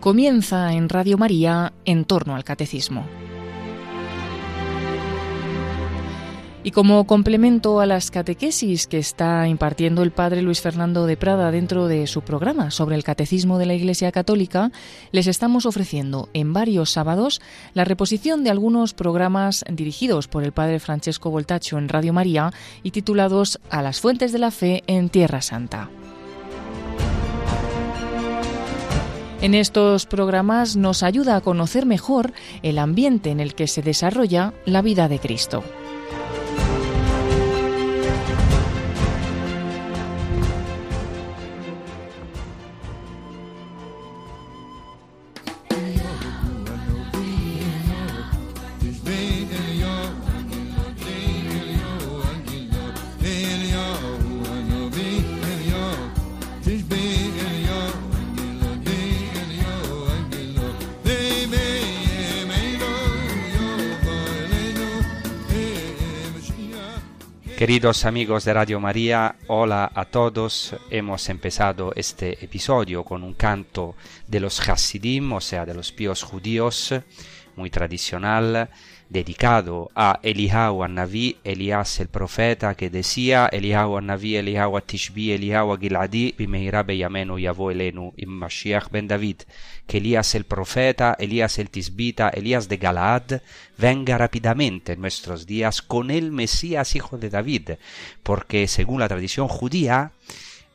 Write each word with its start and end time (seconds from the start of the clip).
Comienza 0.00 0.72
en 0.74 0.88
Radio 0.88 1.18
María 1.18 1.72
en 1.84 2.04
torno 2.04 2.36
al 2.36 2.44
catecismo. 2.44 3.04
Y 6.62 6.70
como 6.70 7.04
complemento 7.04 7.80
a 7.80 7.86
las 7.86 8.12
catequesis 8.12 8.86
que 8.86 8.98
está 8.98 9.48
impartiendo 9.48 10.04
el 10.04 10.12
padre 10.12 10.42
Luis 10.42 10.60
Fernando 10.60 11.06
de 11.06 11.16
Prada 11.16 11.50
dentro 11.50 11.88
de 11.88 12.06
su 12.06 12.22
programa 12.22 12.70
sobre 12.70 12.94
el 12.94 13.02
catecismo 13.02 13.58
de 13.58 13.66
la 13.66 13.74
Iglesia 13.74 14.12
Católica, 14.12 14.70
les 15.10 15.26
estamos 15.26 15.66
ofreciendo 15.66 16.28
en 16.32 16.52
varios 16.52 16.90
sábados 16.90 17.40
la 17.74 17.84
reposición 17.84 18.44
de 18.44 18.50
algunos 18.50 18.94
programas 18.94 19.64
dirigidos 19.68 20.28
por 20.28 20.44
el 20.44 20.52
padre 20.52 20.78
Francesco 20.78 21.30
Voltacho 21.30 21.76
en 21.76 21.88
Radio 21.88 22.12
María 22.12 22.52
y 22.84 22.92
titulados 22.92 23.58
A 23.70 23.82
las 23.82 24.00
fuentes 24.00 24.30
de 24.32 24.38
la 24.38 24.52
fe 24.52 24.84
en 24.86 25.08
Tierra 25.08 25.42
Santa. 25.42 25.90
En 29.40 29.54
estos 29.54 30.06
programas 30.06 30.74
nos 30.74 31.04
ayuda 31.04 31.36
a 31.36 31.40
conocer 31.40 31.86
mejor 31.86 32.32
el 32.62 32.76
ambiente 32.76 33.30
en 33.30 33.38
el 33.38 33.54
que 33.54 33.68
se 33.68 33.82
desarrolla 33.82 34.52
la 34.64 34.82
vida 34.82 35.08
de 35.08 35.20
Cristo. 35.20 35.62
Queridos 67.68 68.06
amigos 68.06 68.46
de 68.46 68.54
Radio 68.54 68.80
María, 68.80 69.36
hola 69.46 69.92
a 69.94 70.06
todos. 70.06 70.74
Hemos 70.88 71.28
empezado 71.28 71.92
este 71.94 72.42
episodio 72.42 73.04
con 73.04 73.22
un 73.22 73.34
canto 73.34 73.94
de 74.26 74.40
los 74.40 74.66
Hasidim, 74.66 75.34
o 75.34 75.40
sea, 75.42 75.66
de 75.66 75.74
los 75.74 75.92
píos 75.92 76.22
judíos, 76.22 76.94
muy 77.56 77.68
tradicional, 77.68 78.70
dedicado 79.10 79.90
a 79.94 80.20
Eliyahu 80.22 80.86
Naví, 80.88 81.36
Elías 81.44 82.00
el 82.00 82.08
profeta, 82.08 82.74
que 82.74 82.90
decía 82.90 83.48
Eliyahu 83.50 84.00
Naví, 84.00 84.36
Eliyahu 84.36 84.80
Tishbi, 84.80 85.32
Eliyahu 85.32 85.78
Giladi, 85.78 86.34
Bimeira 86.36 86.82
Beyamenu 86.82 87.38
Yavo 87.38 87.70
Elenu, 87.70 88.12
Mashiach 88.26 88.90
ben 88.90 89.08
David, 89.08 89.42
que 89.86 89.98
Elías 89.98 90.34
el 90.34 90.44
profeta, 90.44 91.16
Elías 91.18 91.58
el 91.58 91.70
Tisbita, 91.70 92.28
Elías 92.28 92.68
de 92.68 92.76
Galaad, 92.76 93.40
venga 93.78 94.18
rápidamente 94.18 94.92
en 94.92 95.00
nuestros 95.00 95.46
días 95.46 95.82
con 95.82 96.10
el 96.10 96.32
Mesías 96.32 96.94
hijo 96.94 97.18
de 97.18 97.30
David, 97.30 97.70
porque 98.22 98.68
según 98.68 99.00
la 99.00 99.08
tradición 99.08 99.48
judía, 99.48 100.12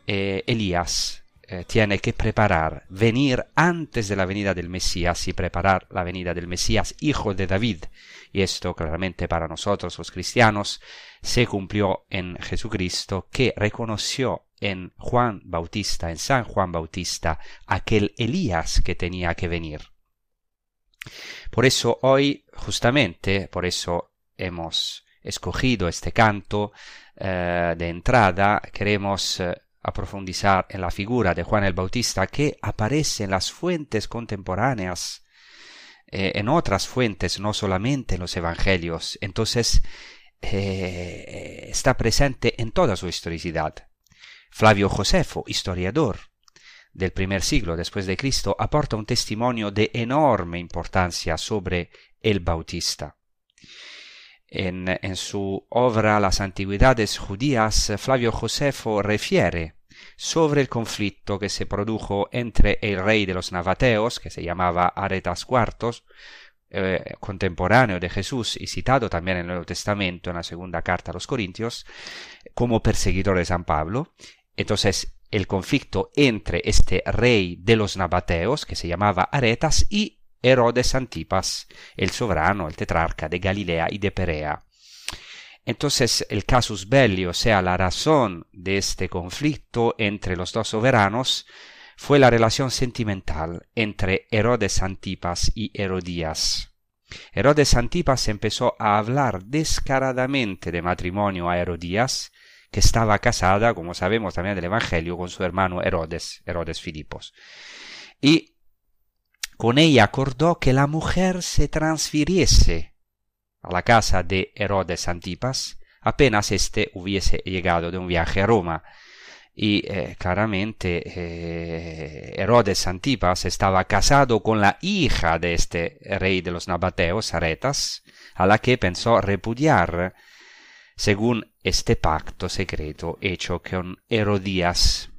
eh, 0.08 0.44
Elías 0.48 1.23
eh, 1.54 1.66
tiene 1.66 2.00
que 2.00 2.14
preparar, 2.14 2.84
venir 2.90 3.46
antes 3.54 4.08
de 4.08 4.16
la 4.16 4.26
venida 4.26 4.56
del 4.56 4.70
Mesías 4.70 5.28
y 5.28 5.34
preparar 5.34 5.86
la 5.92 6.04
venida 6.04 6.34
del 6.34 6.48
Mesías, 6.48 6.96
hijo 7.00 7.36
de 7.36 7.46
David. 7.46 7.84
Y 8.32 8.42
esto 8.42 8.74
claramente 8.74 9.28
para 9.28 9.48
nosotros 9.48 9.96
los 10.00 10.10
cristianos 10.10 10.82
se 11.22 11.46
cumplió 11.46 12.06
en 12.10 12.38
Jesucristo, 12.38 13.28
que 13.32 13.54
reconoció 13.56 14.48
en 14.60 14.94
Juan 14.98 15.42
Bautista, 15.46 16.10
en 16.10 16.18
San 16.18 16.44
Juan 16.44 16.72
Bautista, 16.72 17.38
aquel 17.68 18.16
Elías 18.18 18.82
que 18.82 18.96
tenía 18.96 19.36
que 19.36 19.48
venir. 19.48 19.82
Por 21.52 21.68
eso 21.68 22.00
hoy, 22.02 22.46
justamente, 22.54 23.48
por 23.48 23.68
eso 23.68 24.16
hemos 24.38 25.06
escogido 25.22 25.88
este 25.88 26.12
canto 26.12 26.72
eh, 27.16 27.76
de 27.78 27.90
entrada, 27.90 28.60
queremos 28.74 29.40
eh, 29.40 29.56
a 29.84 29.94
profundizar 29.94 30.66
en 30.70 30.82
la 30.82 30.92
figura 30.92 31.34
de 31.34 31.44
Juan 31.44 31.66
el 31.66 31.74
Bautista 31.74 32.26
que 32.28 32.58
aparece 32.62 33.26
en 33.26 33.32
las 33.32 33.52
fuentes 33.52 34.08
contemporáneas, 34.08 35.26
eh, 36.08 36.32
en 36.36 36.48
otras 36.48 36.88
fuentes, 36.88 37.40
no 37.40 37.54
solamente 37.54 38.16
en 38.16 38.22
los 38.22 38.36
evangelios. 38.38 39.18
Entonces, 39.22 39.84
eh, 40.42 41.68
está 41.70 41.98
presente 41.98 42.62
en 42.62 42.72
toda 42.72 42.96
su 42.96 43.08
historicidad. 43.08 43.76
Flavio 44.50 44.88
Josefo, 44.88 45.44
historiador 45.48 46.20
del 46.94 47.12
primer 47.12 47.42
siglo 47.42 47.76
después 47.76 48.06
de 48.06 48.16
Cristo, 48.16 48.56
aporta 48.58 48.96
un 48.96 49.06
testimonio 49.06 49.72
de 49.72 49.90
enorme 49.94 50.60
importancia 50.60 51.38
sobre 51.38 51.90
el 52.22 52.40
Bautista. 52.40 53.18
En, 54.56 55.16
su 55.16 55.66
obra 55.70 56.20
Las 56.20 56.40
Antigüedades 56.40 57.18
Judías, 57.18 57.92
Flavio 57.98 58.32
Josefo 58.32 59.02
refiere 59.02 59.74
sobre 60.16 60.62
el 60.62 60.70
conflicto 60.70 61.40
que 61.40 61.50
se 61.50 61.66
produjo 61.66 62.30
entre 62.32 62.78
el 62.84 63.04
rey 63.04 63.26
de 63.26 63.34
los 63.34 63.52
Navateos, 63.52 64.20
que 64.20 64.30
se 64.30 64.44
llamaba 64.44 64.94
Aretas 64.96 65.48
IV, 65.50 66.04
eh, 66.70 67.16
contemporáneo 67.20 68.00
de 68.00 68.12
Jesús 68.12 68.56
y 68.62 68.68
citado 68.68 69.10
también 69.10 69.38
en 69.38 69.42
el 69.42 69.48
Nuevo 69.48 69.66
Testamento, 69.66 70.30
en 70.30 70.36
la 70.36 70.44
segunda 70.44 70.84
carta 70.84 71.10
a 71.10 71.16
los 71.16 71.26
Corintios, 71.26 71.88
como 72.54 72.84
perseguidor 72.84 73.40
de 73.40 73.46
San 73.46 73.64
Pablo. 73.64 74.14
Entonces, 74.56 75.16
el 75.32 75.48
conflicto 75.48 76.12
entre 76.16 76.62
este 76.64 77.02
rey 77.08 77.58
de 77.60 77.76
los 77.76 77.98
Nabateos, 77.98 78.68
que 78.68 78.76
se 78.76 78.88
llamaba 78.88 79.24
Aretas, 79.24 79.88
y 79.90 80.20
Herodes 80.44 80.94
Antipas, 80.94 81.68
el 81.98 82.12
soberano, 82.12 82.68
el 82.68 82.76
tetrarca 82.76 83.28
de 83.28 83.40
Galilea 83.40 83.88
y 83.90 83.98
de 83.98 84.12
Perea. 84.12 84.64
Entonces 85.66 86.26
el 86.30 86.46
casus 86.46 86.90
belli, 86.90 87.26
o 87.26 87.34
sea, 87.34 87.62
la 87.62 87.78
razón 87.78 88.46
de 88.52 88.78
este 88.78 89.10
conflicto 89.10 89.96
entre 89.98 90.36
los 90.36 90.52
dos 90.52 90.68
soberanos, 90.68 91.48
fue 91.96 92.20
la 92.20 92.30
relación 92.30 92.70
sentimental 92.70 93.68
entre 93.76 94.28
Herodes 94.30 94.82
Antipas 94.84 95.52
y 95.56 95.72
Herodías. 95.74 96.74
Herodes 97.32 97.76
Antipas 97.76 98.28
empezó 98.28 98.76
a 98.80 98.98
hablar 98.98 99.44
descaradamente 99.46 100.72
de 100.72 100.82
matrimonio 100.82 101.50
a 101.50 101.58
Herodías, 101.58 102.32
que 102.72 102.80
estaba 102.80 103.20
casada, 103.20 103.74
como 103.74 103.94
sabemos 103.94 104.34
también 104.34 104.56
del 104.56 104.66
Evangelio, 104.66 105.16
con 105.16 105.30
su 105.30 105.44
hermano 105.44 105.82
Herodes, 105.82 106.42
Herodes 106.46 106.82
Filipos. 106.82 107.34
Y 108.20 108.53
con 109.58 109.78
ella 109.78 110.06
acordó 110.06 110.60
que 110.60 110.74
la 110.74 110.88
mujer 110.88 111.44
se 111.44 111.68
transfiriese 111.68 112.94
a 113.62 113.72
la 113.72 113.84
casa 113.84 114.24
de 114.24 114.52
Herodes 114.56 115.08
Antipas 115.08 115.80
apenas 116.04 116.52
éste 116.52 116.92
hubiese 116.94 117.38
llegado 117.46 117.90
de 117.90 117.98
un 117.98 118.08
viaje 118.08 118.42
a 118.42 118.46
Roma. 118.46 118.84
Y 119.56 119.84
eh, 119.86 120.16
claramente 120.18 121.04
eh, 121.06 122.34
Herodes 122.42 122.88
Antipas 122.88 123.46
estaba 123.46 123.86
casado 123.86 124.42
con 124.42 124.60
la 124.60 124.78
hija 124.82 125.38
de 125.38 125.54
este 125.54 126.00
rey 126.20 126.42
de 126.42 126.52
los 126.52 126.68
nabateos, 126.68 127.34
Aretas, 127.36 128.04
a 128.34 128.48
la 128.48 128.58
que 128.58 128.80
pensó 128.80 129.22
repudiar 129.22 130.16
según 130.96 131.54
este 131.62 131.96
pacto 131.96 132.50
secreto 132.50 133.20
hecho 133.22 133.62
con 133.62 133.98
Herodías 134.10 135.13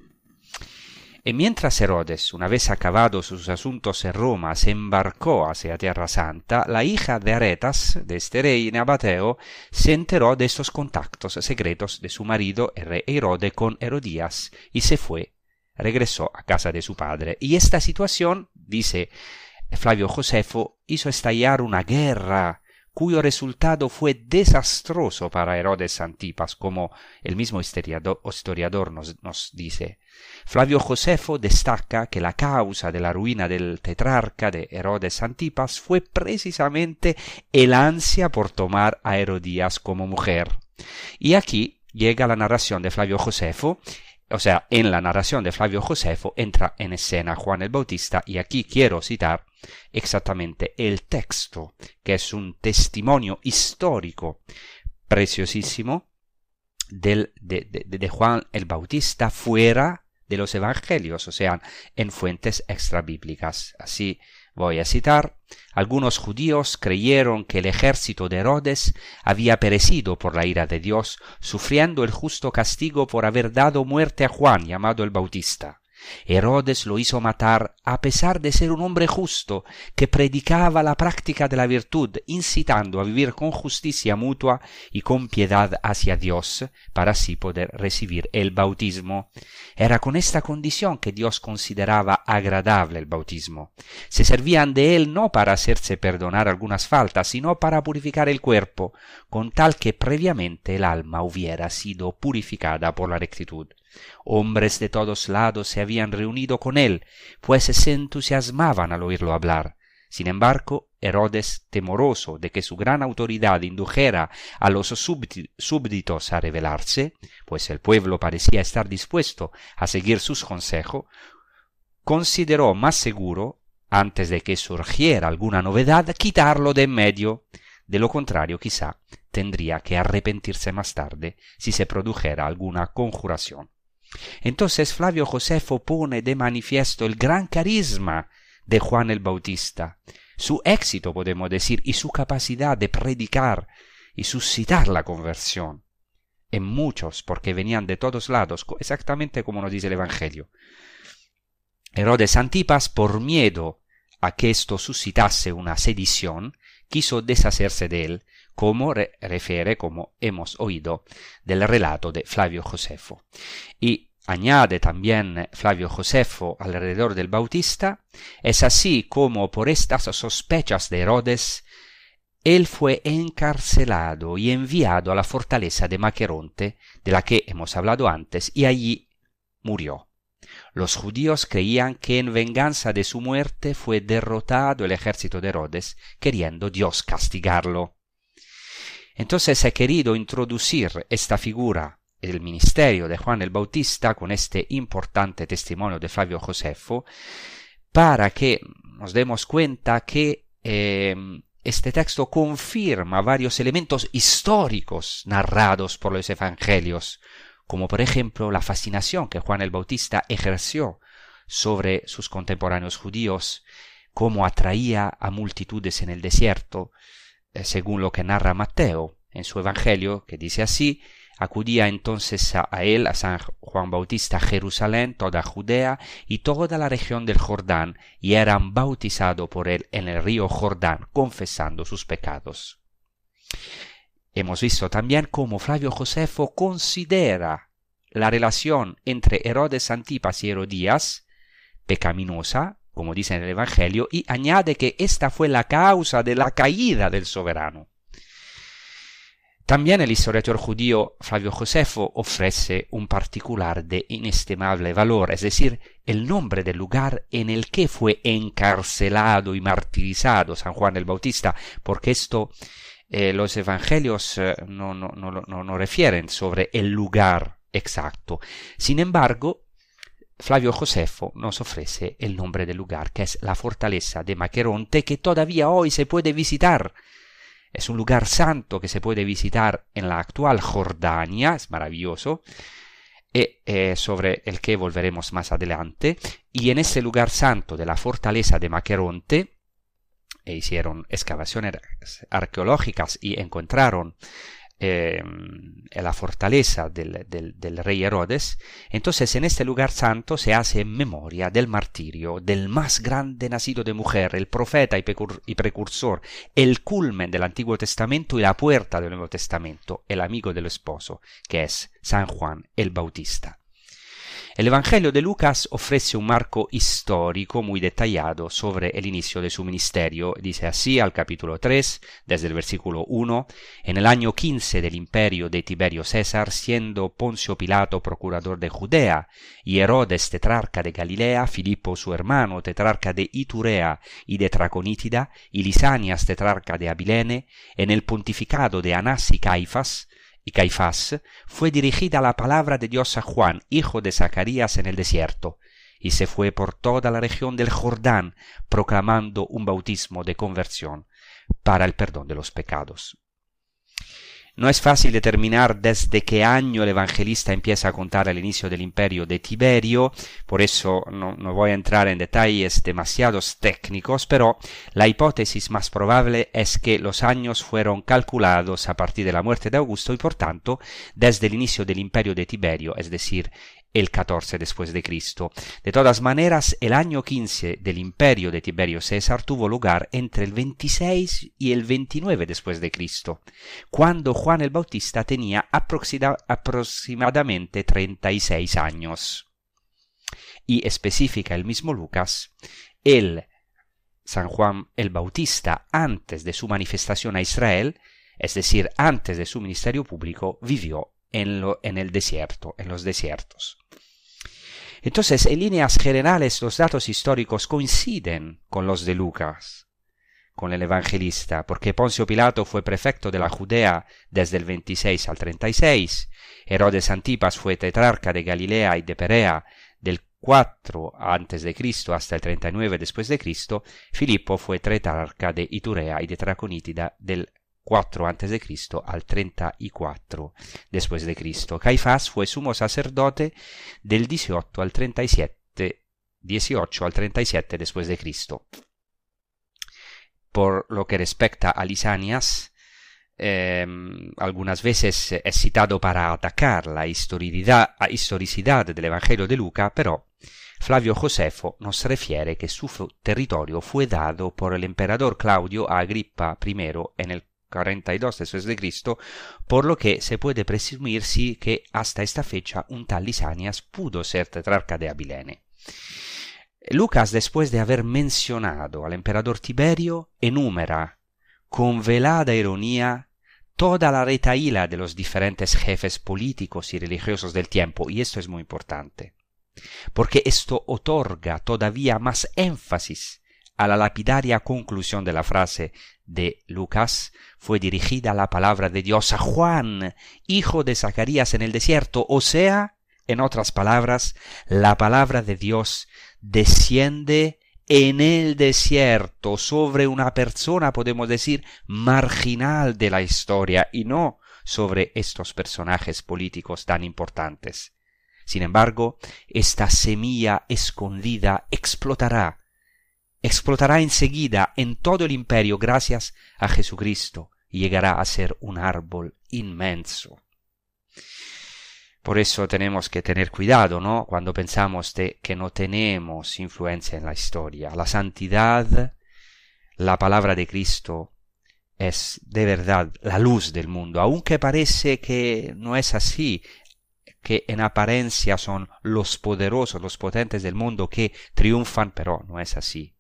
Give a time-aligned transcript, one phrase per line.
[1.27, 6.67] y mientras Herodes, una vez acabados sus asuntos en Roma, se embarcó hacia Tierra Santa,
[6.69, 9.39] la hija de Aretas, de este rey nabateo,
[9.71, 14.83] se enteró de estos contactos secretos de su marido, el rey Herode, con Herodías, y
[14.83, 15.33] se fue,
[15.75, 17.39] regresó a casa de su padre.
[17.41, 19.09] Y esta situación, dice
[19.73, 22.61] Flavio Josefo, hizo estallar una guerra
[22.95, 26.93] cuyo resultado fue desastroso para Herodes Antipas, como
[27.23, 29.99] el mismo historiador, nos, dice.
[30.47, 36.01] Flavio Josefo destaca que la causa de la ruina del tetrarca de Herodes Antipas fue
[36.01, 37.17] precisamente
[37.53, 40.49] el ansia por tomar a Herodías como mujer.
[41.19, 43.81] Y aquí llega la narración de Flavio Josefo
[44.35, 48.39] o sea, en la narración de Flavio Josefo entra en escena Juan el Bautista y
[48.39, 49.47] aquí quiero citar
[49.93, 54.43] exactamente el texto, que es un testimonio histórico
[55.07, 56.09] preciosísimo
[56.91, 61.63] del, de, de, Juan el Bautista fuera de los evangelios, o sea,
[61.95, 63.77] en fuentes extrabíblicas.
[63.79, 64.19] Así
[64.55, 65.37] voy a citar,
[65.73, 71.19] algunos judíos creyeron que el ejército de Herodes había perecido por la ira de Dios,
[71.41, 75.81] sufriendo el justo castigo por haber dado muerte a Juan, llamado el Bautista.
[76.27, 79.65] Herodes lo hizo matar a pesar de ser un hombre justo
[79.95, 84.61] que predicaba la práctica de la virtud, incitando a vivir con justicia mutua
[84.91, 89.31] y con piedad hacia Dios, para así poder recibir el bautismo.
[89.77, 93.73] Era con esta condición que Dios consideraba agradable el bautismo.
[94.09, 98.93] Se servían de él no para hacerse perdonar algunas faltas, sino para purificar el cuerpo,
[99.29, 103.69] con tal que previamente el alma hubiera sido purificada por la rectitud.
[104.25, 107.05] Hombres de todos lados se habían reunido con él,
[107.41, 109.77] pues se entusiasmaban al oírlo hablar.
[110.15, 114.31] Sin embargo, Herodes, temoroso de que su gran autoridad indujera
[114.61, 117.15] a los súbditos a rebelarse,
[117.45, 121.07] pues el pueblo parecía estar dispuesto a seguir sus consejos,
[122.05, 123.61] consideró más seguro,
[123.91, 127.47] antes de que surgiera alguna novedad, quitarlo de en medio.
[127.87, 129.01] De lo contrario, quizá
[129.33, 133.74] tendría que arrepentirse más tarde si se produjera alguna conjuración.
[134.43, 138.29] Entonces Flavio Josefo pone de manifiesto el gran carisma
[138.67, 139.99] de Juan el Bautista,
[140.37, 143.69] su éxito, podemos decir, y su capacidad de predicar
[144.15, 145.85] y suscitar la conversión
[146.51, 150.49] en muchos, porque venían de todos lados, exactamente como nos dice el Evangelio.
[151.93, 153.81] Herodes Antipas, por miedo
[154.21, 156.57] a que esto suscitase una sedición,
[156.89, 161.05] quiso deshacerse de él, como refiere, como hemos oído,
[161.45, 163.23] del relato de Flavio Josefo.
[163.81, 168.05] Y añade también Flavio Josefo alrededor del Bautista,
[168.43, 171.65] es así como por estas sospechas de Herodes,
[172.45, 178.07] él fue encarcelado y enviado a la fortaleza de Maqueronte, de la que hemos hablado
[178.07, 179.09] antes, y allí
[179.63, 180.09] murió.
[180.75, 185.97] Los judíos creían que en venganza de su muerte fue derrotado el ejército de Herodes,
[186.21, 187.94] queriendo Dios castigarlo.
[189.15, 195.47] Entonces he querido introducir esta figura el ministerio de Juan el Bautista con este importante
[195.47, 197.05] testimonio de Flavio Josefo
[197.93, 198.61] para que
[198.99, 201.15] nos demos cuenta que eh,
[201.63, 207.21] este texto confirma varios elementos históricos narrados por los evangelios,
[207.67, 211.01] como por ejemplo la fascinación que Juan el Bautista ejerció
[211.47, 213.65] sobre sus contemporáneos judíos,
[214.13, 216.91] cómo atraía a multitudes en el desierto,
[217.63, 221.03] según lo que narra Mateo en su Evangelio, que dice así,
[221.39, 227.27] acudía entonces a, él, a San Juan Bautista, Jerusalén, toda Judea y toda la región
[227.27, 232.81] del Jordán, y eran bautizados por él en el río Jordán, confesando sus pecados.
[234.33, 237.71] Hemos visto también cómo Flavio Josefo considera
[238.11, 241.27] la relación entre Herodes Antipas y Herodías
[241.87, 246.53] pecaminosa, como dice en el Evangelio, y añade que esta fue la causa de la
[246.53, 247.89] caída del soberano.
[249.67, 256.27] También el historiador judío Flavio Josefo ofrece un particular de inestimable valor, es decir, el
[256.27, 262.11] nombre del lugar en el que fue encarcelado y martirizado San Juan el Bautista, porque
[262.11, 262.51] esto
[263.09, 268.41] eh, los evangelios eh, no, no, no, no refieren sobre el lugar exacto.
[268.77, 269.64] Sin embargo,
[270.39, 275.19] Flavio Josefo nos ofrece el nombre del lugar, que es la fortaleza de Maqueronte, que
[275.19, 276.95] todavía hoy se puede visitar
[277.75, 282.43] es un lugar santo que se puede visitar en la actual Jordania, es maravilloso,
[283.33, 286.17] y, eh, sobre el que volveremos más adelante.
[286.53, 289.57] Y en ese lugar santo de la fortaleza de Maqueronte,
[290.45, 291.73] e hicieron excavaciones
[292.31, 294.15] arqueológicas y encontraron
[294.85, 298.59] en em, la fortaleza del, del, rey Herodes,
[298.91, 303.95] entonces en este lugar santo se hace memoria del martirio del más grande nacido de
[303.95, 306.21] mujer, el profeta y precursor,
[306.55, 311.21] el culmen del Antiguo Testamento y la puerta del Nuevo Testamento, el amigo del esposo,
[311.49, 313.64] que es San Juan el Bautista.
[314.57, 319.65] El Evangelio de Lucas ofrece un marco histórico muy detallado sobre el inicio de su
[319.65, 320.33] ministerio.
[320.41, 323.49] Dice así al capítulo 3, desde el versículo 1,
[323.83, 329.29] en el año 15 del imperio de Tiberio César, siendo Poncio Pilato procurador de Judea,
[329.65, 335.65] y Herodes tetrarca de Galilea, Filipo su hermano tetrarca de Iturea y de Traconítida, y
[335.65, 340.07] Lisanias tetrarca de Abilene, en el pontificado de Anás y Caifás,
[340.45, 344.97] y Caifás, fue dirigida la palabra de Dios a Juan, hijo de Zacarías, en el
[344.97, 345.59] desierto,
[345.99, 348.37] y se fue por toda la región del Jordán,
[348.69, 351.07] proclamando un bautismo de conversión
[351.63, 353.24] para el perdón de los pecados.
[354.57, 358.83] No es fácil determinar desde qué año el evangelista empieza a contar el inicio del
[358.83, 360.13] imperio de Tiberio,
[360.47, 364.59] por eso no, no, voy a entrar en detalles demasiados técnicos, pero
[364.93, 369.71] la hipótesis más probable es que los años fueron calculados a partir de la muerte
[369.71, 370.79] de Augusto y por tanto
[371.15, 373.51] desde el inicio del imperio de Tiberio, es decir,
[373.95, 375.51] el 14 después de Cristo.
[375.83, 380.53] De todas maneras, el año 15 del imperio de Tiberio César tuvo lugar entre el
[380.53, 383.41] 26 y el 29 después de Cristo,
[383.91, 389.49] cuando Juan el Bautista tenía aproximadamente 36 años.
[390.67, 392.55] Y especifica el mismo Lucas,
[393.05, 393.47] el
[394.25, 398.01] San Juan el Bautista, antes de su manifestación a Israel,
[398.39, 403.03] es decir, antes de su ministerio público, vivió en, lo, en el desierto, en los
[403.03, 403.79] desiertos.
[405.07, 409.87] Entonces, en líneas generales, los datos históricos coinciden con los de Lucas,
[410.55, 415.37] con el evangelista, porque Poncio Pilato fue prefecto de la Judea desde el 26 al
[415.37, 416.31] 36,
[416.65, 419.67] Herodes Antipas fue tetrarca de Galilea y de Perea
[420.01, 425.69] del 4 antes de Cristo hasta el 39 después de Cristo, Filippo fue tetrarca de
[425.71, 427.53] Iturea y de Traconítida del
[427.85, 428.61] 4 a.C.
[429.05, 430.55] al 34
[430.91, 431.79] después de Cristo.
[431.79, 433.53] Caifás fue sumo sacerdote
[434.03, 436.03] del 18 al 37,
[436.41, 438.67] 18 al 37 después de Cristo.
[440.51, 442.73] Por lo que respecta a Lisanias,
[443.37, 443.87] eh,
[444.39, 450.29] algunas veces es citado para atacar la historicidad, historicidad del Evangelio de Luca, pero
[450.81, 452.89] Flavio Josefo nos refiere que su
[453.23, 456.73] territorio fue dado por el emperador Claudio a Agrippa I
[457.17, 459.19] en el 42 después de Cristo,
[459.67, 464.23] por lo que se puede presumir sí que hasta esta fecha un tal Lisanias pudo
[464.23, 465.65] ser tetrarca de Abilene.
[466.91, 471.19] Lucas, después de haber mencionado al emperador Tiberio, enumera
[471.69, 473.29] con velada ironía
[473.75, 478.47] toda la retaíla de los diferentes jefes políticos y religiosos del tiempo, y esto es
[478.47, 479.35] muy importante,
[480.13, 483.43] porque esto otorga todavía más énfasis
[483.77, 485.93] a la lapidaria conclusión de la frase
[486.27, 490.15] de Lucas fue dirigida la palabra de Dios a Juan,
[490.47, 496.09] hijo de Zacarías en el desierto, o sea, en otras palabras, la palabra de Dios
[496.41, 504.39] desciende en el desierto sobre una persona, podemos decir, marginal de la historia y no
[504.65, 507.93] sobre estos personajes políticos tan importantes.
[508.47, 512.64] Sin embargo, esta semilla escondida explotará
[513.45, 519.35] explotará enseguida en todo el imperio gracias a Jesucristo y llegará a ser un árbol
[519.51, 520.41] inmenso.
[522.23, 524.25] Por eso tenemos que tener cuidado, ¿no?
[524.25, 527.95] Cuando pensamos que no tenemos influencia en la historia.
[527.95, 529.15] La santidad,
[529.97, 531.35] la palabra de Cristo,
[531.99, 536.63] es de verdad la luz del mundo, aunque parece que no es así,
[537.43, 542.79] que en apariencia son los poderosos, los potentes del mundo que triunfan, pero no es
[542.79, 543.14] así.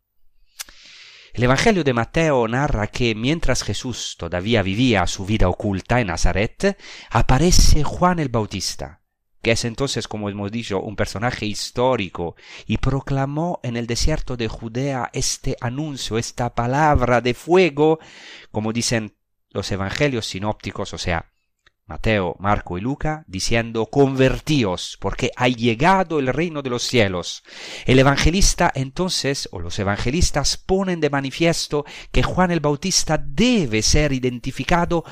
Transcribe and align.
El 1.35 1.43
Evangelio 1.43 1.83
de 1.83 1.93
Mateo 1.93 2.47
narra 2.47 2.87
que 2.87 3.17
mientras 3.17 3.65
Jesús 3.65 4.15
todavía 4.17 4.63
vivía 4.63 5.05
su 5.09 5.27
vida 5.27 5.49
oculta 5.49 6.01
en 6.01 6.07
Nazaret, 6.07 6.79
aparece 7.11 7.83
Juan 7.83 8.21
el 8.21 8.29
Bautista, 8.29 9.01
que 9.43 9.51
es 9.51 9.65
entonces, 9.65 10.07
como 10.07 10.31
hemos 10.31 10.53
dicho, 10.53 10.81
un 10.81 10.95
personaje 10.95 11.45
histórico, 11.45 12.37
y 12.67 12.79
proclamó 12.79 13.59
en 13.65 13.77
el 13.77 13.89
desierto 13.89 14.37
de 14.37 14.47
Judea 14.47 15.11
este 15.13 15.57
anuncio, 15.61 16.19
esta 16.19 16.55
palabra 16.55 17.21
de 17.21 17.35
fuego, 17.35 17.99
como 18.53 18.73
dicen 18.73 19.17
los 19.51 19.73
evangelios 19.73 20.27
sinópticos, 20.27 20.95
o 20.95 20.99
sea, 20.99 21.34
Mateo, 21.87 22.37
Marco 22.39 22.79
y 22.79 22.81
Luca, 22.81 23.25
diciendo, 23.27 23.87
convertíos, 23.87 24.97
porque 25.01 25.31
ha 25.37 25.49
llegado 25.49 26.19
el 26.19 26.29
reino 26.29 26.63
de 26.63 26.71
los 26.71 26.83
cielos. 26.83 27.43
El 27.85 27.99
evangelista 27.99 28.73
entonces, 28.75 29.49
o 29.53 29.61
los 29.61 29.79
evangelistas, 29.79 30.57
ponen 30.57 31.01
de 31.01 31.11
manifiesto 31.11 31.85
que 32.11 32.23
Juan 32.23 32.51
el 32.51 32.61
Bautista 32.61 33.19
debe 33.19 33.83
ser 33.83 34.13
identificado 34.13 35.05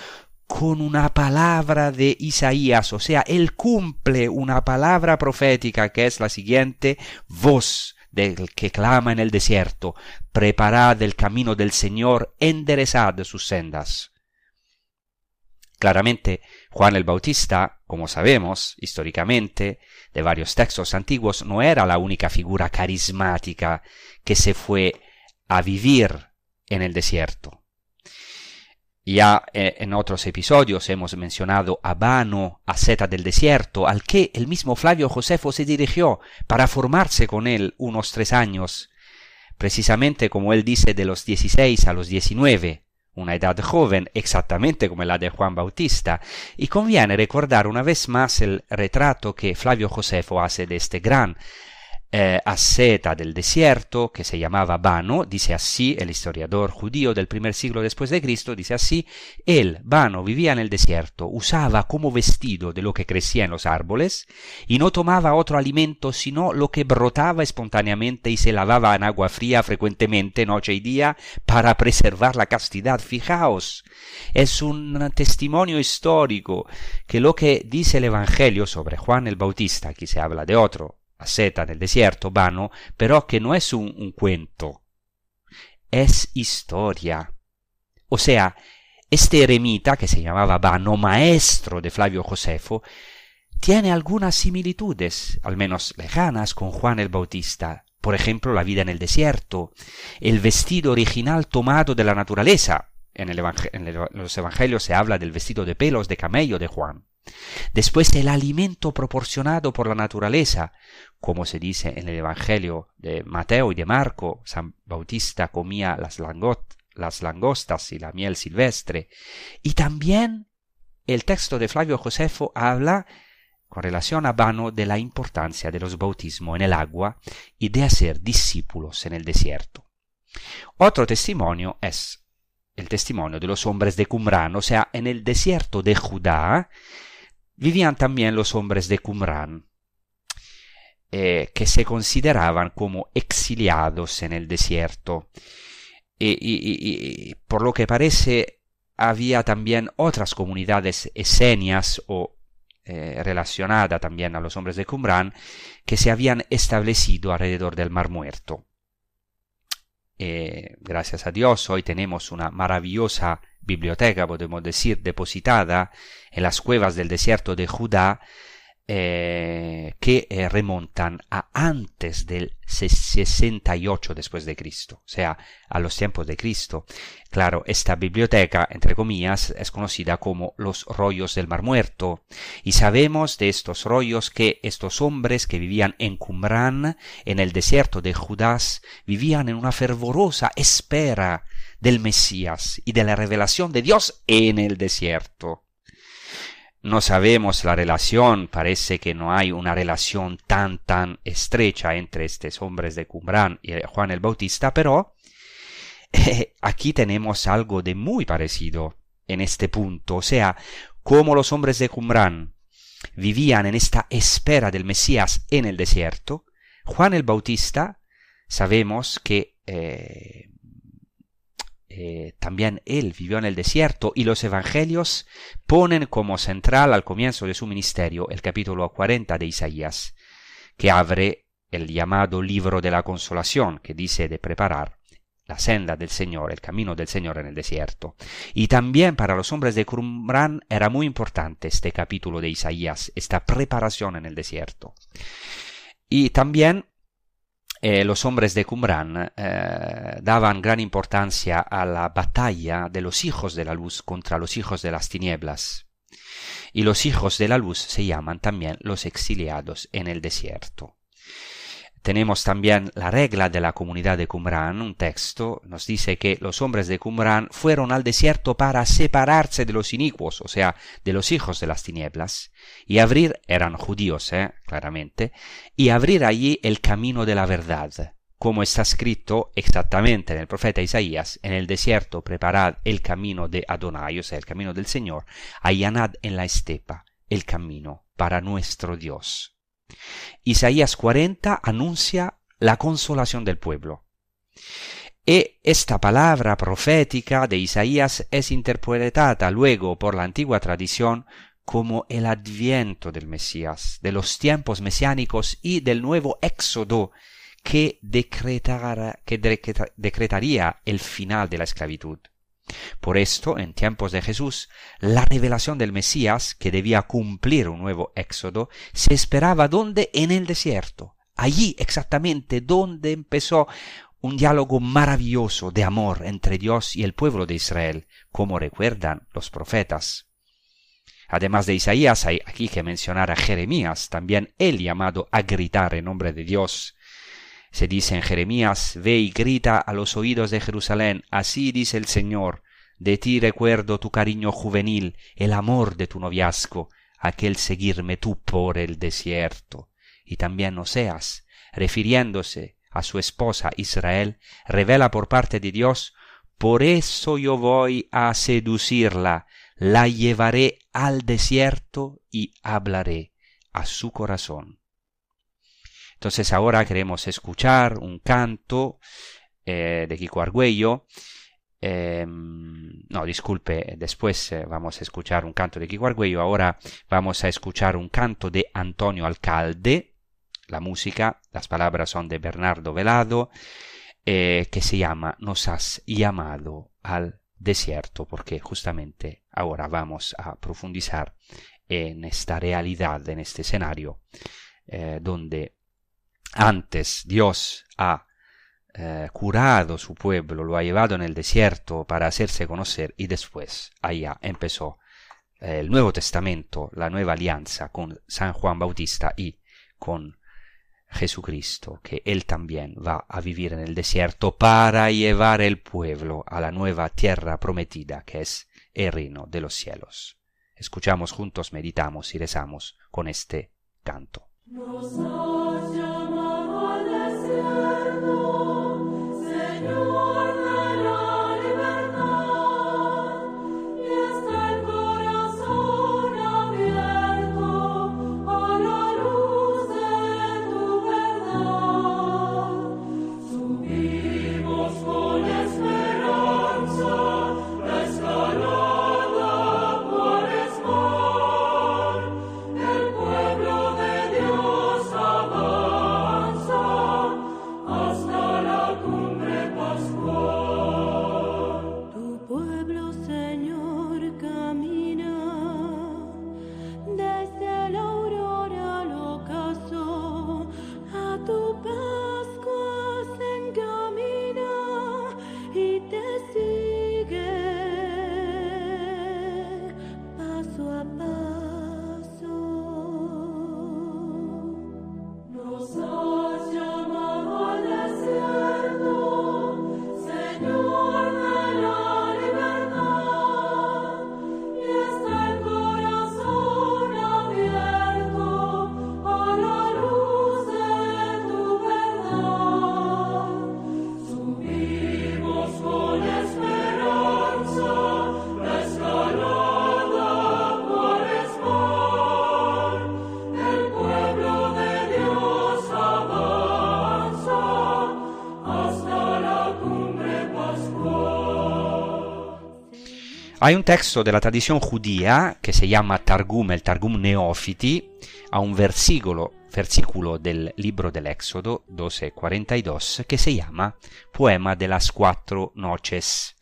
con 0.46 0.80
una 0.80 1.14
palabra 1.14 1.92
de 1.92 2.14
Isaías, 2.20 2.92
o 2.92 2.98
sea, 2.98 3.22
él 3.26 3.54
cumple 3.54 4.28
una 4.28 4.64
palabra 4.66 5.16
profética 5.16 5.90
que 5.90 6.04
es 6.04 6.20
la 6.20 6.28
siguiente, 6.28 6.98
voz 7.26 7.96
del 8.10 8.50
que 8.50 8.70
clama 8.70 9.12
en 9.12 9.18
el 9.18 9.30
desierto, 9.30 9.94
preparad 10.30 11.00
el 11.00 11.16
camino 11.16 11.54
del 11.54 11.72
Señor, 11.72 12.34
enderezad 12.38 13.24
sus 13.24 13.46
sendas. 13.46 14.12
Claramente, 15.78 16.42
Juan 16.72 16.96
el 16.96 17.04
Bautista, 17.04 17.80
como 17.86 18.08
sabemos 18.08 18.76
históricamente 18.78 19.78
de 20.14 20.22
varios 20.22 20.54
textos 20.54 20.94
antiguos, 20.94 21.44
no 21.44 21.60
era 21.60 21.84
la 21.84 21.98
única 21.98 22.30
figura 22.30 22.70
carismática 22.70 23.82
que 24.24 24.34
se 24.34 24.54
fue 24.54 24.94
a 25.48 25.60
vivir 25.60 26.28
en 26.68 26.80
el 26.80 26.94
desierto. 26.94 27.62
Ya 29.04 29.44
eh, 29.52 29.74
en 29.80 29.92
otros 29.92 30.26
episodios 30.26 30.88
hemos 30.88 31.14
mencionado 31.14 31.78
a 31.82 31.92
Bano, 31.92 32.62
asceta 32.64 33.06
del 33.06 33.22
desierto, 33.22 33.86
al 33.86 34.02
que 34.02 34.30
el 34.32 34.46
mismo 34.46 34.74
Flavio 34.74 35.10
Josefo 35.10 35.52
se 35.52 35.66
dirigió 35.66 36.20
para 36.46 36.68
formarse 36.68 37.26
con 37.26 37.46
él 37.46 37.74
unos 37.76 38.12
tres 38.12 38.32
años, 38.32 38.90
precisamente 39.58 40.30
como 40.30 40.54
él 40.54 40.64
dice 40.64 40.94
de 40.94 41.04
los 41.04 41.26
16 41.26 41.86
a 41.86 41.92
los 41.92 42.08
19, 42.08 42.84
una 43.14 43.34
edad 43.34 43.58
joven 43.60 44.08
exactamente 44.14 44.88
como 44.88 45.04
la 45.04 45.18
de 45.18 45.30
Juan 45.30 45.54
Bautista, 45.54 46.20
y 46.56 46.68
conviene 46.68 47.16
recordar 47.16 47.66
una 47.66 47.82
vez 47.82 48.08
más 48.08 48.40
el 48.40 48.64
retrato 48.70 49.34
que 49.34 49.54
Flavio 49.54 49.88
Josefo 49.88 50.40
hace 50.40 50.66
de 50.66 50.76
este 50.76 51.00
gran 51.00 51.36
eh, 52.14 52.38
asceta 52.44 53.14
del 53.14 53.32
desierto 53.32 54.12
que 54.12 54.22
se 54.22 54.38
llamaba 54.38 54.76
Bano, 54.76 55.24
dice 55.24 55.54
así 55.54 55.96
el 55.98 56.10
historiador 56.10 56.70
judío 56.70 57.14
del 57.14 57.26
primer 57.26 57.54
siglo 57.54 57.80
después 57.80 58.10
de 58.10 58.20
Cristo, 58.20 58.54
dice 58.54 58.74
así, 58.74 59.06
él, 59.46 59.78
Bano, 59.82 60.22
vivía 60.22 60.52
en 60.52 60.58
el 60.58 60.68
desierto, 60.68 61.26
usaba 61.26 61.88
como 61.88 62.12
vestido 62.12 62.74
de 62.74 62.82
lo 62.82 62.92
que 62.92 63.06
crecía 63.06 63.46
en 63.46 63.50
los 63.50 63.64
árboles 63.64 64.26
y 64.66 64.78
no 64.78 64.90
tomaba 64.90 65.34
otro 65.34 65.56
alimento 65.56 66.12
sino 66.12 66.52
lo 66.52 66.70
que 66.70 66.84
brotaba 66.84 67.42
espontáneamente 67.42 68.28
y 68.28 68.36
se 68.36 68.52
lavaba 68.52 68.94
en 68.94 69.04
agua 69.04 69.30
fría 69.30 69.62
frecuentemente 69.62 70.44
noche 70.44 70.74
y 70.74 70.80
día 70.80 71.16
para 71.46 71.76
preservar 71.76 72.36
la 72.36 72.46
castidad. 72.46 73.00
Fijaos, 73.00 73.84
es 74.34 74.60
un 74.60 75.10
testimonio 75.14 75.78
histórico 75.78 76.66
que 77.06 77.20
lo 77.20 77.34
que 77.34 77.62
dice 77.64 77.98
el 77.98 78.04
Evangelio 78.04 78.66
sobre 78.66 78.98
Juan 78.98 79.26
el 79.26 79.36
Bautista, 79.36 79.88
aquí 79.88 80.06
se 80.06 80.20
habla 80.20 80.44
de 80.44 80.56
otro, 80.56 81.01
seta 81.26 81.66
del 81.66 81.78
desierto, 81.78 82.30
vano, 82.30 82.70
pero 82.96 83.26
que 83.26 83.40
no 83.40 83.54
es 83.54 83.72
un, 83.72 84.12
cuento, 84.12 84.82
es 85.90 86.30
historia. 86.34 87.32
O 88.08 88.18
sea, 88.18 88.56
este 89.10 89.42
eremita, 89.42 89.96
que 89.96 90.08
se 90.08 90.22
llamaba 90.22 90.58
Vano, 90.58 90.96
maestro 90.96 91.80
de 91.80 91.90
Flavio 91.90 92.22
Josefo, 92.22 92.82
tiene 93.60 93.92
algunas 93.92 94.34
similitudes, 94.34 95.38
al 95.42 95.56
menos 95.56 95.94
lejanas, 95.96 96.54
con 96.54 96.70
Juan 96.70 96.98
el 96.98 97.08
Bautista. 97.08 97.84
Por 98.00 98.14
ejemplo, 98.14 98.52
la 98.52 98.64
vida 98.64 98.82
en 98.82 98.88
el 98.88 98.98
desierto, 98.98 99.72
el 100.20 100.40
vestido 100.40 100.92
original 100.92 101.46
tomado 101.46 101.94
de 101.94 102.04
la 102.04 102.14
naturaleza. 102.14 102.90
En 103.14 103.36
los 103.36 104.38
evangelios 104.38 104.82
se 104.82 104.94
habla 104.94 105.18
del 105.18 105.30
vestido 105.30 105.64
de 105.64 105.76
pelos 105.76 106.08
de 106.08 106.16
camello 106.16 106.58
de 106.58 106.66
Juan. 106.66 107.04
Después 107.72 108.12
el 108.14 108.28
alimento 108.28 108.92
proporcionado 108.92 109.72
por 109.72 109.86
la 109.86 109.94
naturaleza, 109.94 110.72
como 111.20 111.44
se 111.44 111.58
dice 111.58 111.94
en 111.96 112.08
el 112.08 112.16
Evangelio 112.16 112.88
de 112.98 113.22
Mateo 113.24 113.72
y 113.72 113.74
de 113.74 113.86
Marco, 113.86 114.42
San 114.44 114.74
Bautista 114.84 115.48
comía 115.48 115.96
las, 115.96 116.20
las 116.94 117.22
langostas 117.22 117.92
y 117.92 117.98
la 117.98 118.12
miel 118.12 118.36
silvestre. 118.36 119.08
Y 119.62 119.74
también 119.74 120.48
el 121.06 121.24
texto 121.24 121.58
de 121.58 121.68
Flavio 121.68 121.98
Josefo 121.98 122.52
habla 122.54 123.06
con 123.68 123.82
relación 123.82 124.26
a 124.26 124.32
Vano 124.32 124.70
de 124.70 124.84
la 124.84 124.98
importancia 124.98 125.70
de 125.70 125.80
los 125.80 125.96
bautismos 125.96 126.56
en 126.56 126.62
el 126.62 126.72
agua 126.74 127.18
y 127.58 127.70
de 127.70 127.84
hacer 127.84 128.20
discípulos 128.20 129.06
en 129.06 129.14
el 129.14 129.24
desierto. 129.24 129.86
Otro 130.76 131.06
testimonio 131.06 131.78
es 131.80 132.22
el 132.76 132.88
testimonio 132.88 133.40
de 133.40 133.46
los 133.46 133.66
hombres 133.66 133.96
de 133.96 134.06
Qumran, 134.06 134.56
o 134.56 134.62
sea, 134.62 134.88
en 134.92 135.06
el 135.06 135.24
desierto 135.24 135.82
de 135.82 135.94
Judá, 135.94 136.68
vivían 137.56 137.96
también 137.96 138.34
los 138.34 138.54
hombres 138.54 138.88
de 138.88 138.98
Qumran, 138.98 139.66
eh, 141.10 141.50
que 141.54 141.66
se 141.66 141.84
consideraban 141.84 142.70
como 142.70 143.10
exiliados 143.14 144.22
en 144.22 144.32
el 144.32 144.48
desierto. 144.48 145.30
Y, 146.18 147.34
por 147.48 147.62
lo 147.62 147.72
que 147.72 147.86
parece 147.86 148.60
había 148.96 149.42
también 149.42 149.90
otras 149.96 150.36
comunidades 150.36 151.10
esenias 151.14 152.00
o 152.06 152.36
eh, 152.84 153.20
relacionadas 153.24 154.00
también 154.00 154.36
a 154.36 154.40
los 154.40 154.56
hombres 154.56 154.76
de 154.76 154.86
Qumran 154.86 155.34
que 155.84 155.96
se 155.96 156.10
habían 156.10 156.44
establecido 156.50 157.32
alrededor 157.32 157.74
del 157.74 157.90
Mar 157.90 158.08
Muerto. 158.08 158.66
Eh, 160.18 160.76
gracias 160.80 161.26
a 161.26 161.32
Dios 161.32 161.68
hoy 161.70 161.82
tenemos 161.82 162.30
una 162.30 162.50
maravillosa 162.50 163.40
biblioteca, 163.62 164.26
podemos 164.26 164.62
decir, 164.62 165.02
depositada 165.02 165.90
en 166.30 166.42
las 166.42 166.60
cuevas 166.60 166.94
del 166.96 167.08
desierto 167.08 167.56
de 167.56 167.66
Judá, 167.66 168.20
eh, 168.88 169.94
que 170.00 170.26
eh, 170.28 170.48
remontan 170.48 171.20
a 171.30 171.48
antes 171.52 172.26
del 172.26 172.56
68 172.66 174.12
después 174.12 174.44
de 174.44 174.56
Cristo, 174.56 174.96
o 174.96 175.08
sea, 175.08 175.38
a 175.68 175.78
los 175.78 175.96
tiempos 175.96 176.26
de 176.26 176.36
Cristo. 176.36 176.84
Claro, 177.30 177.62
esta 177.66 177.94
biblioteca, 177.94 178.66
entre 178.70 178.96
comillas, 178.96 179.54
es 179.56 179.70
conocida 179.70 180.16
como 180.16 180.54
los 180.58 180.84
rollos 180.86 181.36
del 181.36 181.46
Mar 181.46 181.62
Muerto, 181.62 182.24
y 182.64 182.72
sabemos 182.72 183.38
de 183.38 183.48
estos 183.48 183.84
rollos 183.84 184.30
que 184.30 184.58
estos 184.64 185.00
hombres 185.00 185.46
que 185.46 185.60
vivían 185.60 185.94
en 185.98 186.16
Qumran, 186.16 186.98
en 187.24 187.38
el 187.38 187.52
desierto 187.52 188.02
de 188.02 188.14
Judas, 188.14 188.82
vivían 189.06 189.48
en 189.48 189.54
una 189.54 189.70
fervorosa 189.70 190.50
espera 190.56 191.44
del 191.78 192.00
Mesías 192.00 192.82
y 192.84 192.92
de 192.92 193.04
la 193.04 193.14
revelación 193.14 193.70
de 193.70 193.82
Dios 193.82 194.24
en 194.26 194.58
el 194.58 194.76
desierto. 194.76 195.62
No 196.82 197.00
sabemos 197.00 197.64
la 197.64 197.76
relación, 197.76 198.48
parece 198.48 198.98
que 198.98 199.14
no 199.14 199.32
hay 199.32 199.52
una 199.52 199.72
relación 199.72 200.36
tan 200.48 200.78
tan 200.78 201.20
estrecha 201.22 201.94
entre 201.94 202.24
estos 202.24 202.60
hombres 202.60 202.96
de 202.96 203.06
Qumran 203.06 203.60
y 203.62 203.74
Juan 203.86 204.10
el 204.10 204.18
Bautista, 204.18 204.74
pero 204.74 205.14
eh, 206.12 206.54
aquí 206.60 206.92
tenemos 206.92 207.46
algo 207.46 207.82
de 207.82 207.94
muy 207.94 208.24
parecido 208.24 208.98
en 209.28 209.40
este 209.40 209.68
punto, 209.68 210.16
o 210.16 210.22
sea, 210.22 210.56
como 211.04 211.36
los 211.36 211.52
hombres 211.52 211.78
de 211.78 211.88
Qumran 211.88 212.54
vivían 213.14 213.66
en 213.66 213.76
esta 213.76 214.08
espera 214.10 214.72
del 214.72 214.84
Mesías 214.84 215.46
en 215.50 215.66
el 215.66 215.76
desierto, 215.76 216.46
Juan 216.84 217.14
el 217.14 217.22
Bautista 217.22 218.00
sabemos 218.48 219.20
que 219.22 219.56
eh, 219.66 220.51
eh, 221.94 222.32
también 222.38 222.80
él 222.86 223.14
vivió 223.18 223.36
en 223.36 223.44
el 223.44 223.54
desierto 223.54 224.12
y 224.14 224.24
los 224.24 224.42
evangelios 224.44 225.26
ponen 225.66 226.06
como 226.06 226.38
central 226.38 226.94
al 226.94 227.04
comienzo 227.04 227.46
de 227.46 227.52
su 227.52 227.66
ministerio 227.66 228.30
el 228.30 228.40
capítulo 228.40 228.88
40 228.94 229.36
de 229.36 229.44
Isaías, 229.44 230.14
que 230.78 230.90
abre 230.90 231.48
el 231.70 231.86
llamado 231.86 232.40
libro 232.40 232.80
de 232.80 232.90
la 232.90 233.02
consolación, 233.02 233.78
que 233.80 233.92
dice 233.92 234.26
de 234.26 234.38
preparar 234.38 234.96
la 235.44 235.58
senda 235.58 235.94
del 235.94 236.08
Señor, 236.08 236.50
el 236.50 236.62
camino 236.62 236.94
del 236.94 237.08
Señor 237.08 237.36
en 237.36 237.48
el 237.48 237.54
desierto. 237.54 238.16
Y 238.54 238.68
también 238.68 239.14
para 239.14 239.36
los 239.36 239.52
hombres 239.52 239.74
de 239.74 239.84
Qumran 239.84 240.60
era 240.70 240.88
muy 240.88 241.04
importante 241.04 241.68
este 241.68 241.92
capítulo 241.92 242.40
de 242.40 242.48
Isaías, 242.48 243.12
esta 243.14 243.44
preparación 243.44 244.16
en 244.16 244.24
el 244.24 244.34
desierto. 244.34 244.94
Y 246.08 246.30
también 246.30 246.86
eh, 247.84 248.04
los 248.04 248.24
hombres 248.24 248.54
de 248.54 248.64
Qumran 248.64 249.32
eh, 249.36 250.18
daban 250.22 250.62
gran 250.62 250.78
importancia 250.78 251.58
a 251.58 251.84
la 251.84 252.08
batalla 252.10 252.88
de 252.88 253.00
los 253.00 253.24
hijos 253.24 253.56
de 253.56 253.64
la 253.64 253.74
luz 253.74 254.02
contra 254.02 254.38
los 254.38 254.56
hijos 254.56 254.82
de 254.82 254.92
las 254.92 255.08
tinieblas. 255.08 255.88
Y 256.72 256.84
los 256.84 257.06
hijos 257.06 257.38
de 257.38 257.48
la 257.48 257.58
luz 257.58 257.78
se 257.78 258.06
llaman 258.06 258.38
también 258.38 258.76
los 258.82 259.04
exiliados 259.04 259.88
en 259.90 260.06
el 260.06 260.20
desierto. 260.20 260.96
Tenemos 262.02 262.42
también 262.42 262.90
la 262.94 263.12
regla 263.12 263.48
de 263.48 263.60
la 263.60 263.72
comunidad 263.72 264.18
de 264.18 264.26
Qumran, 264.26 264.82
un 264.82 264.96
texto 264.96 265.62
nos 265.64 265.86
dice 265.86 266.18
que 266.18 266.36
los 266.40 266.60
hombres 266.60 266.88
de 266.88 266.98
Qumran 266.98 267.48
fueron 267.52 267.92
al 267.92 268.02
desierto 268.02 268.56
para 268.56 268.84
separarse 268.86 269.64
de 269.64 269.72
los 269.72 269.94
inicuos, 269.94 270.40
o 270.40 270.48
sea, 270.48 270.74
de 271.04 271.12
los 271.12 271.30
hijos 271.30 271.60
de 271.60 271.68
las 271.68 271.84
tinieblas, 271.84 272.50
y 272.86 272.98
abrir, 272.98 273.40
eran 273.46 273.76
judíos, 273.76 274.32
¿eh? 274.32 274.52
claramente, 274.66 275.32
y 275.76 275.90
abrir 275.90 276.24
allí 276.24 276.58
el 276.64 276.80
camino 276.80 277.24
de 277.24 277.36
la 277.36 277.46
verdad, 277.46 278.16
como 278.36 278.64
está 278.64 278.82
escrito 278.82 279.52
exactamente 279.54 280.32
en 280.32 280.40
el 280.40 280.48
profeta 280.48 280.82
Isaías, 280.82 281.38
en 281.44 281.52
el 281.52 281.68
desierto 281.68 282.22
preparad 282.22 282.78
el 282.82 283.00
camino 283.00 283.48
de 283.48 283.64
Adonai, 283.68 284.18
o 284.18 284.24
sea, 284.24 284.38
el 284.38 284.44
camino 284.44 284.74
del 284.74 284.86
Señor, 284.86 285.24
allanad 285.60 286.14
en 286.22 286.34
la 286.34 286.44
estepa 286.44 287.04
el 287.32 287.44
camino 287.44 288.04
para 288.16 288.40
nuestro 288.40 288.96
Dios. 288.96 289.51
Isaías 290.44 290.96
40 290.96 291.60
anuncia 291.62 292.38
la 292.58 292.76
consolación 292.76 293.44
del 293.44 293.58
pueblo. 293.58 294.04
Y 295.24 295.60
esta 295.62 296.00
palabra 296.00 296.56
profética 296.56 297.46
de 297.46 297.56
Isaías 297.56 298.26
es 298.30 298.50
interpretada 298.50 299.50
luego 299.50 299.98
por 299.98 300.14
la 300.14 300.24
antigua 300.24 300.58
tradición 300.58 301.26
como 301.64 302.06
el 302.08 302.26
adviento 302.26 303.12
del 303.12 303.28
Mesías, 303.28 303.98
de 304.02 304.10
los 304.10 304.38
tiempos 304.38 304.80
mesiánicos 304.80 305.58
y 305.62 305.80
del 305.80 306.02
nuevo 306.02 306.38
éxodo 306.42 307.12
que, 307.62 308.00
que 309.24 309.38
decretaría 309.96 310.80
el 310.84 310.98
final 310.98 311.48
de 311.48 311.58
la 311.58 311.64
esclavitud. 311.64 312.18
Por 313.00 313.18
esto, 313.18 313.58
en 313.58 313.74
tiempos 313.74 314.12
de 314.12 314.22
Jesús, 314.22 314.68
la 315.00 315.24
revelación 315.24 315.78
del 315.78 315.92
Mesías, 315.92 316.54
que 316.54 316.70
debía 316.70 317.02
cumplir 317.02 317.68
un 317.68 317.80
nuevo 317.80 318.12
éxodo, 318.14 318.68
se 318.92 319.14
esperaba 319.14 319.68
donde? 319.68 320.10
En 320.14 320.30
el 320.30 320.46
desierto. 320.46 321.16
Allí 321.36 321.74
exactamente 321.78 322.60
donde 322.60 323.12
empezó 323.12 323.66
un 324.20 324.36
diálogo 324.36 324.80
maravilloso 324.80 325.70
de 325.72 325.84
amor 325.84 326.22
entre 326.24 326.56
Dios 326.56 326.96
y 326.96 327.02
el 327.02 327.12
pueblo 327.12 327.44
de 327.44 327.54
Israel, 327.54 328.06
como 328.30 328.58
recuerdan 328.58 329.26
los 329.34 329.50
profetas. 329.50 330.28
Además 331.28 331.66
de 331.66 331.74
Isaías, 331.74 332.26
hay 332.26 332.40
aquí 332.46 332.68
que 332.68 332.82
mencionar 332.82 333.30
a 333.30 333.36
Jeremías, 333.36 334.10
también 334.10 334.54
él 334.58 334.78
llamado 334.78 335.28
a 335.32 335.42
gritar 335.42 335.94
en 335.94 336.04
nombre 336.04 336.32
de 336.32 336.44
Dios. 336.44 336.94
Se 337.72 337.88
dice 337.88 338.14
en 338.14 338.22
Jeremías, 338.22 338.98
Ve 339.02 339.16
y 339.16 339.30
grita 339.30 339.78
a 339.78 339.94
los 339.94 340.18
oídos 340.18 340.50
de 340.50 340.60
Jerusalén, 340.60 341.24
así 341.30 341.72
dice 341.72 341.96
el 341.96 342.04
Señor, 342.04 342.62
de 342.98 343.16
ti 343.16 343.40
recuerdo 343.40 343.98
tu 343.98 344.10
cariño 344.10 344.52
juvenil, 344.52 345.16
el 345.36 345.54
amor 345.54 345.96
de 345.96 346.06
tu 346.06 346.20
noviazgo, 346.20 346.90
aquel 347.18 347.56
seguirme 347.56 348.18
tú 348.18 348.38
por 348.42 348.76
el 348.76 348.98
desierto. 348.98 349.88
Y 350.24 350.36
también 350.36 350.78
Oseas, 350.78 351.46
refiriéndose 351.72 352.76
a 352.90 353.02
su 353.02 353.18
esposa 353.18 353.70
Israel, 353.76 354.38
revela 354.66 355.10
por 355.10 355.28
parte 355.28 355.58
de 355.58 355.72
Dios, 355.72 356.14
por 356.58 356.82
eso 356.82 357.38
yo 357.38 357.56
voy 357.56 358.06
a 358.12 358.34
seducirla, 358.34 359.46
la 359.76 360.08
llevaré 360.08 360.78
al 360.92 361.22
desierto 361.22 362.20
y 362.30 362.52
hablaré 362.62 363.32
a 363.72 363.86
su 363.86 364.12
corazón. 364.12 364.81
Entonces 366.22 366.52
ahora 366.52 366.84
queremos 366.84 367.26
escuchar 367.26 367.98
un 367.98 368.20
canto 368.20 369.00
eh, 369.66 370.06
de 370.08 370.16
Kiko 370.16 370.40
Argüello. 370.40 371.04
Em, 371.80 373.02
no, 373.08 373.24
disculpe, 373.24 373.96
después 373.98 374.52
eh, 374.52 374.64
vamos 374.64 375.00
a 375.00 375.02
escuchar 375.02 375.44
un 375.44 375.52
canto 375.52 375.80
de 375.80 375.88
Kiko 375.88 376.06
Argüello. 376.06 376.40
Ahora 376.40 376.78
vamos 377.10 377.42
a 377.42 377.48
escuchar 377.48 377.96
un 377.96 378.08
canto 378.08 378.50
de 378.50 378.66
Antonio 378.72 379.26
Alcalde. 379.26 380.14
La 380.68 380.78
música, 380.78 381.40
las 381.50 381.66
palabras 381.66 382.10
son 382.10 382.28
de 382.28 382.38
Bernardo 382.38 382.94
Velado, 382.94 383.50
eh, 384.24 384.68
que 384.70 384.80
se 384.80 384.98
llama 384.98 385.36
Nos 385.40 385.66
has 385.66 386.04
llamado 386.06 386.92
al 387.02 387.40
desierto, 387.56 388.26
porque 388.26 388.60
justamente 388.60 389.42
ahora 389.50 389.88
vamos 389.88 390.36
a 390.38 390.54
profundizar 390.54 391.34
en 391.88 392.24
esta 392.24 392.60
realidad, 392.60 393.28
en 393.28 393.40
este 393.40 393.62
escenario, 393.62 394.20
donde 395.20 395.81
antes 396.54 397.22
Dios 397.26 397.84
ha 397.96 398.26
eh, 398.94 399.28
curado 399.32 399.96
su 399.96 400.14
pueblo, 400.14 400.64
lo 400.64 400.76
ha 400.76 400.82
llevado 400.82 401.14
en 401.14 401.22
el 401.22 401.32
desierto 401.32 402.04
para 402.04 402.26
hacerse 402.26 402.66
conocer 402.66 403.14
y 403.16 403.26
después 403.26 403.90
allá 404.02 404.38
empezó 404.42 404.98
eh, 405.60 405.80
el 405.80 405.90
Nuevo 405.90 406.12
Testamento, 406.12 406.90
la 406.92 407.08
nueva 407.08 407.32
alianza 407.32 407.88
con 407.90 408.20
San 408.26 408.52
Juan 408.52 408.78
Bautista 408.78 409.32
y 409.34 409.58
con 409.98 410.36
Jesucristo, 411.08 412.00
que 412.02 412.22
Él 412.26 412.44
también 412.44 412.94
va 412.94 413.24
a 413.28 413.40
vivir 413.40 413.72
en 413.72 413.80
el 413.80 413.94
desierto 413.94 414.56
para 414.56 415.10
llevar 415.10 415.60
el 415.60 415.80
pueblo 415.80 416.44
a 416.46 416.60
la 416.60 416.70
nueva 416.70 417.08
tierra 417.08 417.58
prometida 417.58 418.24
que 418.24 418.40
es 418.42 418.68
el 418.92 419.12
reino 419.12 419.46
de 419.46 419.60
los 419.60 419.74
cielos. 419.74 420.38
Escuchamos 420.74 421.32
juntos, 421.32 421.72
meditamos 421.72 422.34
y 422.34 422.38
rezamos 422.38 422.98
con 423.10 423.28
este 423.28 423.72
canto. 424.02 424.48
Hay 523.64 523.76
un 523.76 523.84
texto 523.84 524.24
de 524.24 524.32
la 524.32 524.40
tradición 524.40 524.80
judía 524.80 525.56
que 525.62 525.72
se 525.72 525.86
llama 525.86 526.18
Targum, 526.18 526.72
el 526.72 526.82
Targum 526.82 527.20
Neofiti, 527.20 528.10
a 528.50 528.58
un 528.58 528.74
versículo, 528.74 529.52
versículo 529.72 530.36
del 530.36 530.74
libro 530.76 531.12
del 531.12 531.28
Éxodo 531.28 531.84
12:42 531.86 533.24
que 533.24 533.38
se 533.38 533.54
llama 533.54 533.94
Poema 534.32 534.74
de 534.74 534.88
las 534.88 535.12
cuatro 535.12 535.70
noches. 535.76 536.56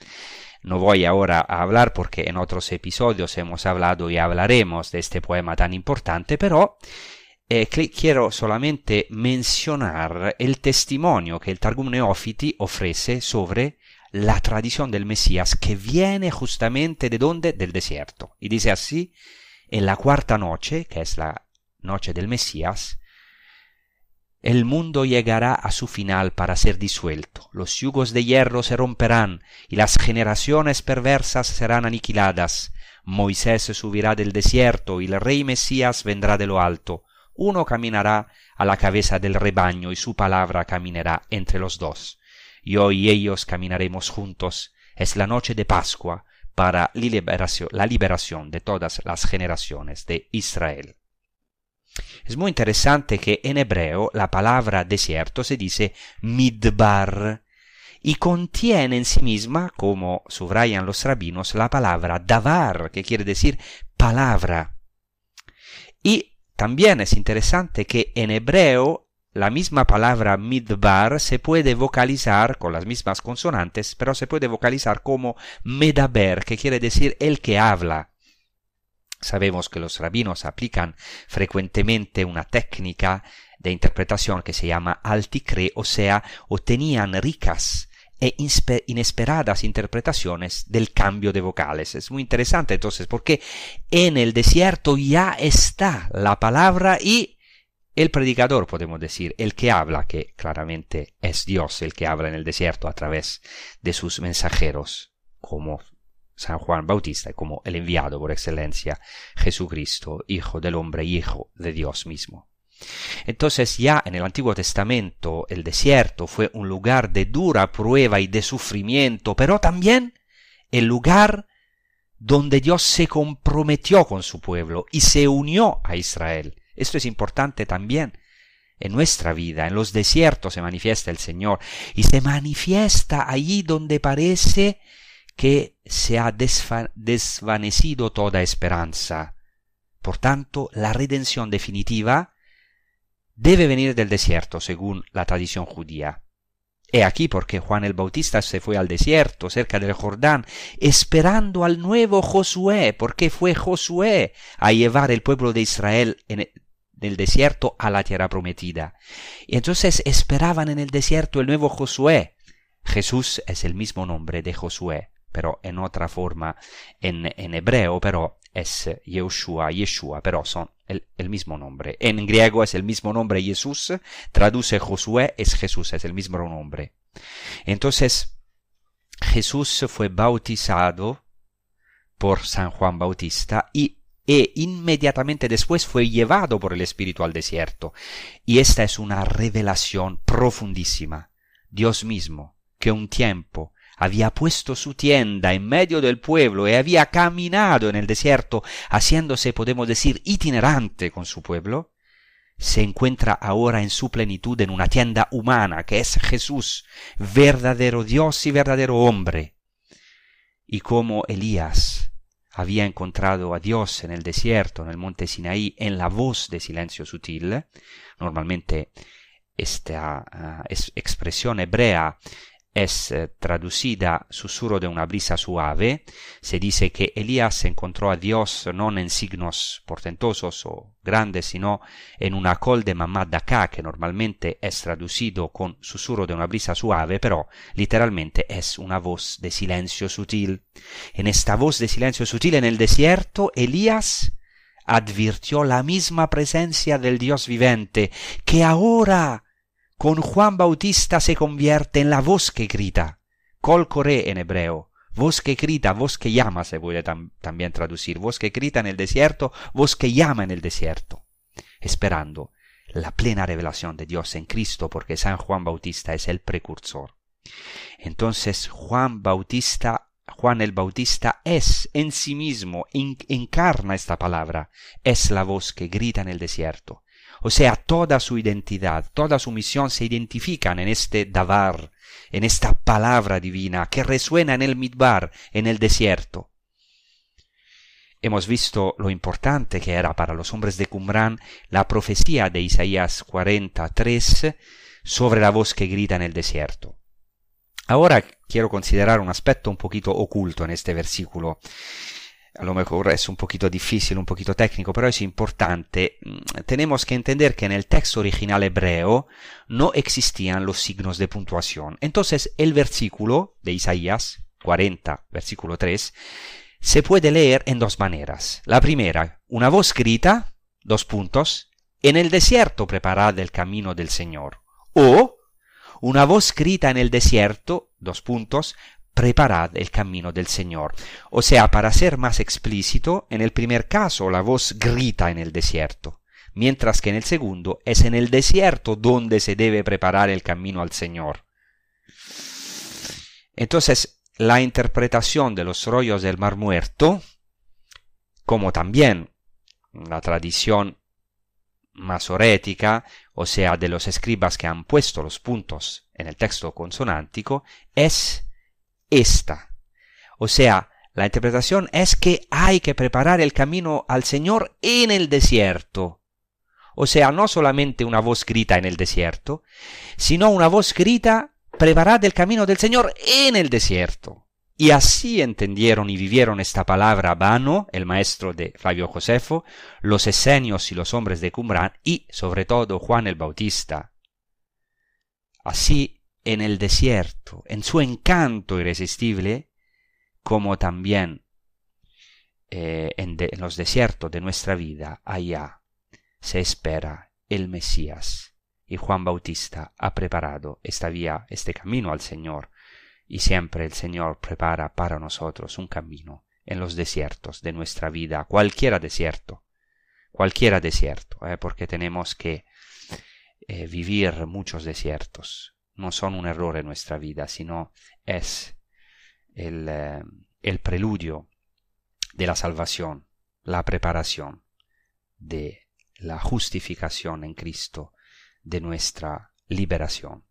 No 0.62 0.78
voy 0.78 1.06
ahora 1.06 1.38
a 1.48 1.62
hablar 1.62 1.94
porque 1.94 2.24
en 2.28 2.36
otros 2.36 2.70
episodios 2.70 3.38
hemos 3.38 3.64
hablado 3.64 4.10
y 4.10 4.18
hablaremos 4.18 4.92
de 4.92 4.98
este 4.98 5.22
poema 5.22 5.56
tan 5.56 5.72
importante, 5.72 6.36
pero 6.36 6.76
eh, 7.48 7.66
quiero 7.66 8.30
solamente 8.30 9.06
mencionar 9.08 10.36
el 10.38 10.60
testimonio 10.60 11.40
que 11.40 11.50
el 11.50 11.60
Targum 11.60 11.88
Neofiti 11.88 12.56
ofrece 12.58 13.22
sobre 13.22 13.78
la 14.12 14.40
tradición 14.40 14.90
del 14.90 15.06
Mesías 15.06 15.54
que 15.56 15.76
viene 15.76 16.30
justamente 16.30 17.10
de 17.10 17.18
donde? 17.18 17.52
Del 17.52 17.72
desierto. 17.72 18.36
Y 18.40 18.48
dice 18.48 18.70
así, 18.70 19.12
en 19.68 19.86
la 19.86 19.96
cuarta 19.96 20.36
noche, 20.36 20.86
que 20.86 21.00
es 21.00 21.16
la 21.16 21.46
noche 21.80 22.12
del 22.12 22.26
Mesías, 22.26 22.98
el 24.42 24.64
mundo 24.64 25.04
llegará 25.04 25.54
a 25.54 25.70
su 25.70 25.86
final 25.86 26.32
para 26.32 26.56
ser 26.56 26.78
disuelto, 26.78 27.50
los 27.52 27.76
yugos 27.76 28.12
de 28.12 28.24
hierro 28.24 28.62
se 28.62 28.74
romperán 28.76 29.44
y 29.68 29.76
las 29.76 29.98
generaciones 29.98 30.80
perversas 30.80 31.46
serán 31.46 31.84
aniquiladas. 31.84 32.72
Moisés 33.04 33.62
subirá 33.62 34.14
del 34.14 34.32
desierto 34.32 35.00
y 35.00 35.06
el 35.06 35.20
rey 35.20 35.44
Mesías 35.44 36.04
vendrá 36.04 36.38
de 36.38 36.46
lo 36.46 36.60
alto. 36.60 37.04
Uno 37.34 37.64
caminará 37.64 38.28
a 38.56 38.64
la 38.64 38.76
cabeza 38.76 39.18
del 39.18 39.34
rebaño 39.34 39.92
y 39.92 39.96
su 39.96 40.14
palabra 40.16 40.64
caminará 40.64 41.22
entre 41.30 41.58
los 41.58 41.78
dos 41.78 42.19
yo 42.62 42.92
y 42.92 43.10
ellos 43.10 43.46
caminaremos 43.46 44.10
juntos. 44.10 44.74
Es 44.96 45.16
la 45.16 45.26
noche 45.26 45.54
de 45.54 45.64
Pascua 45.64 46.24
para 46.54 46.90
la 46.94 47.86
liberación 47.86 48.50
de 48.50 48.60
todas 48.60 49.00
las 49.04 49.24
generaciones 49.24 50.06
de 50.06 50.28
Israel. 50.32 50.96
Es 52.24 52.36
muy 52.36 52.50
interesante 52.50 53.18
que 53.18 53.40
en 53.44 53.56
hebreo 53.56 54.10
la 54.14 54.30
palabra 54.30 54.84
desierto 54.84 55.42
se 55.42 55.56
dice 55.56 55.94
midbar 56.20 57.42
y 58.02 58.14
contiene 58.14 58.96
en 58.96 59.04
sí 59.04 59.22
misma, 59.22 59.70
como 59.76 60.22
subrayan 60.28 60.86
los 60.86 61.04
rabinos, 61.04 61.54
la 61.54 61.68
palabra 61.68 62.18
davar, 62.18 62.90
que 62.90 63.02
quiere 63.02 63.24
decir 63.24 63.58
palabra. 63.96 64.76
Y 66.02 66.38
también 66.56 67.00
es 67.00 67.12
interesante 67.12 67.86
que 67.86 68.12
en 68.14 68.30
hebreo 68.30 69.09
la 69.32 69.50
misma 69.50 69.86
palabra 69.86 70.36
midbar 70.36 71.20
se 71.20 71.38
puede 71.38 71.74
vocalizar 71.74 72.58
con 72.58 72.72
las 72.72 72.86
mismas 72.86 73.22
consonantes, 73.22 73.94
pero 73.94 74.14
se 74.14 74.26
puede 74.26 74.48
vocalizar 74.48 75.02
como 75.02 75.36
medaber, 75.62 76.44
que 76.44 76.56
quiere 76.56 76.80
decir 76.80 77.16
el 77.20 77.40
que 77.40 77.58
habla. 77.58 78.10
Sabemos 79.20 79.68
que 79.68 79.80
los 79.80 79.98
rabinos 79.98 80.44
aplican 80.44 80.96
frecuentemente 81.28 82.24
una 82.24 82.44
técnica 82.44 83.22
de 83.58 83.70
interpretación 83.70 84.42
que 84.42 84.54
se 84.54 84.66
llama 84.66 84.92
alticre, 84.92 85.72
o 85.74 85.84
sea, 85.84 86.24
obtenían 86.48 87.12
ricas 87.20 87.90
e 88.18 88.34
inesperadas 88.86 89.64
interpretaciones 89.64 90.64
del 90.68 90.92
cambio 90.92 91.32
de 91.32 91.40
vocales. 91.40 91.94
Es 91.94 92.10
muy 92.10 92.22
interesante 92.22 92.74
entonces 92.74 93.06
porque 93.06 93.40
en 93.90 94.16
el 94.16 94.32
desierto 94.32 94.96
ya 94.96 95.36
está 95.38 96.10
la 96.12 96.40
palabra 96.40 96.98
y 97.00 97.38
el 97.94 98.10
predicador, 98.10 98.66
podemos 98.66 99.00
decir, 99.00 99.34
el 99.38 99.54
que 99.54 99.70
habla, 99.70 100.06
que 100.06 100.32
claramente 100.36 101.14
es 101.20 101.44
Dios 101.44 101.82
el 101.82 101.92
que 101.92 102.06
habla 102.06 102.28
en 102.28 102.34
el 102.34 102.44
desierto 102.44 102.88
a 102.88 102.92
través 102.92 103.42
de 103.82 103.92
sus 103.92 104.20
mensajeros, 104.20 105.12
como 105.40 105.80
San 106.40 106.58
Juan 106.58 106.86
Bautista 106.86 107.34
como 107.34 107.60
el 107.66 107.76
enviado 107.76 108.18
por 108.18 108.32
excelencia, 108.32 108.98
Jesucristo, 109.36 110.24
Hijo 110.26 110.58
del 110.58 110.74
hombre 110.74 111.04
y 111.04 111.18
Hijo 111.18 111.50
de 111.54 111.72
Dios 111.72 112.06
mismo. 112.06 112.48
Entonces 113.26 113.76
ya 113.76 114.02
en 114.06 114.14
el 114.14 114.24
Antiguo 114.24 114.54
Testamento 114.54 115.44
el 115.50 115.62
desierto 115.62 116.26
fue 116.26 116.50
un 116.54 116.66
lugar 116.66 117.10
de 117.12 117.26
dura 117.26 117.70
prueba 117.72 118.20
y 118.20 118.26
de 118.26 118.40
sufrimiento, 118.40 119.36
pero 119.36 119.58
también 119.58 120.14
el 120.70 120.86
lugar 120.86 121.46
donde 122.18 122.62
Dios 122.62 122.82
se 122.82 123.06
comprometió 123.06 124.06
con 124.06 124.22
su 124.22 124.40
pueblo 124.40 124.86
y 124.90 125.02
se 125.02 125.28
unió 125.28 125.80
a 125.84 125.96
Israel. 125.96 126.59
Esto 126.80 126.98
es 126.98 127.04
importante 127.04 127.66
también. 127.66 128.18
En 128.78 128.92
nuestra 128.92 129.34
vida, 129.34 129.66
en 129.66 129.74
los 129.74 129.92
desiertos 129.92 130.54
se 130.54 130.62
manifiesta 130.62 131.10
el 131.10 131.18
Señor 131.18 131.58
y 131.94 132.04
se 132.04 132.22
manifiesta 132.22 133.28
allí 133.28 133.62
donde 133.62 134.00
parece 134.00 134.80
que 135.36 135.78
se 135.84 136.18
ha 136.18 136.32
desvanecido 136.32 138.10
toda 138.10 138.40
esperanza. 138.40 139.36
Por 140.00 140.16
tanto, 140.16 140.70
la 140.72 140.94
redención 140.94 141.50
definitiva 141.50 142.32
debe 143.34 143.66
venir 143.66 143.94
del 143.94 144.08
desierto, 144.08 144.60
según 144.60 145.04
la 145.12 145.26
tradición 145.26 145.66
judía. 145.66 146.22
He 146.92 147.04
aquí 147.04 147.28
porque 147.28 147.60
Juan 147.60 147.84
el 147.84 147.92
Bautista 147.92 148.42
se 148.42 148.60
fue 148.60 148.76
al 148.76 148.88
desierto, 148.88 149.48
cerca 149.48 149.78
del 149.78 149.92
Jordán, 149.92 150.44
esperando 150.78 151.64
al 151.64 151.78
nuevo 151.78 152.20
Josué, 152.20 152.92
porque 152.92 153.30
fue 153.30 153.54
Josué 153.54 154.32
a 154.58 154.72
llevar 154.72 155.10
el 155.10 155.22
pueblo 155.22 155.52
de 155.52 155.60
Israel 155.60 156.24
en 156.28 156.50
el 157.08 157.16
desierto 157.16 157.76
a 157.78 157.90
la 157.90 158.04
tierra 158.04 158.28
prometida. 158.28 158.94
Y 159.46 159.56
entonces 159.56 160.02
esperaban 160.04 160.68
en 160.68 160.78
el 160.78 160.90
desierto 160.90 161.40
el 161.40 161.46
nuevo 161.46 161.68
Josué. 161.68 162.36
Jesús 162.84 163.42
es 163.46 163.64
el 163.64 163.74
mismo 163.74 164.06
nombre 164.06 164.42
de 164.42 164.54
Josué, 164.54 165.10
pero 165.32 165.60
en 165.62 165.78
otra 165.78 166.08
forma 166.08 166.56
en, 167.00 167.32
en 167.36 167.54
hebreo, 167.54 168.00
pero 168.00 168.38
es 168.52 168.90
Yeshua, 169.04 169.70
Yeshua, 169.70 170.22
pero 170.22 170.44
son 170.44 170.70
el, 171.16 171.28
mismo 171.28 171.56
nombre. 171.56 171.96
En 172.00 172.24
griego 172.26 172.62
es 172.62 172.74
el 172.74 172.82
mismo 172.82 173.12
nombre 173.12 173.42
Jesús, 173.42 173.92
traduce 174.32 174.78
Josué, 174.78 175.34
es 175.38 175.54
Jesús, 175.54 175.92
es 175.92 176.04
el 176.04 176.14
mismo 176.14 176.38
nombre. 176.38 176.94
Entonces, 177.64 178.38
Jesús 179.20 179.84
fue 179.88 180.08
bautizado 180.08 181.24
por 182.18 182.40
San 182.40 182.70
Juan 182.70 182.98
Bautista 182.98 183.70
y 183.72 183.99
e 184.26 184.52
inmediatamente 184.56 185.48
después 185.48 185.86
fue 185.86 186.08
llevado 186.08 186.60
por 186.60 186.72
el 186.72 186.80
Espíritu 186.80 187.24
al 187.24 187.32
desierto. 187.32 187.92
Y 188.44 188.58
esta 188.58 188.82
es 188.82 188.98
una 188.98 189.24
revelación 189.24 190.20
profundísima. 190.24 191.30
Dios 191.70 192.04
mismo, 192.04 192.56
que 192.78 192.92
un 192.92 193.08
tiempo 193.08 193.72
había 193.96 194.30
puesto 194.30 194.74
su 194.74 194.94
tienda 194.94 195.52
en 195.52 195.66
medio 195.66 196.00
del 196.00 196.20
pueblo 196.20 196.66
y 196.66 196.72
había 196.72 197.06
caminado 197.06 197.88
en 197.88 197.96
el 197.96 198.06
desierto, 198.06 198.62
haciéndose, 198.88 199.52
podemos 199.52 199.86
decir, 199.86 200.22
itinerante 200.24 201.10
con 201.10 201.26
su 201.26 201.42
pueblo, 201.42 201.92
se 202.56 202.82
encuentra 202.82 203.32
ahora 203.32 203.82
en 203.82 203.90
su 203.90 204.10
plenitud 204.10 204.60
en 204.60 204.70
una 204.70 204.86
tienda 204.86 205.28
humana, 205.30 205.84
que 205.84 206.00
es 206.00 206.18
Jesús, 206.20 206.86
verdadero 207.18 208.04
Dios 208.04 208.46
y 208.46 208.50
verdadero 208.50 208.96
hombre. 208.98 209.56
Y 210.66 210.80
como 210.80 211.24
Elías 211.28 212.09
había 212.52 212.84
encontrado 212.84 213.54
a 213.54 213.60
Dios 213.60 214.04
en 214.04 214.10
el 214.10 214.22
desierto, 214.22 214.82
en 214.82 214.90
el 214.90 214.96
monte 214.96 215.26
Sinaí, 215.26 215.74
en 215.78 215.98
la 215.98 216.08
voz 216.08 216.48
de 216.48 216.60
silencio 216.60 217.06
sutil, 217.06 217.64
normalmente 218.18 218.90
esta 219.56 220.24
uh, 220.32 220.74
expresión 220.94 221.60
hebrea 221.60 222.18
es 222.72 223.10
eh, 223.10 223.28
traducida 223.38 224.26
susurro 224.30 224.78
de 224.78 224.86
una 224.86 225.06
brisa 225.06 225.36
suave, 225.36 226.04
se 226.40 226.60
dice 226.60 226.92
que 226.92 227.12
Elías 227.16 227.64
encontró 227.64 228.10
a 228.10 228.16
Dios 228.16 228.68
no 228.72 228.96
en 228.96 229.10
signos 229.10 229.82
portentosos 229.86 230.64
o 230.66 230.94
grandes, 231.02 231.46
sino 231.46 231.80
en 232.18 232.34
una 232.34 232.56
col 232.56 232.84
de 232.84 232.94
mamá 232.94 233.24
d'acá, 233.24 233.68
que 233.68 233.82
normalmente 233.82 234.58
es 234.62 234.82
traducido 234.82 235.48
con 235.48 235.78
susurro 235.80 236.26
de 236.26 236.34
una 236.34 236.46
brisa 236.46 236.74
suave, 236.74 237.18
pero 237.18 237.48
literalmente 237.74 238.46
es 238.48 238.78
una 238.78 238.98
voz 238.98 239.38
de 239.40 239.50
silencio 239.50 240.08
sutil. 240.08 240.64
En 241.12 241.26
esta 241.26 241.56
voz 241.56 241.78
de 241.78 241.88
silencio 241.88 242.24
sutil 242.24 242.54
en 242.54 242.64
el 242.64 242.78
desierto, 242.78 243.50
Elías 243.54 244.32
advirtió 244.84 245.64
la 245.64 245.82
misma 245.82 246.30
presencia 246.30 246.98
del 246.98 247.18
Dios 247.18 247.46
vivente, 247.46 248.10
que 248.44 248.64
ahora 248.64 249.44
con 250.00 250.22
Juan 250.22 250.56
Bautista 250.56 251.20
se 251.20 251.36
convierte 251.36 252.00
en 252.00 252.08
la 252.08 252.22
voz 252.22 252.52
que 252.52 252.68
grita, 252.68 253.20
col 253.60 253.86
coré 253.86 254.30
en 254.30 254.38
hebreo, 254.38 254.90
voz 255.14 255.42
que 255.42 255.56
grita, 255.56 255.92
voz 255.92 256.16
que 256.16 256.32
llama 256.32 256.64
se 256.64 256.80
puede 256.80 257.02
también 257.02 257.70
traducir, 257.72 258.18
voz 258.18 258.38
que 258.38 258.48
grita 258.48 258.80
en 258.80 258.86
el 258.86 258.96
desierto, 258.96 259.52
voz 259.74 259.96
que 259.96 260.10
llama 260.10 260.42
en 260.42 260.52
el 260.52 260.62
desierto, 260.62 261.26
esperando 261.80 262.50
la 262.86 263.10
plena 263.10 263.44
revelación 263.44 263.98
de 263.98 264.06
Dios 264.06 264.36
en 264.36 264.46
Cristo, 264.46 264.88
porque 264.88 265.18
San 265.18 265.36
Juan 265.36 265.64
Bautista 265.64 266.14
es 266.14 266.28
el 266.28 266.40
precursor. 266.40 267.16
Entonces 267.98 268.68
Juan 268.68 269.22
Bautista 269.22 270.06
Juan 270.34 270.62
el 270.62 270.72
Bautista 270.72 271.42
es 271.44 271.90
en 271.92 272.10
sí 272.10 272.34
mismo, 272.34 272.86
encarna 272.94 273.94
esta 273.94 274.18
palabra, 274.18 274.70
es 275.04 275.30
la 275.30 275.42
voz 275.42 275.74
que 275.74 275.88
grita 275.88 276.22
en 276.22 276.28
el 276.28 276.38
desierto. 276.38 277.02
O 277.42 277.50
sea, 277.50 277.76
toda 277.76 278.20
su 278.20 278.38
identidad, 278.38 279.10
toda 279.14 279.38
su 279.38 279.50
misión 279.50 279.90
se 279.90 280.04
identifican 280.04 280.78
en 280.78 280.88
este 280.88 281.24
Davar, 281.24 281.90
en 282.30 282.44
esta 282.44 282.72
palabra 282.72 283.40
divina 283.40 283.86
que 283.86 284.04
resuena 284.04 284.54
en 284.54 284.62
el 284.62 284.76
Midbar, 284.76 285.30
en 285.52 285.66
el 285.66 285.78
desierto. 285.78 286.50
Hemos 288.22 288.46
visto 288.46 288.94
lo 288.98 289.08
importante 289.08 289.80
que 289.80 289.92
era 289.92 290.14
para 290.14 290.34
los 290.34 290.52
hombres 290.52 290.76
de 290.76 290.86
Qumran 290.86 291.40
la 291.70 291.88
profecía 291.88 292.50
de 292.50 292.60
Isaías 292.60 293.24
43 293.24 294.54
sobre 295.02 295.40
la 295.40 295.50
voz 295.50 295.72
que 295.72 295.86
grita 295.86 296.16
en 296.16 296.22
el 296.22 296.34
desierto. 296.34 296.98
Ahora 297.86 298.22
quiero 298.46 298.68
considerar 298.68 299.20
un 299.20 299.30
aspecto 299.30 299.70
un 299.70 299.78
poquito 299.78 300.12
oculto 300.12 300.64
en 300.64 300.70
este 300.70 300.92
versículo 300.92 301.58
a 302.60 302.64
lo 302.64 302.74
mejor 302.74 303.10
es 303.10 303.26
un 303.30 303.36
poquito 303.36 303.70
difícil, 303.70 304.18
un 304.18 304.26
poquito 304.26 304.54
técnico, 304.54 304.92
pero 304.92 305.08
es 305.08 305.22
importante. 305.22 306.18
Mm, 306.20 306.60
tenemos 306.66 307.06
que 307.06 307.14
entender 307.14 307.56
que 307.56 307.64
en 307.64 307.72
el 307.72 307.86
texto 307.86 308.20
original 308.20 308.62
hebreo 308.62 309.28
no 309.66 309.92
existían 309.94 310.66
los 310.66 310.78
signos 310.78 311.16
de 311.16 311.26
puntuación. 311.26 311.96
Entonces 312.02 312.52
el 312.58 312.74
versículo 312.74 313.56
de 313.62 313.72
Isaías 313.72 314.44
40, 314.62 315.24
versículo 315.30 315.78
3, 315.78 316.12
se 316.80 317.02
puede 317.02 317.30
leer 317.30 317.62
en 317.64 317.78
dos 317.78 317.98
maneras. 317.98 318.60
La 318.66 318.82
primera, 318.82 319.40
una 319.48 319.70
voz 319.70 319.94
grita, 319.94 320.54
dos 320.82 321.06
puntos, 321.06 321.70
en 322.02 322.18
el 322.18 322.28
desierto 322.28 322.86
preparad 322.86 323.38
el 323.38 323.52
camino 323.52 323.94
del 323.94 324.10
Señor. 324.10 324.58
O 324.92 325.38
una 326.02 326.26
voz 326.26 326.54
grita 326.54 326.90
en 326.90 326.98
el 326.98 327.08
desierto, 327.08 327.90
dos 327.98 328.20
puntos, 328.20 328.76
preparad 329.14 329.76
el 329.76 329.90
camino 329.90 330.32
del 330.32 330.46
Señor. 330.46 330.94
O 331.30 331.42
sea, 331.42 331.70
para 331.70 331.92
ser 331.92 332.16
más 332.16 332.40
explícito, 332.40 333.26
en 333.30 333.40
el 333.40 333.52
primer 333.52 333.88
caso 333.88 334.30
la 334.30 334.40
voz 334.40 334.76
grita 334.78 335.30
en 335.30 335.38
el 335.38 335.52
desierto, 335.52 336.22
mientras 336.54 337.00
que 337.00 337.10
en 337.10 337.16
el 337.16 337.24
segundo 337.24 337.80
es 337.84 338.02
en 338.02 338.14
el 338.14 338.30
desierto 338.30 338.96
donde 338.96 339.40
se 339.40 339.56
debe 339.56 339.84
preparar 339.84 340.30
el 340.30 340.42
camino 340.42 340.82
al 340.82 340.92
Señor. 340.92 341.44
Entonces, 343.56 344.22
la 344.36 344.62
interpretación 344.62 345.54
de 345.54 345.64
los 345.64 345.86
rollos 345.86 346.22
del 346.22 346.38
Mar 346.38 346.56
Muerto, 346.56 347.22
como 348.46 348.72
también 348.72 349.30
la 349.92 350.20
tradición 350.20 350.96
masorética, 351.92 353.04
o 353.34 353.44
sea, 353.44 353.76
de 353.76 353.88
los 353.88 354.08
escribas 354.08 354.56
que 354.56 354.66
han 354.66 354.84
puesto 354.84 355.22
los 355.22 355.38
puntos 355.38 356.08
en 356.14 356.26
el 356.26 356.36
texto 356.36 356.72
consonántico, 356.72 357.64
es 357.94 358.49
esta. 359.10 359.70
O 360.38 360.48
sea, 360.48 360.88
la 361.12 361.26
interpretación 361.26 361.88
es 361.92 362.16
que 362.16 362.46
hay 362.50 362.80
que 362.80 362.94
preparar 362.94 363.40
el 363.40 363.52
camino 363.52 364.06
al 364.08 364.24
Señor 364.24 364.76
en 364.80 365.10
el 365.10 365.28
desierto. 365.28 366.22
O 366.94 367.06
sea, 367.06 367.32
no 367.32 367.48
solamente 367.48 368.04
una 368.04 368.20
voz 368.20 368.44
grita 368.44 368.76
en 368.76 368.84
el 368.84 368.96
desierto, 368.96 369.62
sino 370.16 370.50
una 370.50 370.68
voz 370.68 370.94
grita, 370.94 371.54
preparad 371.78 372.24
el 372.24 372.34
camino 372.34 372.66
del 372.66 372.78
Señor 372.78 373.14
en 373.26 373.56
el 373.56 373.68
desierto. 373.68 374.46
Y 374.76 374.92
así 374.92 375.42
entendieron 375.42 376.08
y 376.08 376.16
vivieron 376.16 376.58
esta 376.58 376.86
palabra 376.86 377.34
Vano, 377.34 377.86
el 377.92 378.06
maestro 378.06 378.54
de 378.54 378.72
Flavio 378.78 379.08
Josefo, 379.08 379.64
los 380.00 380.26
esenios 380.26 380.90
y 380.90 380.94
los 380.94 381.12
hombres 381.12 381.42
de 381.42 381.52
Qumran 381.52 381.92
y, 382.02 382.26
sobre 382.30 382.64
todo, 382.64 382.98
Juan 382.98 383.26
el 383.26 383.34
Bautista. 383.34 384.12
Así 385.62 386.19
en 386.44 386.60
el 386.60 386.78
desierto, 386.78 387.62
en 387.66 387.82
su 387.82 388.00
encanto 388.00 388.80
irresistible, 388.80 389.70
como 390.42 390.78
también 390.78 391.44
eh, 392.70 393.10
en, 393.16 393.36
los 393.58 393.76
desiertos 393.76 394.30
de 394.30 394.40
nuestra 394.40 394.74
vida, 394.74 395.20
allá 395.24 395.82
se 396.40 396.60
espera 396.60 397.32
el 397.48 397.68
Mesías. 397.68 398.54
Y 398.86 398.96
Juan 398.96 399.24
Bautista 399.24 399.92
ha 399.98 400.14
preparado 400.14 400.80
esta 400.82 401.08
vía, 401.10 401.46
este 401.48 401.74
camino 401.74 402.12
al 402.12 402.20
Señor, 402.20 402.70
y 403.26 403.40
siempre 403.40 403.84
el 403.84 403.92
Señor 403.92 404.40
prepara 404.40 404.94
para 404.94 405.18
nosotros 405.18 405.78
un 405.78 405.86
camino 405.86 406.44
en 406.64 406.80
los 406.80 406.96
desiertos 406.96 407.62
de 407.62 407.72
nuestra 407.72 408.10
vida, 408.10 408.44
cualquiera 408.44 408.98
desierto, 408.98 409.64
cualquiera 410.32 410.80
desierto, 410.80 411.44
¿eh? 411.46 411.58
porque 411.58 411.86
tenemos 411.86 412.34
que 412.34 412.64
eh, 413.66 413.86
vivir 413.86 414.46
muchos 414.46 414.84
desiertos. 414.84 415.76
No 416.00 416.12
son 416.12 416.34
un 416.34 416.46
error 416.46 416.78
en 416.78 416.86
nuestra 416.86 417.18
vida, 417.18 417.46
sino 417.46 417.92
es 418.24 418.74
el, 419.54 419.86
eh, 419.86 420.22
el 420.62 420.78
preludio 420.78 421.50
de 422.32 422.46
la 422.46 422.56
salvación, 422.56 423.26
la 423.62 423.84
preparación 423.84 424.62
de 425.36 425.88
la 426.16 426.38
justificación 426.38 427.44
en 427.44 427.52
Cristo, 427.52 428.14
de 428.62 428.80
nuestra 428.80 429.52
liberación. 429.68 430.46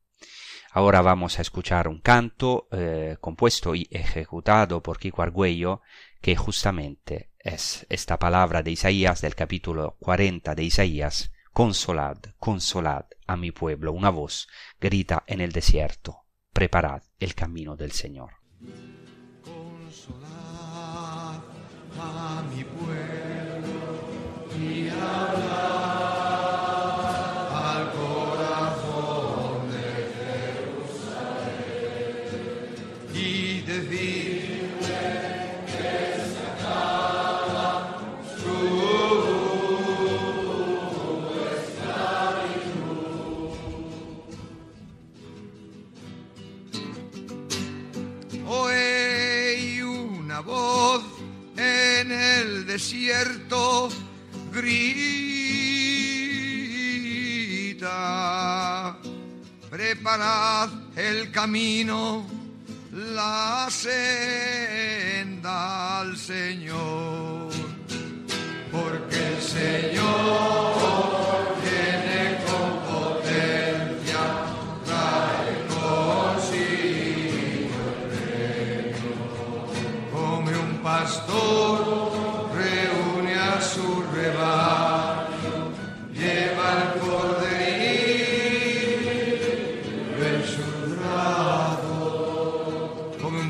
Ahora 0.72 1.02
vamos 1.02 1.40
a 1.40 1.42
escuchar 1.42 1.88
un 1.88 2.00
canto 2.00 2.68
eh, 2.72 3.18
compuesto 3.20 3.74
y 3.74 3.88
ejecutado 3.90 4.84
por 4.84 5.00
Kiko 5.00 5.24
Argüello, 5.24 5.82
que 6.22 6.36
justamente 6.36 7.32
es 7.40 7.88
esta 7.90 8.20
palabra 8.20 8.62
de 8.62 8.70
Isaías 8.70 9.22
del 9.22 9.34
capítulo 9.34 9.98
40 10.00 10.54
de 10.54 10.64
Isaías, 10.64 11.32
Consolad, 11.60 12.20
consolad 12.38 13.08
a 13.28 13.36
mi 13.36 13.52
pueblo, 13.52 13.92
una 13.92 14.12
voz 14.12 14.48
grita 14.80 15.26
en 15.28 15.42
el 15.42 15.52
desierto, 15.52 16.24
preparad 16.54 17.04
el 17.20 17.36
camino 17.36 17.76
del 17.76 17.92
Señor. 17.92 18.30
Consolad 19.44 20.24
a 22.00 22.44
mi 22.56 22.64
pueblo 22.64 23.10
desierto 52.80 53.90
grita, 54.54 54.78
preparad 59.70 60.70
el 60.96 61.30
camino, 61.30 62.26
la 62.94 63.68
senda 63.70 64.00
al 66.00 66.16
Señor, 66.16 67.50
porque 68.72 69.28
el 69.28 69.42
Señor 69.42 70.78
viene 71.62 72.38
con 72.48 72.80
potencia, 72.94 74.24
trae 74.86 75.68
consigo 75.68 76.96
come 80.14 80.58
un 80.58 80.78
pastor 80.82 82.09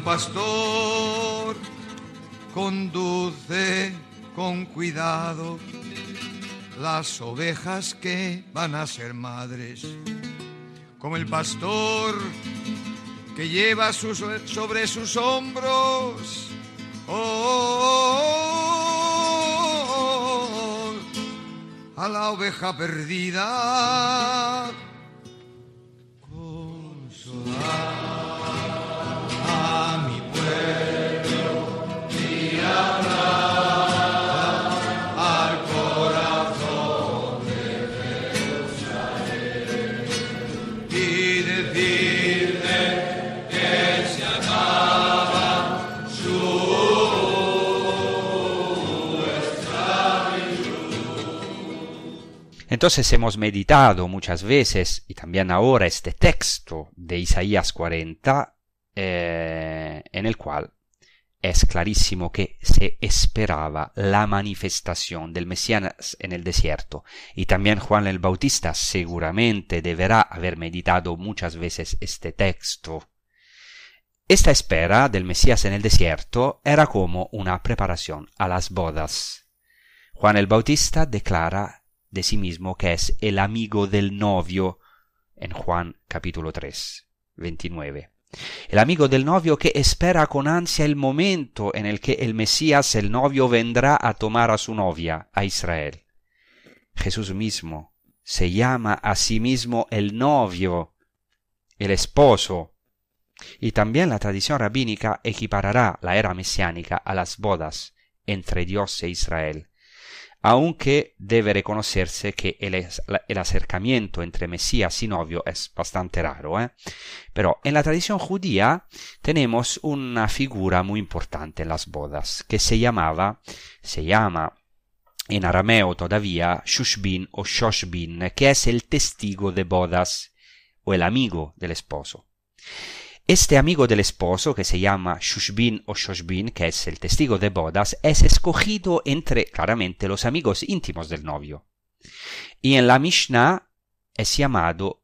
pastor 0.10 1.56
conduce 2.52 3.94
con 4.36 4.66
cuidado 4.66 5.60
las 6.80 7.22
ovejas 7.22 7.94
que 7.94 8.44
van 8.52 8.74
a 8.74 8.88
ser 8.88 9.14
madres, 9.14 9.86
como 10.98 11.16
el 11.16 11.28
pastor 11.28 12.16
que 13.36 13.50
lleva 13.50 13.94
sus- 13.94 14.24
sobre 14.46 14.88
sus 14.88 15.16
hombros 15.16 16.48
oh, 17.08 18.24
a 21.98 22.10
la 22.10 22.32
oveja 22.32 22.76
perdida. 22.76 23.46
Entonces 52.80 53.12
hemos 53.12 53.38
meditado 53.38 54.08
muchas 54.08 54.42
veces 54.42 55.04
y 55.06 55.14
también 55.14 55.52
ahora 55.52 55.86
este 55.86 56.14
texto 56.14 56.88
de 56.96 57.18
Isaías 57.18 57.74
40 57.74 58.56
eh, 58.96 60.02
en 60.10 60.26
el 60.26 60.38
cual 60.38 60.72
es 61.42 61.66
clarísimo 61.66 62.32
que 62.32 62.58
se 62.62 62.98
esperaba 63.02 63.92
la 63.96 64.26
manifestación 64.28 65.34
del 65.34 65.46
Mesías 65.46 66.16
en 66.22 66.32
el 66.32 66.46
desierto 66.46 67.04
y 67.36 67.48
también 67.48 67.80
Juan 67.80 68.08
el 68.08 68.20
Bautista 68.20 68.74
seguramente 68.74 69.82
deberá 69.82 70.22
haber 70.22 70.56
meditado 70.56 71.18
muchas 71.18 71.58
veces 71.58 71.98
este 72.00 72.32
texto. 72.32 73.10
Esta 74.26 74.52
espera 74.52 75.10
del 75.10 75.26
Mesías 75.26 75.66
en 75.66 75.74
el 75.74 75.82
desierto 75.82 76.62
era 76.64 76.88
como 76.88 77.28
una 77.34 77.62
preparación 77.62 78.30
a 78.38 78.48
las 78.48 78.70
bodas. 78.70 79.48
Juan 80.14 80.38
el 80.38 80.48
Bautista 80.48 81.06
declara 81.06 81.79
de 82.12 82.24
sí 82.24 82.38
mismo 82.38 82.76
que 82.76 82.94
es 82.94 83.16
el 83.22 83.40
amigo 83.40 83.88
del 83.88 84.18
novio 84.18 84.80
en 85.36 85.52
Juan 85.52 85.98
capítulo 86.08 86.52
3, 86.52 87.08
29. 87.36 88.12
El 88.68 88.80
amigo 88.80 89.08
del 89.08 89.26
novio 89.26 89.58
que 89.58 89.72
espera 89.76 90.28
con 90.28 90.48
ansia 90.48 90.86
el 90.86 90.96
momento 90.96 91.74
en 91.74 91.86
el 91.86 92.00
que 92.00 92.14
el 92.14 92.34
Mesías, 92.34 92.96
el 92.96 93.10
novio, 93.12 93.50
vendrá 93.50 93.98
a 94.00 94.14
tomar 94.14 94.52
a 94.52 94.58
su 94.58 94.76
novia, 94.76 95.30
a 95.34 95.46
Israel. 95.46 96.04
Jesús 96.96 97.34
mismo 97.34 97.96
se 98.24 98.52
llama 98.52 98.94
a 98.94 99.16
sí 99.16 99.40
mismo 99.40 99.88
el 99.90 100.18
novio, 100.18 100.94
el 101.80 101.92
esposo. 101.92 102.76
Y 103.60 103.72
también 103.72 104.10
la 104.10 104.20
tradición 104.20 104.60
rabínica 104.60 105.22
equiparará 105.24 105.98
la 106.02 106.18
era 106.18 106.34
mesiánica 106.34 106.98
a 106.98 107.16
las 107.16 107.38
bodas 107.38 107.96
entre 108.28 108.66
Dios 108.66 109.02
e 109.02 109.10
Israel 109.10 109.69
aunque 110.42 111.16
debe 111.18 111.54
reconocerse 111.54 112.34
que 112.34 112.58
el, 112.60 113.38
acercamiento 113.38 114.24
entre 114.24 114.48
Mesías 114.48 115.04
y 115.04 115.08
novio 115.08 115.44
es 115.46 115.72
bastante 115.76 116.22
raro. 116.22 116.60
¿eh? 116.62 116.72
Pero 117.34 117.60
en 117.64 117.74
la 117.74 117.84
tradición 117.84 118.20
judía 118.20 118.86
tenemos 119.22 119.80
una 119.84 120.28
figura 120.30 120.84
muy 120.84 121.00
importante 121.00 121.64
en 121.64 121.70
las 121.70 121.88
bodas, 121.88 122.46
que 122.48 122.60
se 122.60 122.80
llamaba, 122.80 123.42
se 123.82 124.06
llama 124.06 124.54
en 125.28 125.46
arameo 125.46 125.96
todavía 125.96 126.64
Shushbin 126.66 127.28
o 127.32 127.44
Shoshbin, 127.44 128.32
que 128.36 128.50
es 128.50 128.66
el 128.66 128.86
testigo 128.86 129.52
de 129.52 129.64
bodas 129.64 130.34
o 130.84 130.94
el 130.94 131.04
amigo 131.04 131.54
del 131.58 131.72
esposo. 131.72 132.26
Este 133.30 133.60
amigo 133.60 133.86
del 133.86 134.00
esposo, 134.00 134.56
que 134.56 134.64
se 134.64 134.80
llama 134.80 135.20
Shushbin 135.22 135.84
o 135.86 135.94
Shoshbin, 135.94 136.50
que 136.50 136.66
es 136.66 136.88
el 136.88 137.00
testigo 137.00 137.38
de 137.38 137.52
bodas, 137.52 137.96
es 138.02 138.24
escogido 138.24 139.04
entre 139.06 139.46
claramente 139.46 140.08
los 140.08 140.26
amigos 140.26 140.68
íntimos 140.68 141.10
del 141.10 141.24
novio. 141.24 141.68
Y 142.60 142.74
en 142.74 142.88
la 142.88 142.98
Mishnah 142.98 143.70
es 144.16 144.36
llamado 144.36 145.04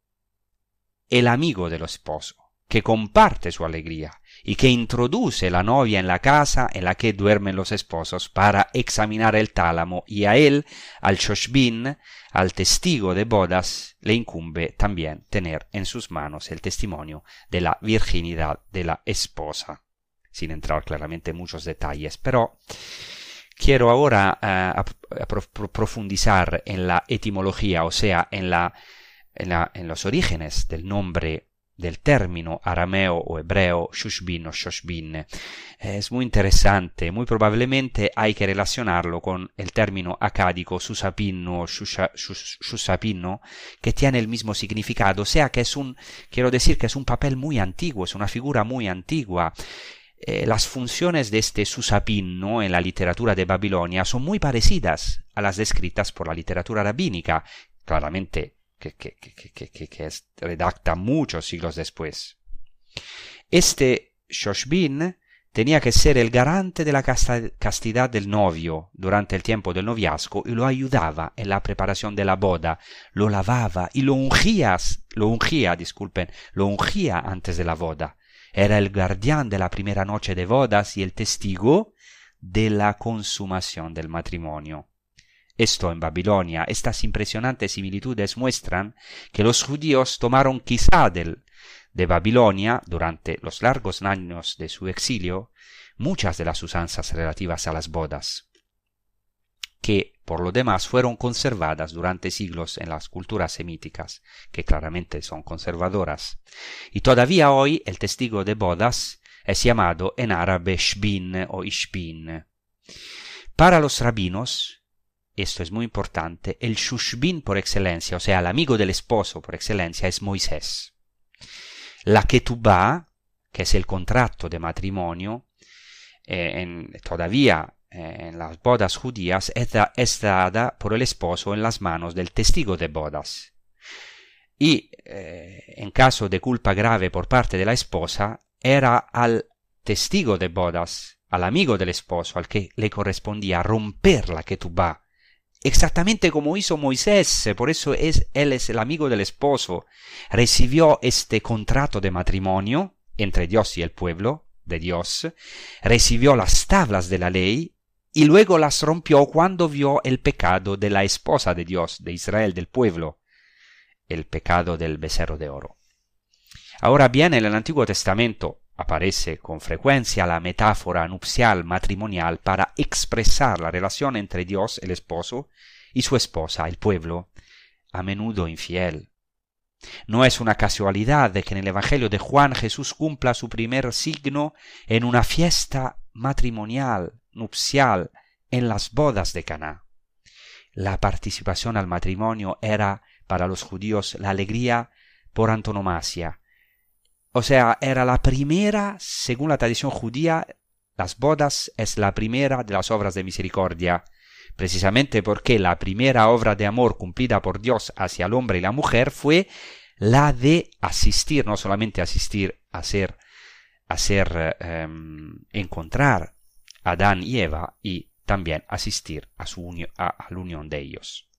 el 1.07 1.27
amigo 1.27 1.69
del 1.69 1.83
esposo, 1.83 2.35
que 2.67 2.81
comparte 2.81 3.51
su 3.51 3.63
alegría 3.63 4.19
y 4.47 4.55
que 4.55 4.69
introduce 4.69 5.49
la 5.49 5.63
novia 5.63 5.99
en 5.99 6.05
la 6.05 6.19
casa 6.19 6.69
en 6.71 6.85
la 6.85 6.93
que 6.93 7.13
duermen 7.13 7.55
los 7.55 7.71
esposos 7.71 8.29
para 8.29 8.69
examinar 8.73 9.35
el 9.35 9.51
tálamo. 9.51 10.03
Y 10.05 10.25
a 10.25 10.37
él, 10.37 10.67
al 11.01 11.17
Shoshbin, 11.17 11.97
al 12.31 12.53
testigo 12.53 13.15
de 13.15 13.23
bodas, 13.23 13.97
le 14.01 14.13
incumbe 14.13 14.75
también 14.77 15.25
tener 15.31 15.67
en 15.71 15.87
sus 15.87 16.11
manos 16.11 16.51
el 16.51 16.61
testimonio 16.61 17.23
de 17.49 17.61
la 17.61 17.79
virginidad 17.81 18.59
de 18.71 18.83
la 18.83 19.01
esposa, 19.03 19.81
sin 20.29 20.51
entrar 20.51 20.83
claramente 20.83 21.31
en 21.31 21.37
muchos 21.37 21.65
detalles, 21.65 22.19
pero 22.19 22.59
quiero 23.57 23.89
ahora 23.89 24.37
uh, 24.77 25.67
profundizar 25.71 26.61
en 26.67 26.85
la 26.85 27.03
etimología, 27.07 27.83
o 27.83 27.89
sea, 27.89 28.27
en, 28.29 28.51
la, 28.51 28.75
en, 29.33 29.49
la, 29.49 29.71
en 29.73 29.87
los 29.87 30.05
orígenes 30.05 30.67
del 30.67 30.85
nombre 30.85 31.49
del 31.77 31.99
término 31.99 32.61
arameo 32.63 33.17
o 33.17 33.39
hebreo 33.39 33.89
shushbin 33.91 34.47
o 34.47 34.51
shoshbin. 34.51 35.25
Es 35.79 36.11
muy 36.11 36.23
interesante, 36.23 37.11
muy 37.11 37.25
probablemente 37.25 38.11
hay 38.15 38.33
que 38.33 38.45
relacionarlo 38.45 39.21
con 39.21 39.51
el 39.57 39.71
término 39.71 40.17
acádico 40.19 40.79
susapino 40.79 41.61
o 41.61 41.65
shusapino, 41.67 43.41
que 43.81 43.93
tiene 43.93 44.19
el 44.19 44.27
mismo 44.27 44.53
significado, 44.53 45.23
o 45.23 45.25
sea 45.25 45.49
que 45.49 45.61
es 45.61 45.75
un, 45.75 45.97
quiero 46.29 46.49
decir 46.49 46.77
que 46.77 46.85
es 46.85 46.95
un 46.95 47.05
papel 47.05 47.35
muy 47.35 47.59
antiguo, 47.59 48.05
es 48.05 48.15
una 48.15 48.27
figura 48.27 48.63
muy 48.63 48.87
antigua. 48.87 49.53
Eh, 50.17 50.45
las 50.47 50.65
funciones 50.65 51.29
de 51.29 51.39
este 51.39 51.65
susapino 51.65 52.63
en 52.63 52.71
la 52.71 52.79
literatura 52.79 53.35
de 53.35 53.45
Babilonia 53.45 54.05
son 54.05 54.23
muy 54.23 54.39
parecidas 54.39 55.25
a 55.35 55.41
las 55.41 55.57
descritas 55.57 56.13
por 56.13 56.27
la 56.27 56.33
literatura 56.33 56.83
rabínica, 56.83 57.43
claramente 57.83 58.54
que, 58.93 59.15
que, 59.15 59.51
que, 59.51 59.87
que 59.87 60.09
redacta 60.37 60.95
muchos 60.95 61.45
siglos 61.45 61.75
después. 61.75 62.37
Este 63.49 64.15
Shoshbin 64.29 65.17
tenía 65.51 65.79
que 65.79 65.93
ser 65.93 66.17
el 66.17 66.31
garante 66.31 66.83
de 66.83 66.91
la 66.91 67.01
castidad 67.01 68.09
del 68.09 68.29
novio 68.29 68.89
durante 68.93 69.37
el 69.37 69.43
tiempo 69.43 69.73
del 69.73 69.85
noviazgo 69.85 70.43
y 70.45 70.51
lo 70.51 70.65
ayudaba 70.65 71.31
en 71.37 71.47
la 71.47 71.63
preparación 71.63 72.13
de 72.13 72.25
la 72.25 72.35
boda, 72.35 72.77
lo 73.13 73.29
lavaba 73.29 73.89
y 73.93 74.01
lo 74.01 74.15
ungía, 74.15 74.75
lo 75.15 75.27
ungía, 75.27 75.77
disculpen, 75.77 76.29
lo 76.51 76.65
ungía 76.65 77.19
antes 77.19 77.55
de 77.55 77.63
la 77.63 77.75
boda. 77.75 78.17
Era 78.51 78.77
el 78.77 78.91
guardián 78.91 79.47
de 79.49 79.59
la 79.59 79.69
primera 79.69 80.03
noche 80.03 80.35
de 80.35 80.45
bodas 80.45 80.97
y 80.97 81.03
el 81.03 81.13
testigo 81.13 81.93
de 82.41 82.69
la 82.69 82.95
consumación 82.95 83.93
del 83.93 84.09
matrimonio. 84.09 84.89
Esto 85.57 85.91
en 85.91 85.99
Babilonia, 85.99 86.65
estas 86.67 87.03
impresionantes 87.03 87.71
similitudes 87.73 88.35
muestran 88.35 88.95
que 89.31 89.43
los 89.43 89.63
judíos 89.63 90.19
tomaron 90.19 90.59
quizá 90.59 91.09
del, 91.09 91.43
de 91.93 92.05
Babilonia, 92.05 92.81
durante 92.87 93.39
los 93.41 93.61
largos 93.61 94.01
años 94.01 94.57
de 94.57 94.67
su 94.67 94.89
exilio, 94.89 95.51
muchas 95.97 96.37
de 96.37 96.43
las 96.43 96.61
usanzas 96.61 97.13
relativas 97.13 97.67
a 97.67 97.73
las 97.73 97.87
bodas, 97.87 98.49
que 99.79 100.19
por 100.25 100.41
lo 100.41 100.51
demás 100.51 100.89
fueron 100.89 101.15
conservadas 101.15 101.93
durante 101.93 102.31
siglos 102.31 102.77
en 102.77 102.89
las 102.89 103.07
culturas 103.07 103.53
semíticas, 103.53 104.23
que 104.51 104.65
claramente 104.65 105.21
son 105.21 105.41
conservadoras. 105.41 106.41
Y 106.91 106.99
todavía 106.99 107.51
hoy 107.51 107.81
el 107.85 107.97
testigo 107.97 108.43
de 108.43 108.55
bodas 108.55 109.21
es 109.45 109.63
llamado 109.63 110.15
en 110.17 110.33
árabe 110.33 110.75
shbin 110.75 111.45
o 111.47 111.63
ishbin. 111.63 112.45
Para 113.55 113.79
los 113.79 114.01
rabinos, 114.01 114.84
esto 115.43 115.63
es 115.63 115.71
muy 115.71 115.85
importante, 115.85 116.57
el 116.61 116.75
shushbin 116.75 117.41
por 117.41 117.57
excelencia, 117.57 118.17
o 118.17 118.19
sea, 118.19 118.39
el 118.39 118.47
amigo 118.47 118.77
del 118.77 118.89
esposo 118.89 119.41
por 119.41 119.55
excelencia, 119.55 120.07
es 120.07 120.21
Moisés. 120.21 120.93
La 122.03 122.23
ketubá, 122.23 123.07
que 123.51 123.63
es 123.63 123.75
el 123.75 123.85
contrato 123.85 124.47
de 124.47 124.59
matrimonio, 124.59 125.47
eh, 126.25 126.61
en, 126.61 126.91
todavía 127.03 127.75
eh, 127.89 128.27
en 128.29 128.39
las 128.39 128.61
bodas 128.61 128.95
judías 128.95 129.51
es, 129.55 129.69
es, 129.95 130.21
dada 130.21 130.77
por 130.77 130.93
el 130.93 131.01
esposo 131.01 131.53
en 131.53 131.61
las 131.61 131.81
manos 131.81 132.15
del 132.15 132.31
testigo 132.31 132.77
de 132.77 132.87
bodas. 132.87 133.53
Y 134.57 134.89
eh, 135.03 135.63
en 135.75 135.91
caso 135.91 136.29
de 136.29 136.39
culpa 136.39 136.73
grave 136.73 137.11
por 137.11 137.27
parte 137.27 137.57
de 137.57 137.65
la 137.65 137.73
esposa, 137.73 138.39
era 138.61 138.97
al 138.97 139.45
testigo 139.83 140.37
de 140.37 140.47
bodas, 140.47 141.19
al 141.29 141.43
amigo 141.43 141.77
del 141.77 141.89
esposo, 141.89 142.39
al 142.39 142.47
que 142.47 142.69
le 142.75 142.89
correspondía 142.89 143.61
romper 143.61 144.29
la 144.29 144.43
ketubá 144.43 145.04
exactamente 145.67 146.31
como 146.31 146.57
hizo 146.57 146.77
Moisés, 146.77 147.49
por 147.57 147.69
eso 147.69 147.93
es, 147.93 148.27
él 148.33 148.53
es 148.53 148.69
el 148.69 148.79
amigo 148.79 149.09
del 149.09 149.21
esposo, 149.21 149.85
recibió 150.29 150.99
este 151.01 151.41
contrato 151.41 151.99
de 151.99 152.11
matrimonio 152.11 152.95
entre 153.17 153.47
Dios 153.47 153.77
y 153.77 153.81
el 153.81 153.91
pueblo 153.91 154.45
de 154.63 154.79
Dios, 154.79 155.27
recibió 155.81 156.35
las 156.35 156.67
tablas 156.67 157.09
de 157.09 157.17
la 157.17 157.29
ley 157.29 157.75
y 158.13 158.25
luego 158.25 158.57
las 158.57 158.81
rompió 158.83 159.25
cuando 159.25 159.67
vio 159.67 160.01
el 160.03 160.19
pecado 160.19 160.77
de 160.77 160.89
la 160.89 161.03
esposa 161.03 161.53
de 161.53 161.65
Dios, 161.65 162.03
de 162.03 162.13
Israel, 162.13 162.53
del 162.53 162.67
pueblo, 162.67 163.19
el 164.07 164.25
pecado 164.25 164.77
del 164.77 164.97
becerro 164.97 165.37
de 165.37 165.49
oro. 165.49 165.77
Ahora 166.79 167.07
bien, 167.07 167.33
en 167.33 167.43
el 167.43 167.55
Antiguo 167.55 167.85
Testamento 167.85 168.61
Aparece 168.77 169.37
con 169.37 169.61
frecuencia 169.61 170.27
la 170.27 170.39
metáfora 170.39 171.07
nupcial 171.07 171.63
matrimonial 171.63 172.39
para 172.39 172.73
expresar 172.75 173.59
la 173.59 173.71
relación 173.71 174.17
entre 174.17 174.43
Dios, 174.43 174.79
el 174.83 174.91
esposo, 174.91 175.49
y 175.93 176.01
su 176.01 176.15
esposa, 176.15 176.67
el 176.67 176.77
pueblo, 176.77 177.29
a 177.93 178.03
menudo 178.03 178.47
infiel. 178.47 179.11
No 180.07 180.25
es 180.25 180.41
una 180.41 180.55
casualidad 180.55 181.31
de 181.31 181.43
que 181.43 181.53
en 181.53 181.59
el 181.59 181.67
Evangelio 181.67 182.09
de 182.09 182.17
Juan 182.17 182.53
Jesús 182.53 182.93
cumpla 182.93 183.33
su 183.33 183.49
primer 183.49 183.93
signo 183.93 184.53
en 184.87 185.03
una 185.03 185.23
fiesta 185.23 185.97
matrimonial, 186.13 187.13
nupcial, 187.31 188.11
en 188.51 188.67
las 188.67 188.91
bodas 188.91 189.33
de 189.33 189.43
Caná. 189.43 189.85
La 190.73 190.99
participación 190.99 191.77
al 191.77 191.87
matrimonio 191.87 192.57
era 192.61 193.03
para 193.27 193.47
los 193.47 193.63
judíos 193.63 194.17
la 194.19 194.31
alegría 194.31 194.91
por 195.33 195.49
antonomasia, 195.49 196.41
o 197.37 197.41
sea, 197.41 197.77
era 197.81 198.05
la 198.05 198.21
primera, 198.21 198.95
según 198.97 199.49
la 199.49 199.57
tradición 199.57 199.91
judía, 199.91 200.47
las 200.95 201.17
bodas 201.17 201.69
es 201.75 201.97
la 201.97 202.15
primera 202.15 202.63
de 202.63 202.73
las 202.73 202.91
obras 202.91 203.13
de 203.13 203.25
misericordia, 203.25 204.05
precisamente 204.55 205.21
porque 205.21 205.59
la 205.59 205.77
primera 205.77 206.29
obra 206.29 206.55
de 206.55 206.65
amor 206.65 206.97
cumplida 206.97 207.41
por 207.41 207.59
Dios 207.59 207.91
hacia 207.97 208.27
el 208.27 208.33
hombre 208.33 208.59
y 208.59 208.61
la 208.61 208.71
mujer 208.71 209.11
fue 209.11 209.49
la 209.97 210.31
de 210.31 210.71
asistir, 210.79 211.45
no 211.45 211.57
solamente 211.57 212.01
asistir 212.01 212.61
a 212.71 212.83
ser, 212.83 213.17
a 213.89 213.97
ser, 213.97 214.55
em, 214.61 215.39
encontrar 215.51 216.37
a 216.85 216.91
Adán 216.91 217.21
y 217.21 217.41
Eva 217.41 217.75
y 217.81 218.11
también 218.25 218.63
asistir 218.69 219.27
a, 219.35 219.45
su 219.45 219.69
a 219.97 220.27
la 220.29 220.37
unión 220.37 220.69
de 220.69 220.79
ellos. 220.79 221.29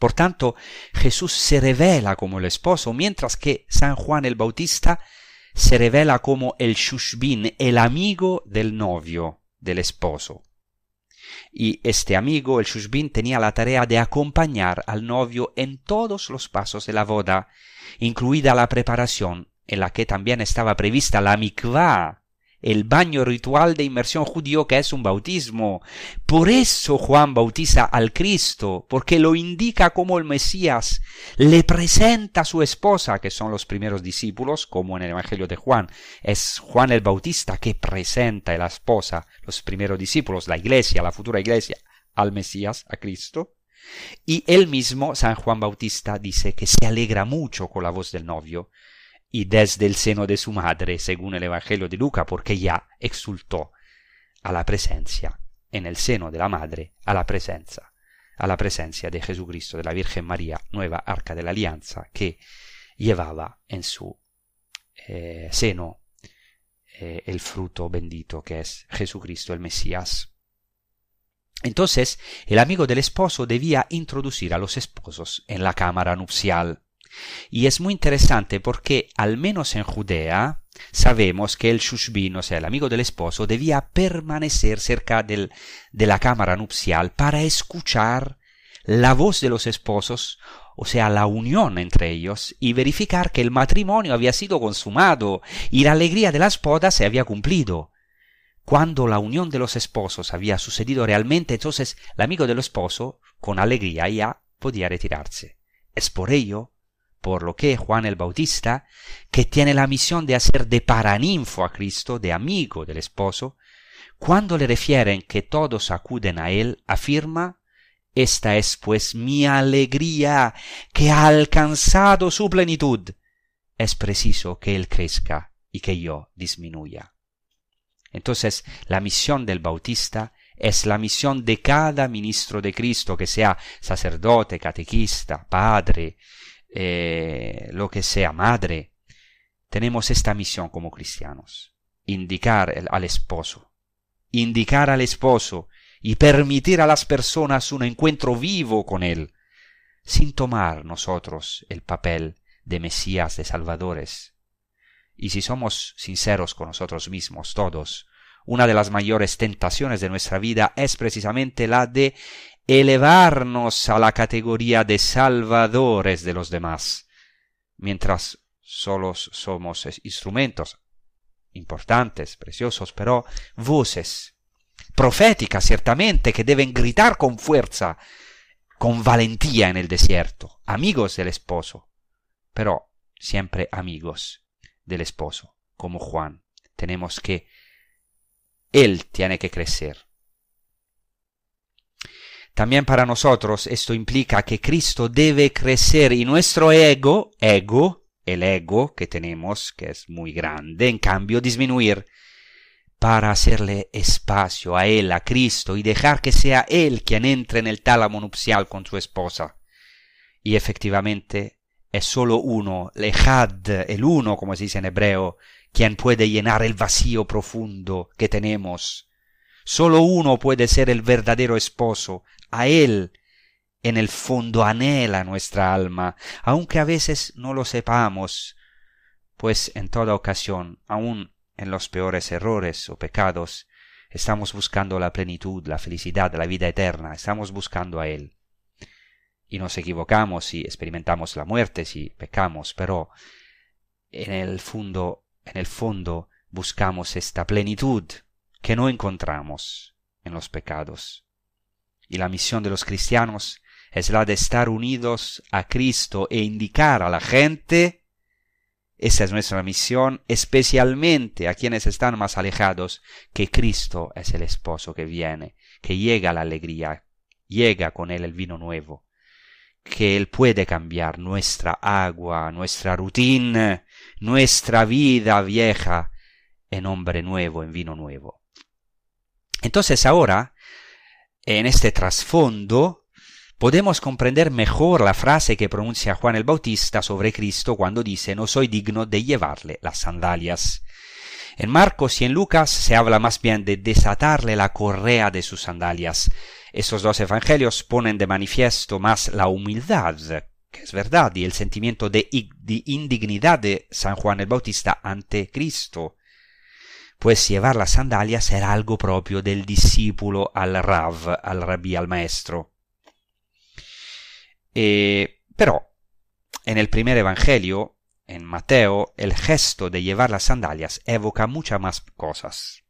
Por 0.00 0.14
tanto, 0.14 0.54
Jesús 0.94 1.30
se 1.34 1.60
revela 1.60 2.16
como 2.16 2.38
el 2.38 2.46
esposo, 2.46 2.94
mientras 2.94 3.36
que 3.36 3.66
San 3.68 3.96
Juan 3.96 4.24
el 4.24 4.34
Bautista 4.34 4.98
se 5.54 5.76
revela 5.76 6.20
como 6.20 6.56
el 6.58 6.72
Shushbin, 6.72 7.54
el 7.58 7.76
amigo 7.76 8.42
del 8.46 8.78
novio, 8.78 9.42
del 9.58 9.78
esposo. 9.78 10.42
Y 11.52 11.86
este 11.86 12.16
amigo, 12.16 12.60
el 12.60 12.66
Shushbin, 12.66 13.10
tenía 13.10 13.38
la 13.38 13.52
tarea 13.52 13.84
de 13.84 13.98
acompañar 13.98 14.82
al 14.86 15.06
novio 15.06 15.52
en 15.54 15.76
todos 15.76 16.30
los 16.30 16.48
pasos 16.48 16.86
de 16.86 16.94
la 16.94 17.04
boda, 17.04 17.48
incluida 17.98 18.54
la 18.54 18.70
preparación, 18.70 19.50
en 19.66 19.80
la 19.80 19.90
que 19.90 20.06
también 20.06 20.40
estaba 20.40 20.76
prevista 20.76 21.20
la 21.20 21.36
mikvah, 21.36 22.19
el 22.62 22.84
baño 22.84 23.24
ritual 23.24 23.74
de 23.74 23.84
inmersión 23.84 24.24
judío 24.24 24.66
que 24.66 24.78
es 24.78 24.92
un 24.92 25.02
bautismo. 25.02 25.82
Por 26.26 26.48
eso 26.48 26.98
Juan 26.98 27.34
bautiza 27.34 27.84
al 27.84 28.12
Cristo, 28.12 28.86
porque 28.88 29.18
lo 29.18 29.34
indica 29.34 29.90
como 29.90 30.18
el 30.18 30.24
Mesías, 30.24 31.00
le 31.36 31.64
presenta 31.64 32.42
a 32.42 32.44
su 32.44 32.62
esposa, 32.62 33.18
que 33.18 33.30
son 33.30 33.50
los 33.50 33.66
primeros 33.66 34.02
discípulos, 34.02 34.66
como 34.66 34.96
en 34.96 35.04
el 35.04 35.10
Evangelio 35.10 35.46
de 35.46 35.56
Juan. 35.56 35.88
Es 36.22 36.58
Juan 36.58 36.92
el 36.92 37.00
Bautista 37.00 37.56
que 37.56 37.74
presenta 37.74 38.52
a 38.52 38.58
la 38.58 38.66
esposa, 38.66 39.26
los 39.42 39.62
primeros 39.62 39.98
discípulos, 39.98 40.48
la 40.48 40.58
iglesia, 40.58 41.02
la 41.02 41.12
futura 41.12 41.40
iglesia, 41.40 41.76
al 42.14 42.32
Mesías, 42.32 42.84
a 42.88 42.96
Cristo. 42.96 43.54
Y 44.26 44.44
él 44.46 44.68
mismo, 44.68 45.14
San 45.14 45.34
Juan 45.34 45.60
Bautista, 45.60 46.18
dice 46.18 46.54
que 46.54 46.66
se 46.66 46.86
alegra 46.86 47.24
mucho 47.24 47.68
con 47.68 47.82
la 47.82 47.90
voz 47.90 48.12
del 48.12 48.26
novio, 48.26 48.70
y 49.30 49.44
desde 49.44 49.86
el 49.86 49.94
seno 49.94 50.26
de 50.26 50.36
su 50.36 50.52
madre, 50.52 50.98
según 50.98 51.34
el 51.34 51.42
Evangelio 51.42 51.88
de 51.88 51.96
Luca, 51.96 52.26
porque 52.26 52.58
ya 52.58 52.88
exultó 52.98 53.72
a 54.42 54.52
la 54.52 54.64
presencia, 54.64 55.38
en 55.70 55.86
el 55.86 55.96
seno 55.96 56.30
de 56.30 56.38
la 56.38 56.48
madre, 56.48 56.94
a 57.04 57.14
la 57.14 57.24
presencia, 57.24 57.92
a 58.36 58.46
la 58.46 58.56
presencia 58.56 59.10
de 59.10 59.22
Jesucristo, 59.22 59.76
de 59.76 59.84
la 59.84 59.92
Virgen 59.92 60.24
María, 60.24 60.60
nueva 60.72 60.98
arca 60.98 61.34
de 61.34 61.42
la 61.42 61.50
alianza, 61.50 62.08
que 62.12 62.38
llevaba 62.96 63.60
en 63.68 63.82
su 63.82 64.18
eh, 65.06 65.48
seno 65.52 66.00
eh, 66.98 67.22
el 67.26 67.40
fruto 67.40 67.88
bendito 67.88 68.42
que 68.42 68.60
es 68.60 68.86
Jesucristo 68.90 69.54
el 69.54 69.60
Mesías. 69.60 70.34
Entonces, 71.62 72.18
el 72.46 72.58
amigo 72.58 72.86
del 72.86 72.98
esposo 72.98 73.46
debía 73.46 73.86
introducir 73.90 74.54
a 74.54 74.58
los 74.58 74.76
esposos 74.76 75.44
en 75.46 75.62
la 75.62 75.74
cámara 75.74 76.16
nupcial. 76.16 76.82
Y 77.50 77.66
es 77.66 77.80
muy 77.80 77.92
interesante 77.92 78.60
porque, 78.60 79.08
al 79.16 79.36
menos 79.36 79.74
en 79.76 79.82
Judea, 79.82 80.62
sabemos 80.92 81.56
que 81.56 81.70
el 81.70 81.78
Shushbin, 81.78 82.36
o 82.36 82.42
sea, 82.42 82.58
el 82.58 82.64
amigo 82.64 82.88
del 82.88 83.00
esposo, 83.00 83.46
debía 83.46 83.88
permanecer 83.92 84.80
cerca 84.80 85.22
del, 85.22 85.52
de 85.92 86.06
la 86.06 86.18
cámara 86.18 86.56
nupcial 86.56 87.12
para 87.12 87.42
escuchar 87.42 88.38
la 88.84 89.14
voz 89.14 89.40
de 89.40 89.48
los 89.48 89.66
esposos, 89.66 90.38
o 90.76 90.84
sea, 90.84 91.10
la 91.10 91.26
unión 91.26 91.78
entre 91.78 92.10
ellos, 92.10 92.56
y 92.58 92.72
verificar 92.72 93.32
que 93.32 93.40
el 93.40 93.50
matrimonio 93.50 94.14
había 94.14 94.32
sido 94.32 94.60
consumado 94.60 95.42
y 95.70 95.84
la 95.84 95.92
alegría 95.92 96.32
de 96.32 96.38
las 96.38 96.60
bodas 96.60 96.94
se 96.94 97.04
había 97.04 97.24
cumplido. 97.24 97.90
Cuando 98.64 99.06
la 99.06 99.18
unión 99.18 99.50
de 99.50 99.58
los 99.58 99.76
esposos 99.76 100.32
había 100.32 100.58
sucedido 100.58 101.04
realmente, 101.04 101.54
entonces 101.54 101.96
el 102.16 102.22
amigo 102.22 102.46
del 102.46 102.58
esposo, 102.58 103.20
con 103.40 103.58
alegría, 103.58 104.08
ya 104.08 104.42
podía 104.58 104.88
retirarse. 104.88 105.58
Es 105.94 106.08
por 106.08 106.30
ello 106.30 106.72
por 107.20 107.42
lo 107.42 107.54
que 107.54 107.76
Juan 107.76 108.06
el 108.06 108.16
Bautista, 108.16 108.86
que 109.30 109.44
tiene 109.44 109.74
la 109.74 109.86
misión 109.86 110.26
de 110.26 110.34
hacer 110.34 110.66
de 110.66 110.80
paraninfo 110.80 111.64
a 111.64 111.72
Cristo, 111.72 112.18
de 112.18 112.32
amigo 112.32 112.84
del 112.84 112.96
esposo, 112.96 113.56
cuando 114.18 114.58
le 114.58 114.66
refieren 114.66 115.22
que 115.22 115.42
todos 115.42 115.90
acuden 115.90 116.38
a 116.38 116.50
él, 116.50 116.82
afirma, 116.86 117.60
esta 118.14 118.56
es 118.56 118.76
pues 118.76 119.14
mi 119.14 119.46
alegría, 119.46 120.54
que 120.92 121.10
ha 121.10 121.26
alcanzado 121.26 122.30
su 122.30 122.50
plenitud. 122.50 123.10
Es 123.78 123.94
preciso 123.94 124.58
que 124.58 124.76
él 124.76 124.88
crezca 124.88 125.52
y 125.70 125.80
que 125.80 125.98
yo 125.98 126.30
disminuya. 126.34 127.14
Entonces, 128.12 128.64
la 128.86 129.00
misión 129.00 129.46
del 129.46 129.60
Bautista 129.60 130.32
es 130.56 130.84
la 130.84 130.98
misión 130.98 131.44
de 131.44 131.62
cada 131.62 132.06
ministro 132.08 132.60
de 132.60 132.74
Cristo, 132.74 133.16
que 133.16 133.26
sea 133.26 133.56
sacerdote, 133.80 134.58
catequista, 134.58 135.46
padre, 135.48 136.18
eh, 136.72 137.68
lo 137.72 137.88
que 137.88 138.02
sea, 138.02 138.32
madre, 138.32 138.92
tenemos 139.68 140.10
esta 140.10 140.34
misión 140.34 140.68
como 140.68 140.90
cristianos, 140.90 141.74
indicar 142.04 142.74
al 142.90 143.04
esposo, 143.04 143.72
indicar 144.30 144.90
al 144.90 145.00
esposo 145.00 145.68
y 146.00 146.16
permitir 146.16 146.80
a 146.80 146.86
las 146.86 147.04
personas 147.04 147.72
un 147.72 147.82
encuentro 147.82 148.34
vivo 148.34 148.86
con 148.86 149.02
él, 149.02 149.32
sin 150.02 150.32
tomar 150.32 150.84
nosotros 150.84 151.66
el 151.68 151.82
papel 151.82 152.40
de 152.64 152.80
Mesías, 152.80 153.36
de 153.36 153.44
Salvadores. 153.44 154.34
Y 155.16 155.30
si 155.30 155.42
somos 155.42 155.94
sinceros 155.96 156.54
con 156.54 156.68
nosotros 156.68 157.10
mismos, 157.10 157.54
todos, 157.54 158.08
una 158.46 158.66
de 158.66 158.74
las 158.74 158.90
mayores 158.90 159.36
tentaciones 159.36 160.00
de 160.00 160.08
nuestra 160.08 160.38
vida 160.38 160.72
es 160.76 160.96
precisamente 160.96 161.68
la 161.68 161.86
de 161.86 162.14
elevarnos 162.78 163.88
a 163.88 163.98
la 163.98 164.12
categoría 164.12 164.84
de 164.84 164.96
salvadores 164.98 166.22
de 166.22 166.32
los 166.32 166.50
demás, 166.50 167.08
mientras 167.76 168.38
solos 168.60 169.28
somos 169.32 169.88
instrumentos 170.04 170.78
importantes, 171.50 172.36
preciosos, 172.36 172.92
pero 172.92 173.24
voces 173.56 174.36
proféticas 174.94 175.64
ciertamente 175.64 176.32
que 176.32 176.44
deben 176.44 176.72
gritar 176.72 177.16
con 177.16 177.40
fuerza, 177.40 177.98
con 178.78 179.02
valentía 179.02 179.68
en 179.68 179.76
el 179.76 179.88
desierto, 179.88 180.60
amigos 180.64 181.16
del 181.16 181.26
esposo, 181.26 181.88
pero 182.54 182.92
siempre 183.18 183.68
amigos 183.72 184.44
del 184.84 185.00
esposo, 185.00 185.56
como 185.76 185.98
Juan. 185.98 186.44
Tenemos 186.76 187.18
que, 187.18 187.48
él 188.70 189.06
tiene 189.06 189.40
que 189.40 189.50
crecer 189.50 190.09
también 192.60 192.84
para 192.84 193.06
nosotros 193.06 193.66
esto 193.68 193.94
implica 193.94 194.42
que 194.42 194.60
Cristo 194.60 195.08
debe 195.08 195.50
crecer 195.50 196.12
y 196.12 196.26
nuestro 196.26 196.72
ego, 196.72 197.30
ego, 197.40 198.04
el 198.26 198.42
ego 198.42 198.94
que 198.94 199.06
tenemos, 199.06 199.72
que 199.72 199.88
es 199.88 200.10
muy 200.10 200.34
grande, 200.34 200.90
en 200.90 200.98
cambio 200.98 201.40
disminuir 201.40 202.04
para 202.98 203.30
hacerle 203.30 203.88
espacio 203.94 204.76
a 204.76 204.86
Él, 204.86 205.10
a 205.10 205.20
Cristo, 205.20 205.74
y 205.74 205.82
dejar 205.82 206.20
que 206.20 206.32
sea 206.32 206.66
Él 206.68 207.02
quien 207.02 207.24
entre 207.24 207.60
en 207.60 207.66
el 207.66 207.80
tálamo 207.80 208.20
nupcial 208.20 208.68
con 208.68 208.84
su 208.84 208.98
esposa. 208.98 209.56
Y 210.42 210.54
efectivamente 210.54 211.60
es 211.90 212.04
solo 212.04 212.36
uno, 212.36 212.92
el 212.94 213.14
el 213.88 214.04
uno, 214.04 214.36
como 214.36 214.54
se 214.54 214.64
dice 214.64 214.76
en 214.76 214.84
hebreo, 214.84 215.38
quien 215.72 215.96
puede 215.96 216.28
llenar 216.28 216.62
el 216.62 216.74
vacío 216.74 217.26
profundo 217.26 218.10
que 218.18 218.28
tenemos. 218.28 219.08
Solo 219.64 220.00
uno 220.00 220.38
puede 220.38 220.68
ser 220.68 220.90
el 220.90 221.00
verdadero 221.00 221.56
esposo, 221.56 222.24
a 222.50 222.66
Él 222.66 223.12
en 223.82 223.96
el 223.96 224.08
fondo 224.08 224.64
anhela 224.64 225.24
nuestra 225.24 225.74
alma, 225.74 226.16
aunque 226.42 226.78
a 226.78 226.84
veces 226.84 227.32
no 227.36 227.54
lo 227.54 227.64
sepamos, 227.64 228.56
pues 229.36 229.72
en 229.74 229.88
toda 229.88 230.14
ocasión, 230.14 230.80
aun 230.86 231.34
en 231.56 231.70
los 231.70 231.88
peores 231.88 232.30
errores 232.30 232.88
o 232.90 232.96
pecados, 232.98 233.68
estamos 234.10 234.52
buscando 234.52 234.98
la 234.98 235.12
plenitud, 235.12 235.66
la 235.66 235.78
felicidad, 235.78 236.34
la 236.34 236.46
vida 236.46 236.68
eterna, 236.68 237.14
estamos 237.14 237.52
buscando 237.52 238.00
a 238.00 238.08
Él. 238.08 238.36
Y 239.48 239.58
nos 239.58 239.78
equivocamos 239.78 240.44
si 240.44 240.60
experimentamos 240.60 241.36
la 241.36 241.44
muerte, 241.44 241.84
si 241.84 242.10
pecamos, 242.10 242.74
pero 242.74 243.08
en 244.10 244.32
el 244.32 244.60
fondo, 244.60 245.24
en 245.44 245.56
el 245.56 245.66
fondo 245.66 246.28
buscamos 246.50 247.16
esta 247.16 247.46
plenitud 247.46 248.04
que 248.60 248.76
no 248.76 248.88
encontramos 248.88 249.96
en 250.22 250.34
los 250.34 250.48
pecados. 250.48 251.26
Y 252.10 252.18
la 252.18 252.28
misión 252.28 252.64
de 252.64 252.70
los 252.70 252.84
cristianos 252.84 253.62
es 253.92 254.10
la 254.10 254.24
de 254.24 254.32
estar 254.32 254.68
unidos 254.68 255.44
a 255.52 255.68
Cristo 255.68 256.26
e 256.28 256.40
indicar 256.40 257.04
a 257.04 257.08
la 257.08 257.20
gente, 257.20 258.04
esa 258.98 259.22
es 259.22 259.30
nuestra 259.30 259.62
misión, 259.62 260.20
especialmente 260.26 261.46
a 261.46 261.54
quienes 261.54 261.86
están 261.86 262.18
más 262.18 262.36
alejados, 262.36 263.00
que 263.32 263.48
Cristo 263.48 264.10
es 264.16 264.34
el 264.34 264.42
esposo 264.42 264.92
que 264.92 265.04
viene, 265.04 265.54
que 265.80 265.98
llega 265.98 266.32
la 266.32 266.40
alegría, 266.40 267.04
llega 267.46 267.92
con 267.92 268.10
él 268.10 268.24
el 268.24 268.32
vino 268.32 268.58
nuevo, 268.58 269.06
que 269.84 270.16
él 270.16 270.26
puede 270.26 270.66
cambiar 270.66 271.20
nuestra 271.20 271.78
agua, 271.80 272.50
nuestra 272.50 272.96
rutina, 272.96 273.84
nuestra 274.18 274.84
vida 274.84 275.40
vieja 275.42 276.10
en 276.70 276.86
hombre 276.86 277.22
nuevo, 277.22 277.62
en 277.62 277.70
vino 277.70 277.94
nuevo. 277.94 278.42
Entonces 279.62 280.06
ahora 280.06 280.54
en 281.58 281.66
este 281.66 281.90
trasfondo 281.90 283.06
podemos 283.58 284.00
comprender 284.00 284.52
mejor 284.52 285.00
la 285.00 285.14
frase 285.14 285.56
que 285.56 285.68
pronuncia 285.68 286.14
Juan 286.14 286.36
el 286.36 286.44
Bautista 286.44 287.02
sobre 287.02 287.32
Cristo 287.32 287.76
cuando 287.76 288.04
dice 288.04 288.36
no 288.36 288.46
soy 288.46 288.68
digno 288.68 289.04
de 289.04 289.24
llevarle 289.24 289.80
las 289.82 289.98
sandalias. 289.98 290.84
En 291.56 291.68
Marcos 291.68 292.20
y 292.20 292.24
en 292.24 292.32
Lucas 292.32 292.70
se 292.70 292.94
habla 292.94 293.18
más 293.18 293.42
bien 293.42 293.64
de 293.64 293.76
desatarle 293.76 294.54
la 294.54 294.72
correa 294.72 295.32
de 295.32 295.42
sus 295.42 295.62
sandalias. 295.62 296.30
Estos 296.72 297.02
dos 297.02 297.18
evangelios 297.18 297.82
ponen 297.82 298.16
de 298.16 298.28
manifiesto 298.28 299.00
más 299.00 299.28
la 299.34 299.48
humildad, 299.48 300.16
que 300.70 300.82
es 300.82 300.92
verdad, 300.92 301.34
y 301.34 301.44
el 301.44 301.52
sentimiento 301.52 302.08
de, 302.08 302.28
indignidad 302.30 303.58
de 303.58 303.88
San 303.90 304.14
Juan 304.14 304.38
el 304.38 304.46
Bautista 304.46 305.00
ante 305.02 305.50
Cristo 305.50 306.14
pues 307.20 307.46
llevar 307.48 307.76
las 307.76 307.90
sandalias 307.90 308.50
era 308.50 308.72
algo 308.72 308.96
propio 308.96 309.42
del 309.42 309.66
discípulo 309.66 310.50
al 310.54 310.82
Rav, 310.82 311.38
al 311.42 311.60
rabí, 311.60 311.94
al 311.94 312.08
maestro. 312.08 312.72
Eh, 314.74 315.42
pero 315.54 315.92
en 316.64 316.78
el 316.78 316.88
primer 316.88 317.18
evangelio, 317.18 317.98
en 318.26 318.42
Mateo, 318.42 319.12
el 319.18 319.34
gesto 319.34 319.90
de 319.90 320.02
llevar 320.02 320.30
las 320.30 320.44
sandalias 320.44 321.02
evoca 321.04 321.46
muchas 321.46 321.78
más 321.78 322.00
cosas. 322.16 322.84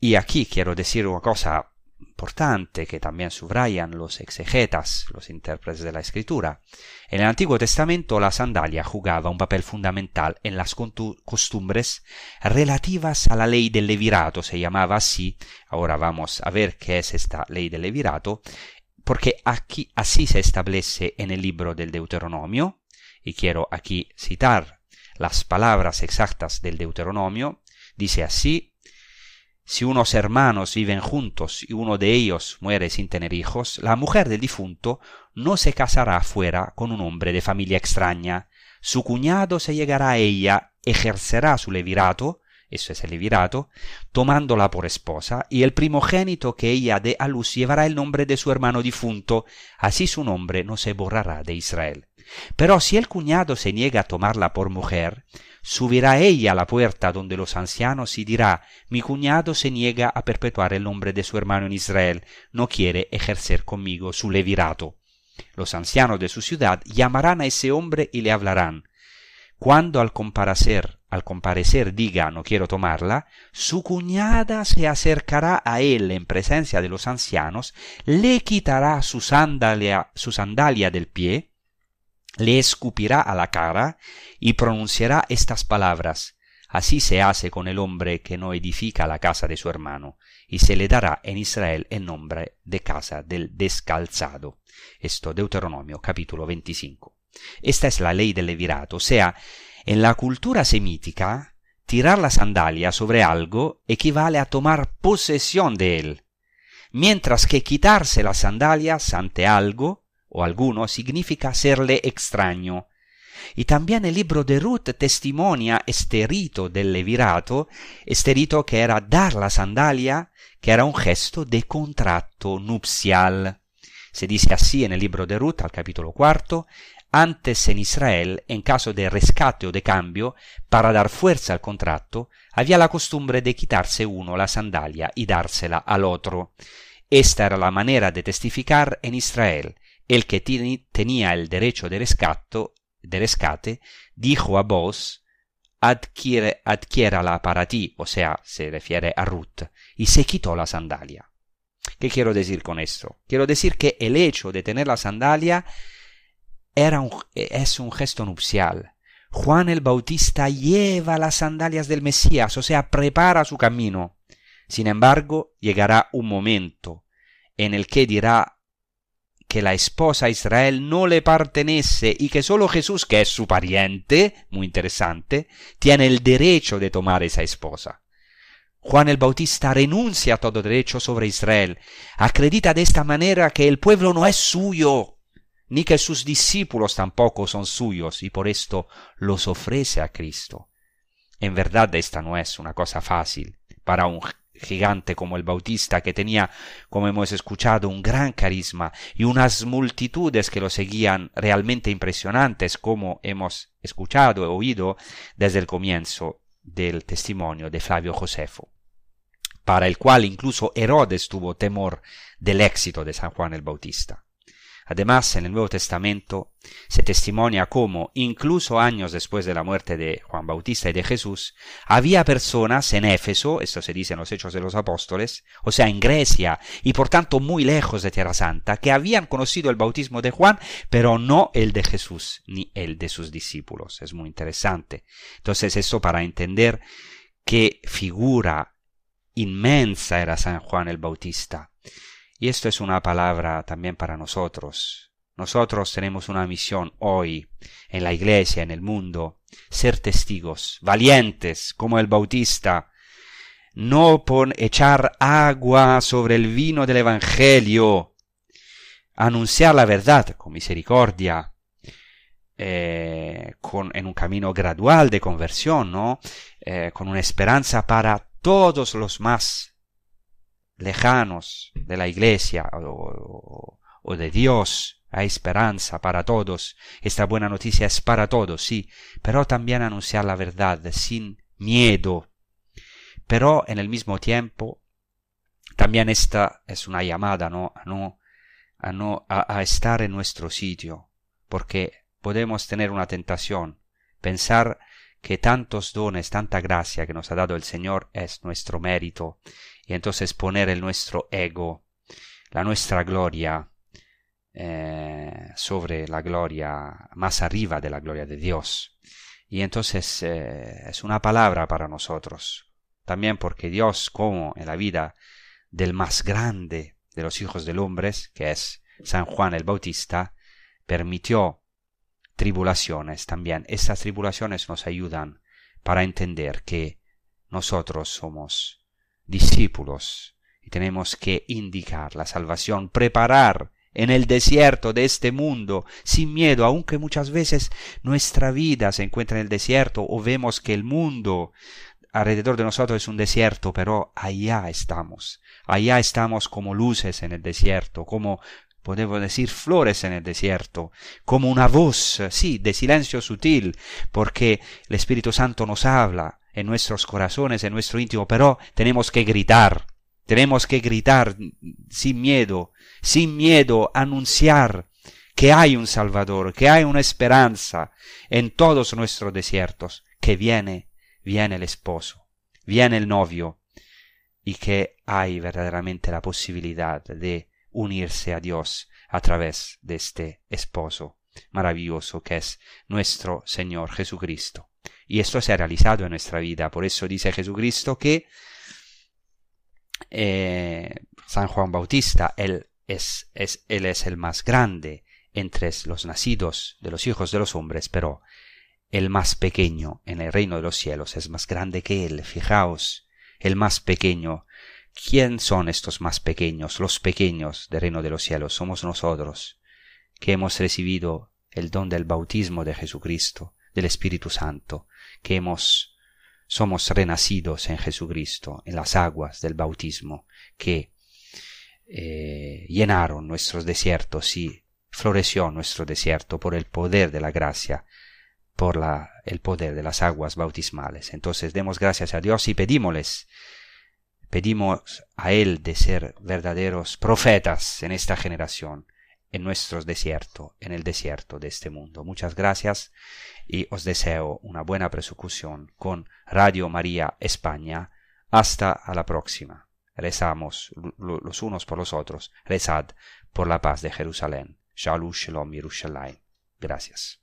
Y 0.00 0.16
aquí 0.16 0.46
quiero 0.46 0.74
decir 0.74 1.06
una 1.06 1.20
cosa 1.20 1.73
importante 2.14 2.86
que 2.86 3.00
también 3.00 3.32
subrayan 3.32 3.90
los 3.90 4.20
exegetas, 4.20 5.06
los 5.12 5.30
intérpretes 5.30 5.82
de 5.82 5.90
la 5.90 5.98
escritura. 5.98 6.60
En 7.08 7.20
el 7.20 7.26
Antiguo 7.26 7.58
Testamento 7.58 8.20
la 8.20 8.30
sandalia 8.30 8.84
jugaba 8.84 9.30
un 9.30 9.36
papel 9.36 9.64
fundamental 9.64 10.38
en 10.44 10.56
las 10.56 10.76
costumbres 10.76 12.04
relativas 12.40 13.26
a 13.28 13.34
la 13.34 13.48
ley 13.48 13.68
del 13.68 13.88
levirato, 13.88 14.44
se 14.44 14.60
llamaba 14.60 14.94
así. 14.94 15.36
Ahora 15.68 15.96
vamos 15.96 16.40
a 16.44 16.50
ver 16.50 16.78
qué 16.78 16.98
es 16.98 17.14
esta 17.14 17.44
ley 17.48 17.68
del 17.68 17.82
levirato, 17.82 18.42
porque 19.02 19.42
aquí 19.44 19.90
así 19.96 20.28
se 20.28 20.38
establece 20.38 21.14
en 21.18 21.32
el 21.32 21.42
libro 21.42 21.74
del 21.74 21.90
Deuteronomio, 21.90 22.80
y 23.24 23.34
quiero 23.34 23.66
aquí 23.72 24.08
citar 24.16 24.80
las 25.16 25.42
palabras 25.42 26.04
exactas 26.04 26.62
del 26.62 26.78
Deuteronomio, 26.78 27.60
dice 27.96 28.22
así, 28.22 28.73
si 29.64 29.84
unos 29.84 30.12
hermanos 30.14 30.74
viven 30.74 31.00
juntos 31.00 31.64
y 31.66 31.72
uno 31.72 31.96
de 31.96 32.12
ellos 32.12 32.58
muere 32.60 32.90
sin 32.90 33.08
tener 33.08 33.32
hijos, 33.32 33.78
la 33.78 33.96
mujer 33.96 34.28
del 34.28 34.40
difunto 34.40 35.00
no 35.34 35.56
se 35.56 35.72
casará 35.72 36.20
fuera 36.20 36.72
con 36.76 36.92
un 36.92 37.00
hombre 37.00 37.32
de 37.32 37.40
familia 37.40 37.78
extraña. 37.78 38.48
Su 38.80 39.02
cuñado 39.02 39.58
se 39.58 39.74
llegará 39.74 40.10
a 40.10 40.16
ella, 40.18 40.72
ejercerá 40.84 41.56
su 41.56 41.70
levirato, 41.70 42.40
eso 42.68 42.92
es 42.92 43.04
el 43.04 43.10
levirato, 43.10 43.68
tomándola 44.12 44.70
por 44.70 44.84
esposa, 44.84 45.46
y 45.48 45.62
el 45.62 45.72
primogénito 45.72 46.56
que 46.56 46.70
ella 46.70 47.00
dé 47.00 47.16
a 47.18 47.28
luz 47.28 47.54
llevará 47.54 47.86
el 47.86 47.94
nombre 47.94 48.26
de 48.26 48.36
su 48.36 48.50
hermano 48.50 48.82
difunto, 48.82 49.46
así 49.78 50.06
su 50.06 50.24
nombre 50.24 50.64
no 50.64 50.76
se 50.76 50.92
borrará 50.92 51.42
de 51.42 51.54
Israel. 51.54 52.08
Pero 52.56 52.80
si 52.80 52.96
el 52.96 53.08
cuñado 53.08 53.56
se 53.56 53.72
niega 53.72 54.00
a 54.00 54.04
tomarla 54.04 54.52
por 54.52 54.70
mujer, 54.70 55.24
subirá 55.64 56.18
ella 56.18 56.52
a 56.52 56.54
la 56.54 56.66
puerta 56.66 57.10
donde 57.10 57.38
los 57.38 57.56
ancianos 57.56 58.18
y 58.18 58.26
dirá 58.26 58.62
mi 58.90 59.00
cuñado 59.00 59.54
se 59.54 59.70
niega 59.70 60.10
a 60.14 60.22
perpetuar 60.22 60.74
el 60.74 60.84
nombre 60.84 61.14
de 61.14 61.22
su 61.22 61.38
hermano 61.38 61.64
en 61.64 61.72
Israel, 61.72 62.22
no 62.52 62.68
quiere 62.68 63.08
ejercer 63.10 63.64
conmigo 63.64 64.12
su 64.12 64.30
levirato. 64.30 64.98
Los 65.56 65.74
ancianos 65.74 66.20
de 66.20 66.28
su 66.28 66.42
ciudad 66.42 66.82
llamarán 66.84 67.40
a 67.40 67.46
ese 67.46 67.72
hombre 67.72 68.10
y 68.12 68.20
le 68.20 68.30
hablarán. 68.30 68.84
Cuando 69.58 70.00
al 70.00 70.12
comparecer, 70.12 71.00
al 71.08 71.24
comparecer 71.24 71.94
diga 71.94 72.30
no 72.30 72.42
quiero 72.42 72.68
tomarla, 72.68 73.26
su 73.50 73.82
cuñada 73.82 74.66
se 74.66 74.86
acercará 74.86 75.62
a 75.64 75.80
él 75.80 76.10
en 76.10 76.26
presencia 76.26 76.82
de 76.82 76.90
los 76.90 77.06
ancianos, 77.06 77.72
le 78.04 78.40
quitará 78.40 79.00
su 79.00 79.22
sandalia, 79.22 80.10
su 80.14 80.30
sandalia 80.30 80.90
del 80.90 81.06
pie, 81.06 81.53
le 82.36 82.58
escupirá 82.58 83.20
a 83.20 83.34
la 83.34 83.50
cara 83.50 83.98
y 84.38 84.54
pronunciará 84.54 85.24
estas 85.28 85.64
palabras. 85.64 86.36
Así 86.68 87.00
se 87.00 87.22
hace 87.22 87.50
con 87.50 87.68
el 87.68 87.78
hombre 87.78 88.20
que 88.22 88.36
no 88.36 88.52
edifica 88.52 89.06
la 89.06 89.20
casa 89.20 89.46
de 89.46 89.56
su 89.56 89.70
hermano, 89.70 90.18
y 90.48 90.58
se 90.58 90.76
le 90.76 90.88
dará 90.88 91.20
en 91.22 91.38
Israel 91.38 91.86
el 91.90 92.04
nombre 92.04 92.58
de 92.64 92.80
casa 92.80 93.22
del 93.22 93.56
descalzado. 93.56 94.58
Esto 94.98 95.32
Deuteronomio 95.32 96.00
capítulo 96.00 96.46
25. 96.46 97.16
Esta 97.62 97.86
es 97.86 98.00
la 98.00 98.12
ley 98.12 98.32
del 98.32 98.46
levirato, 98.46 98.96
o 98.96 99.00
sea, 99.00 99.34
en 99.86 100.02
la 100.02 100.14
cultura 100.14 100.64
semítica, 100.64 101.54
tirar 101.86 102.18
la 102.18 102.30
sandalia 102.30 102.90
sobre 102.90 103.22
algo 103.22 103.82
equivale 103.86 104.38
a 104.38 104.46
tomar 104.46 104.96
posesión 104.96 105.76
de 105.76 105.98
él, 105.98 106.24
mientras 106.90 107.46
que 107.46 107.62
quitarse 107.62 108.22
las 108.22 108.38
sandalias 108.38 109.14
ante 109.14 109.46
algo 109.46 110.03
o 110.34 110.42
alguno 110.42 110.88
significa 110.88 111.54
serle 111.54 112.00
extraño. 112.02 112.88
Y 113.54 113.64
también 113.66 114.04
el 114.04 114.14
libro 114.14 114.42
de 114.42 114.58
Ruth 114.58 114.90
testimonia 114.98 115.82
este 115.86 116.26
rito 116.26 116.68
del 116.68 116.92
levirato, 116.92 117.68
este 118.04 118.34
rito 118.34 118.66
que 118.66 118.80
era 118.80 119.00
dar 119.00 119.34
la 119.34 119.48
sandalia, 119.48 120.32
que 120.60 120.72
era 120.72 120.84
un 120.84 120.94
gesto 120.94 121.44
de 121.44 121.62
contrato 121.62 122.58
nupcial. 122.58 123.60
Se 124.12 124.26
dice 124.26 124.52
así 124.52 124.84
en 124.84 124.92
el 124.92 125.00
libro 125.00 125.24
de 125.24 125.38
Ruth, 125.38 125.62
al 125.62 125.70
capítulo 125.70 126.10
cuarto, 126.12 126.66
antes 127.12 127.68
en 127.68 127.78
Israel, 127.78 128.42
en 128.48 128.62
caso 128.62 128.92
de 128.92 129.08
rescate 129.08 129.68
o 129.68 129.72
de 129.72 129.84
cambio, 129.84 130.34
para 130.68 130.92
dar 130.92 131.08
fuerza 131.08 131.52
al 131.52 131.60
contrato, 131.60 132.28
había 132.52 132.76
la 132.76 132.88
costumbre 132.88 133.40
de 133.40 133.54
quitarse 133.54 134.04
uno 134.04 134.36
la 134.36 134.48
sandalia 134.48 135.12
y 135.14 135.26
dársela 135.26 135.78
al 135.78 136.02
otro. 136.02 136.54
Esta 137.08 137.46
era 137.46 137.56
la 137.56 137.70
manera 137.70 138.10
de 138.10 138.24
testificar 138.24 138.98
en 139.02 139.14
Israel. 139.14 139.76
El 140.08 140.26
que 140.26 140.40
tenía 140.40 141.32
el 141.32 141.48
derecho 141.48 141.88
de, 141.88 141.98
rescato, 141.98 142.74
de 143.02 143.18
rescate 143.18 143.80
dijo 144.14 144.58
a 144.58 144.62
vos, 144.62 145.24
adquiere, 145.80 146.60
adquiérala 146.64 147.40
para 147.42 147.66
ti, 147.66 147.94
o 147.98 148.06
sea, 148.06 148.40
se 148.42 148.70
refiere 148.70 149.12
a 149.16 149.24
Ruth, 149.24 149.62
y 149.96 150.06
se 150.06 150.24
quitó 150.24 150.56
la 150.56 150.66
sandalia. 150.66 151.30
¿Qué 151.98 152.08
quiero 152.08 152.32
decir 152.32 152.62
con 152.62 152.80
esto? 152.80 153.20
Quiero 153.26 153.46
decir 153.46 153.76
que 153.76 153.96
el 154.00 154.16
hecho 154.16 154.52
de 154.52 154.62
tener 154.62 154.86
la 154.86 154.96
sandalia 154.96 155.64
era 156.74 157.02
es 157.34 157.78
un 157.78 157.92
gesto 157.92 158.24
nupcial. 158.24 158.94
Juan 159.30 159.68
el 159.68 159.80
Bautista 159.80 160.48
lleva 160.48 161.18
las 161.18 161.36
sandalias 161.36 161.88
del 161.88 162.02
Mesías, 162.02 162.56
o 162.56 162.62
sea, 162.62 162.90
prepara 162.90 163.44
su 163.44 163.58
camino. 163.58 164.18
Sin 164.68 164.86
embargo, 164.86 165.54
llegará 165.60 166.08
un 166.12 166.26
momento 166.26 167.04
en 167.56 167.74
el 167.74 167.86
que 167.86 168.06
dirá 168.06 168.53
que 169.54 169.62
la 169.62 169.72
esposa 169.72 170.28
Israel 170.28 170.88
no 170.88 171.06
le 171.06 171.22
pertenece 171.22 172.12
y 172.18 172.28
que 172.28 172.42
solo 172.42 172.66
Jesús, 172.66 173.06
que 173.06 173.20
es 173.20 173.28
su 173.28 173.46
pariente, 173.46 174.46
muy 174.50 174.66
interesante, 174.66 175.46
tiene 175.78 176.08
el 176.08 176.24
derecho 176.24 176.80
de 176.80 176.90
tomar 176.90 177.22
esa 177.22 177.44
esposa. 177.44 178.02
Juan 178.80 179.08
el 179.08 179.16
Bautista 179.16 179.72
renuncia 179.72 180.34
a 180.34 180.38
todo 180.38 180.60
derecho 180.60 180.98
sobre 180.98 181.28
Israel, 181.28 181.78
acredita 182.16 182.74
de 182.74 182.82
esta 182.82 183.04
manera 183.04 183.48
que 183.50 183.68
el 183.68 183.78
pueblo 183.78 184.12
no 184.12 184.26
es 184.26 184.34
suyo, 184.34 185.18
ni 185.68 185.84
que 185.84 185.98
sus 185.98 186.24
discípulos 186.24 186.96
tampoco 186.96 187.46
son 187.46 187.64
suyos, 187.64 188.24
y 188.24 188.30
por 188.30 188.48
esto 188.48 188.88
los 189.18 189.46
ofrece 189.46 190.00
a 190.00 190.08
Cristo. 190.08 190.68
En 191.38 191.54
verdad 191.54 191.94
esta 191.94 192.20
no 192.22 192.36
es 192.36 192.58
una 192.58 192.74
cosa 192.74 193.00
fácil 193.00 193.56
para 193.84 194.06
un 194.06 194.18
gigante 194.54 195.14
como 195.14 195.36
el 195.36 195.42
Bautista, 195.42 196.00
que 196.00 196.14
tenía, 196.14 196.50
como 196.88 197.08
hemos 197.08 197.32
escuchado, 197.32 197.88
un 197.88 198.02
gran 198.02 198.32
carisma 198.32 198.92
y 199.14 199.24
unas 199.24 199.64
multitudes 199.64 200.50
que 200.50 200.60
lo 200.60 200.70
seguían 200.70 201.30
realmente 201.34 201.90
impresionantes, 201.90 202.78
como 202.78 203.20
hemos 203.22 203.74
escuchado 203.82 204.44
e 204.44 204.48
oído 204.48 204.96
desde 205.36 205.58
el 205.58 205.66
comienzo 205.66 206.40
del 206.62 207.04
testimonio 207.04 207.70
de 207.70 207.80
Flavio 207.80 208.14
Josefo, 208.14 208.70
para 209.64 209.86
el 209.86 209.98
cual 209.98 210.24
incluso 210.24 210.72
Herodes 210.74 211.28
tuvo 211.28 211.56
temor 211.56 212.02
del 212.38 212.60
éxito 212.60 213.04
de 213.04 213.12
San 213.12 213.30
Juan 213.30 213.54
el 213.54 213.62
Bautista. 213.62 214.23
Además, 214.86 215.36
en 215.36 215.46
el 215.46 215.52
Nuevo 215.52 215.68
Testamento 215.68 216.52
se 216.88 217.02
testimonia 217.02 217.66
cómo, 217.66 218.10
incluso 218.14 218.78
años 218.78 219.12
después 219.12 219.46
de 219.46 219.54
la 219.54 219.62
muerte 219.62 219.96
de 219.96 220.20
Juan 220.24 220.46
Bautista 220.46 220.90
y 220.90 220.92
de 220.92 221.02
Jesús, 221.02 221.54
había 221.86 222.24
personas 222.24 222.92
en 222.92 223.06
Éfeso, 223.06 223.60
esto 223.60 223.80
se 223.80 223.94
dice 223.94 224.12
en 224.12 224.20
los 224.20 224.30
Hechos 224.30 224.52
de 224.52 224.60
los 224.60 224.74
Apóstoles, 224.74 225.44
o 225.62 225.72
sea, 225.72 225.88
en 225.88 226.00
Grecia, 226.00 226.60
y 226.82 226.92
por 226.92 227.08
tanto 227.08 227.40
muy 227.40 227.64
lejos 227.64 228.02
de 228.02 228.10
Tierra 228.10 228.34
Santa, 228.34 228.76
que 228.76 228.92
habían 228.92 229.26
conocido 229.26 229.70
el 229.70 229.76
bautismo 229.76 230.20
de 230.20 230.30
Juan, 230.30 230.58
pero 230.90 231.18
no 231.18 231.50
el 231.54 231.72
de 231.72 231.82
Jesús, 231.82 232.42
ni 232.46 232.70
el 232.74 232.98
de 232.98 233.08
sus 233.08 233.30
discípulos. 233.30 234.02
Es 234.02 234.12
muy 234.12 234.28
interesante. 234.28 235.04
Entonces, 235.38 235.76
esto 235.76 236.00
para 236.00 236.22
entender 236.22 236.80
qué 237.44 237.80
figura 237.84 238.76
inmensa 239.34 240.20
era 240.20 240.36
San 240.36 240.60
Juan 240.60 240.88
el 240.88 240.98
Bautista 240.98 241.70
y 242.44 242.48
esto 242.48 242.68
es 242.68 242.82
una 242.82 243.02
palabra 243.02 243.62
también 243.62 243.96
para 243.96 244.18
nosotros. 244.18 245.14
Nosotros 245.34 245.90
tenemos 245.94 246.28
una 246.28 246.46
misión 246.46 246.92
hoy 246.98 247.48
en 247.88 248.04
la 248.04 248.12
iglesia, 248.12 248.62
en 248.62 248.70
el 248.70 248.82
mundo, 248.82 249.40
ser 249.70 249.98
testigos, 249.98 250.78
valientes 250.82 251.72
como 251.72 251.98
el 251.98 252.06
Bautista, 252.06 252.90
no 253.72 254.26
por 254.26 254.52
echar 254.58 255.12
agua 255.18 256.02
sobre 256.02 256.34
el 256.34 256.48
vino 256.48 256.84
del 256.84 256.98
Evangelio, 256.98 258.14
anunciar 259.14 259.74
la 259.74 259.86
verdad 259.86 260.36
con 260.36 260.52
misericordia, 260.52 261.50
eh, 262.58 263.54
en 263.94 264.06
un 264.06 264.12
camino 264.12 264.52
gradual 264.52 265.08
de 265.08 265.18
conversión, 265.18 265.90
¿no? 265.90 266.20
Eh, 266.60 266.90
con 266.92 267.08
una 267.08 267.20
esperanza 267.20 267.86
para 267.86 268.28
todos 268.42 268.92
los 268.96 269.18
más 269.18 269.73
lejanos 270.76 271.72
de 271.74 271.96
la 271.96 272.08
iglesia 272.08 272.68
o, 272.72 273.78
de 274.16 274.30
Dios. 274.30 275.02
Hay 275.10 275.26
esperanza 275.26 276.00
para 276.00 276.24
todos. 276.24 276.76
Esta 277.00 277.24
buena 277.26 277.48
noticia 277.48 277.86
es 277.86 278.00
para 278.00 278.28
todos, 278.28 278.64
sí, 278.64 278.88
pero 279.22 279.44
también 279.44 279.82
anunciar 279.82 280.24
la 280.24 280.34
verdad 280.34 280.80
sin 280.90 281.42
miedo. 281.56 282.30
Pero 283.26 283.64
en 283.68 283.78
el 283.78 283.88
mismo 283.88 284.18
tiempo, 284.18 284.82
también 285.76 286.08
esta 286.08 286.62
es 286.66 286.88
una 286.88 287.02
llamada 287.02 287.48
¿no? 287.48 287.72
a 287.76 287.84
no, 287.84 288.18
a, 288.78 288.92
no 288.92 289.24
a, 289.28 289.56
a 289.56 289.62
estar 289.62 290.02
en 290.02 290.10
nuestro 290.10 290.50
sitio, 290.50 291.10
porque 291.48 291.92
podemos 292.20 292.66
tener 292.66 292.90
una 292.90 293.06
tentación, 293.06 293.78
pensar 294.20 294.78
que 295.20 295.38
tantos 295.38 295.92
dones, 295.92 296.28
tanta 296.28 296.60
gracia 296.60 297.06
que 297.06 297.14
nos 297.14 297.30
ha 297.30 297.34
dado 297.34 297.56
el 297.56 297.62
Señor 297.62 298.10
es 298.12 298.44
nuestro 298.44 298.80
mérito 298.80 299.38
y 299.86 299.94
entonces 299.94 300.34
poner 300.34 300.68
el 300.68 300.80
nuestro 300.80 301.28
ego, 301.30 301.84
la 302.50 302.64
nuestra 302.64 303.04
gloria 303.04 303.70
eh, 304.52 305.52
sobre 305.56 306.06
la 306.08 306.22
gloria, 306.22 307.08
más 307.14 307.42
arriba 307.42 307.80
de 307.80 307.90
la 307.90 308.00
gloria 308.00 308.26
de 308.26 308.36
Dios. 308.36 308.98
Y 309.48 309.62
entonces 309.62 310.22
eh, 310.22 310.88
es 310.88 311.04
una 311.04 311.20
palabra 311.20 311.66
para 311.66 311.88
nosotros, 311.88 312.72
también 313.04 313.36
porque 313.36 313.68
Dios, 313.68 314.10
como 314.10 314.54
en 314.56 314.66
la 314.66 314.76
vida 314.76 315.14
del 315.70 315.92
más 315.92 316.22
grande 316.22 316.96
de 317.14 317.22
los 317.22 317.40
hijos 317.40 317.64
del 317.64 317.78
hombre, 317.78 318.12
que 318.32 318.50
es 318.50 318.82
San 319.02 319.24
Juan 319.24 319.54
el 319.54 319.64
Bautista, 319.64 320.34
permitió 320.86 321.62
tribulaciones 322.36 323.26
también. 323.26 323.64
Estas 323.68 324.00
tribulaciones 324.00 324.68
nos 324.68 324.86
ayudan 324.86 325.40
para 325.82 326.02
entender 326.02 326.62
que 326.64 327.00
nosotros 327.50 328.08
somos 328.08 328.83
discípulos. 329.26 330.36
Y 330.62 330.70
tenemos 330.70 331.16
que 331.16 331.44
indicar 331.48 332.16
la 332.16 332.26
salvación, 332.26 332.88
preparar 332.88 333.70
en 333.94 334.10
el 334.10 334.26
desierto 334.26 334.92
de 334.92 335.04
este 335.04 335.32
mundo, 335.32 335.86
sin 336.02 336.34
miedo, 336.34 336.64
aunque 336.64 336.98
muchas 336.98 337.30
veces 337.30 337.70
nuestra 338.02 338.50
vida 338.50 338.92
se 338.92 339.04
encuentra 339.04 339.38
en 339.38 339.42
el 339.42 339.48
desierto 339.48 340.04
o 340.08 340.20
vemos 340.20 340.60
que 340.60 340.74
el 340.74 340.84
mundo 340.84 341.52
alrededor 342.12 342.56
de 342.56 342.64
nosotros 342.64 343.02
es 343.02 343.08
un 343.08 343.16
desierto, 343.16 343.72
pero 343.72 344.12
allá 344.14 344.68
estamos, 344.68 345.40
allá 345.66 345.98
estamos 345.98 346.48
como 346.48 346.74
luces 346.74 347.22
en 347.22 347.32
el 347.32 347.42
desierto, 347.42 348.04
como 348.04 348.40
podemos 348.82 349.20
decir 349.20 349.48
flores 349.48 350.04
en 350.04 350.12
el 350.12 350.22
desierto, 350.22 350.92
como 351.24 351.50
una 351.50 351.66
voz, 351.66 352.22
sí, 352.30 352.58
de 352.58 352.74
silencio 352.74 353.20
sutil, 353.20 353.76
porque 354.12 354.60
el 354.88 354.96
Espíritu 354.96 355.32
Santo 355.32 355.66
nos 355.66 355.86
habla, 355.86 356.38
en 356.54 356.66
nuestros 356.66 357.06
corazones, 357.06 357.64
en 357.64 357.72
nuestro 357.72 357.98
íntimo, 357.98 358.26
pero 358.26 358.58
tenemos 358.74 359.10
que 359.10 359.24
gritar, 359.24 359.86
tenemos 360.26 360.66
que 360.66 360.80
gritar 360.80 361.36
sin 361.90 362.20
miedo, 362.20 362.72
sin 363.02 363.36
miedo, 363.36 363.90
anunciar 363.94 364.88
que 365.34 365.52
hay 365.52 365.76
un 365.76 365.86
Salvador, 365.86 366.52
que 366.52 366.68
hay 366.68 366.84
una 366.84 367.00
esperanza 367.00 367.92
en 368.30 368.50
todos 368.50 368.94
nuestros 368.94 369.32
desiertos, 369.32 370.04
que 370.20 370.36
viene, 370.36 370.88
viene 371.22 371.56
el 371.56 371.62
esposo, 371.62 372.28
viene 372.64 372.96
el 372.96 373.08
novio, 373.08 373.58
y 374.44 374.54
que 374.54 374.96
hay 375.06 375.40
verdaderamente 375.40 376.10
la 376.10 376.20
posibilidad 376.20 377.02
de 377.02 377.48
unirse 377.70 378.34
a 378.34 378.40
Dios 378.40 378.88
a 379.08 379.20
través 379.20 379.78
de 379.82 379.94
este 379.96 380.42
esposo. 380.50 381.18
maravilloso 381.50 382.22
que 382.22 382.36
es 382.36 382.60
nuestro 382.86 383.42
Señor 383.44 383.90
Jesucristo. 383.90 384.70
Y 385.06 385.20
esto 385.20 385.40
se 385.40 385.52
ha 385.52 385.56
realizado 385.56 386.04
en 386.04 386.10
nuestra 386.10 386.40
vida. 386.40 386.70
Por 386.70 386.84
eso 386.84 387.06
dice 387.06 387.32
Jesucristo 387.32 387.98
que 387.98 388.26
eh, 390.10 390.94
San 391.26 391.46
Juan 391.48 391.72
Bautista, 391.72 392.34
él 392.36 392.68
es, 392.86 393.30
él 393.34 393.86
es 393.86 394.06
el 394.06 394.16
más 394.16 394.44
grande 394.44 395.04
entre 395.32 395.70
los 395.86 396.06
nacidos 396.06 396.76
de 396.80 396.90
los 396.90 397.06
hijos 397.06 397.30
de 397.32 397.38
los 397.38 397.54
hombres, 397.54 397.88
pero 397.88 398.22
el 398.90 399.10
más 399.10 399.34
pequeño 399.34 400.02
en 400.06 400.20
el 400.20 400.32
reino 400.32 400.56
de 400.56 400.62
los 400.62 400.76
cielos 400.76 401.16
es 401.16 401.28
más 401.28 401.46
grande 401.46 401.82
que 401.82 402.06
él. 402.06 402.22
Fijaos, 402.22 403.08
el 403.40 403.56
más 403.56 403.80
pequeño. 403.80 404.46
¿Quién 404.94 405.40
son 405.40 405.68
estos 405.68 406.00
más 406.00 406.20
pequeños? 406.20 406.78
Los 406.78 407.00
pequeños 407.00 407.68
del 407.70 407.80
reino 407.80 408.02
de 408.02 408.10
los 408.10 408.22
cielos 408.22 408.54
somos 408.54 408.84
nosotros, 408.84 409.58
que 410.20 410.32
hemos 410.32 410.58
recibido 410.60 411.32
el 411.50 411.70
don 411.70 411.88
del 411.88 412.04
bautismo 412.04 412.64
de 412.64 412.74
Jesucristo, 412.74 413.54
del 413.74 413.86
Espíritu 413.86 414.30
Santo, 414.30 414.86
que 415.24 415.36
hemos 415.36 415.96
somos 416.46 416.88
renacidos 416.90 417.70
en 417.70 417.78
Jesucristo, 417.78 418.62
en 418.66 418.76
las 418.76 418.94
aguas 418.94 419.40
del 419.40 419.54
bautismo, 419.54 420.26
que 420.56 420.92
eh, 421.86 422.66
llenaron 422.68 423.26
nuestros 423.26 423.64
desiertos 423.64 424.36
y 424.36 424.64
floreció 424.90 425.50
nuestro 425.50 425.84
desierto 425.84 426.38
por 426.38 426.54
el 426.54 426.66
poder 426.66 427.10
de 427.10 427.20
la 427.20 427.32
gracia, 427.32 427.86
por 428.54 428.76
la, 428.76 429.10
el 429.24 429.40
poder 429.40 429.74
de 429.74 429.82
las 429.82 430.02
aguas 430.02 430.36
bautismales. 430.36 431.14
Entonces 431.14 431.54
demos 431.54 431.78
gracias 431.78 432.14
a 432.14 432.20
Dios 432.20 432.46
y 432.46 432.54
pedímosles, 432.54 433.26
pedimos 434.30 435.04
a 435.16 435.32
Él 435.32 435.62
de 435.62 435.74
ser 435.74 436.14
verdaderos 436.20 436.98
profetas 436.98 437.82
en 437.82 437.90
esta 437.90 438.16
generación, 438.16 438.86
en 439.34 439.42
nuestros 439.42 439.84
desiertos, 439.84 440.52
en 440.60 440.70
el 440.70 440.84
desierto 440.84 441.40
de 441.40 441.48
este 441.48 441.68
mundo. 441.68 442.04
Muchas 442.04 442.36
gracias 442.36 442.92
y 443.48 443.66
os 443.68 443.82
deseo 443.82 444.38
una 444.42 444.62
buena 444.62 444.92
persecución 444.92 445.72
con 445.76 446.08
Radio 446.24 446.68
María 446.68 447.16
España. 447.18 447.90
Hasta 448.30 448.70
a 448.70 448.94
la 448.94 449.04
próxima. 449.04 449.68
Rezamos 449.96 450.72
los 450.98 451.42
unos 451.42 451.66
por 451.66 451.78
los 451.78 451.92
otros. 451.92 452.32
Rezad 452.44 452.90
por 453.32 453.48
la 453.48 453.60
paz 453.60 453.82
de 453.82 453.90
Jerusalén. 453.90 454.60
Shalom 454.76 455.10
Shalom. 455.10 455.50
Gracias. 456.60 457.20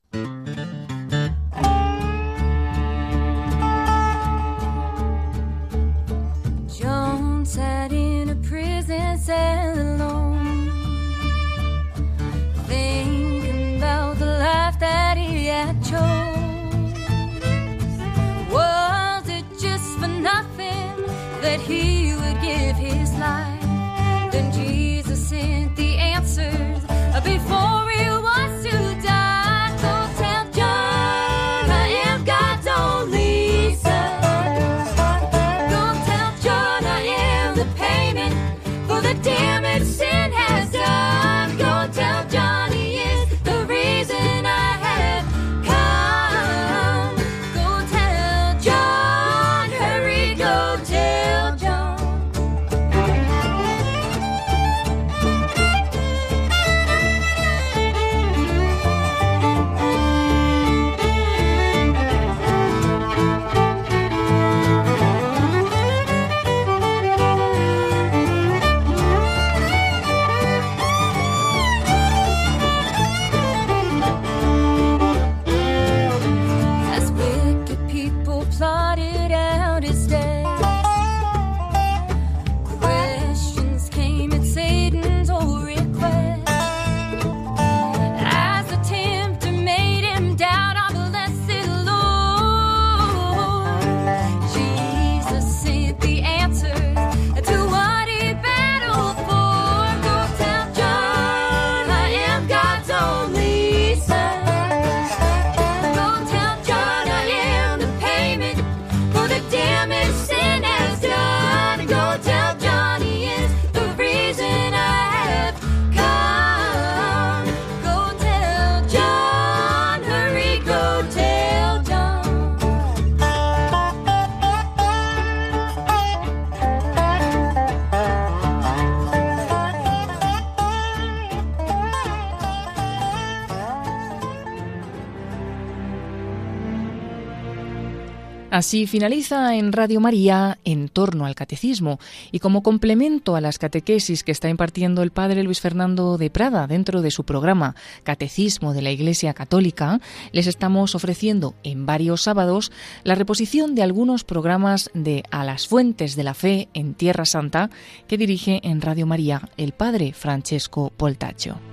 Así 138.61 138.85
finaliza 138.85 139.55
en 139.55 139.73
Radio 139.73 139.99
María 139.99 140.59
en 140.65 140.87
torno 140.87 141.25
al 141.25 141.33
catecismo 141.33 141.99
y 142.31 142.37
como 142.37 142.61
complemento 142.61 143.35
a 143.35 143.41
las 143.41 143.57
catequesis 143.57 144.23
que 144.23 144.31
está 144.31 144.49
impartiendo 144.49 145.01
el 145.01 145.09
padre 145.09 145.41
Luis 145.41 145.59
Fernando 145.59 146.19
de 146.19 146.29
Prada 146.29 146.67
dentro 146.67 147.01
de 147.01 147.09
su 147.09 147.23
programa 147.23 147.73
Catecismo 148.03 148.75
de 148.75 148.83
la 148.83 148.91
Iglesia 148.91 149.33
Católica, 149.33 149.99
les 150.31 150.45
estamos 150.45 150.93
ofreciendo 150.93 151.55
en 151.63 151.87
varios 151.87 152.21
sábados 152.21 152.71
la 153.03 153.15
reposición 153.15 153.73
de 153.73 153.81
algunos 153.81 154.23
programas 154.23 154.91
de 154.93 155.23
A 155.31 155.43
las 155.43 155.67
Fuentes 155.67 156.15
de 156.15 156.23
la 156.23 156.35
Fe 156.35 156.69
en 156.75 156.93
Tierra 156.93 157.25
Santa 157.25 157.71
que 158.07 158.19
dirige 158.19 158.61
en 158.61 158.81
Radio 158.81 159.07
María 159.07 159.49
el 159.57 159.71
padre 159.71 160.13
Francesco 160.13 160.93
Poltaccio. 160.95 161.70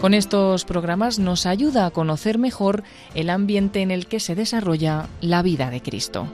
Con 0.00 0.12
estos 0.12 0.64
programas 0.64 1.18
nos 1.18 1.46
ayuda 1.46 1.86
a 1.86 1.90
conocer 1.90 2.38
mejor 2.38 2.84
el 3.14 3.30
ambiente 3.30 3.80
en 3.80 3.90
el 3.90 4.06
que 4.06 4.20
se 4.20 4.34
desarrolla 4.34 5.08
la 5.20 5.42
vida 5.42 5.70
de 5.70 5.80
Cristo. 5.80 6.28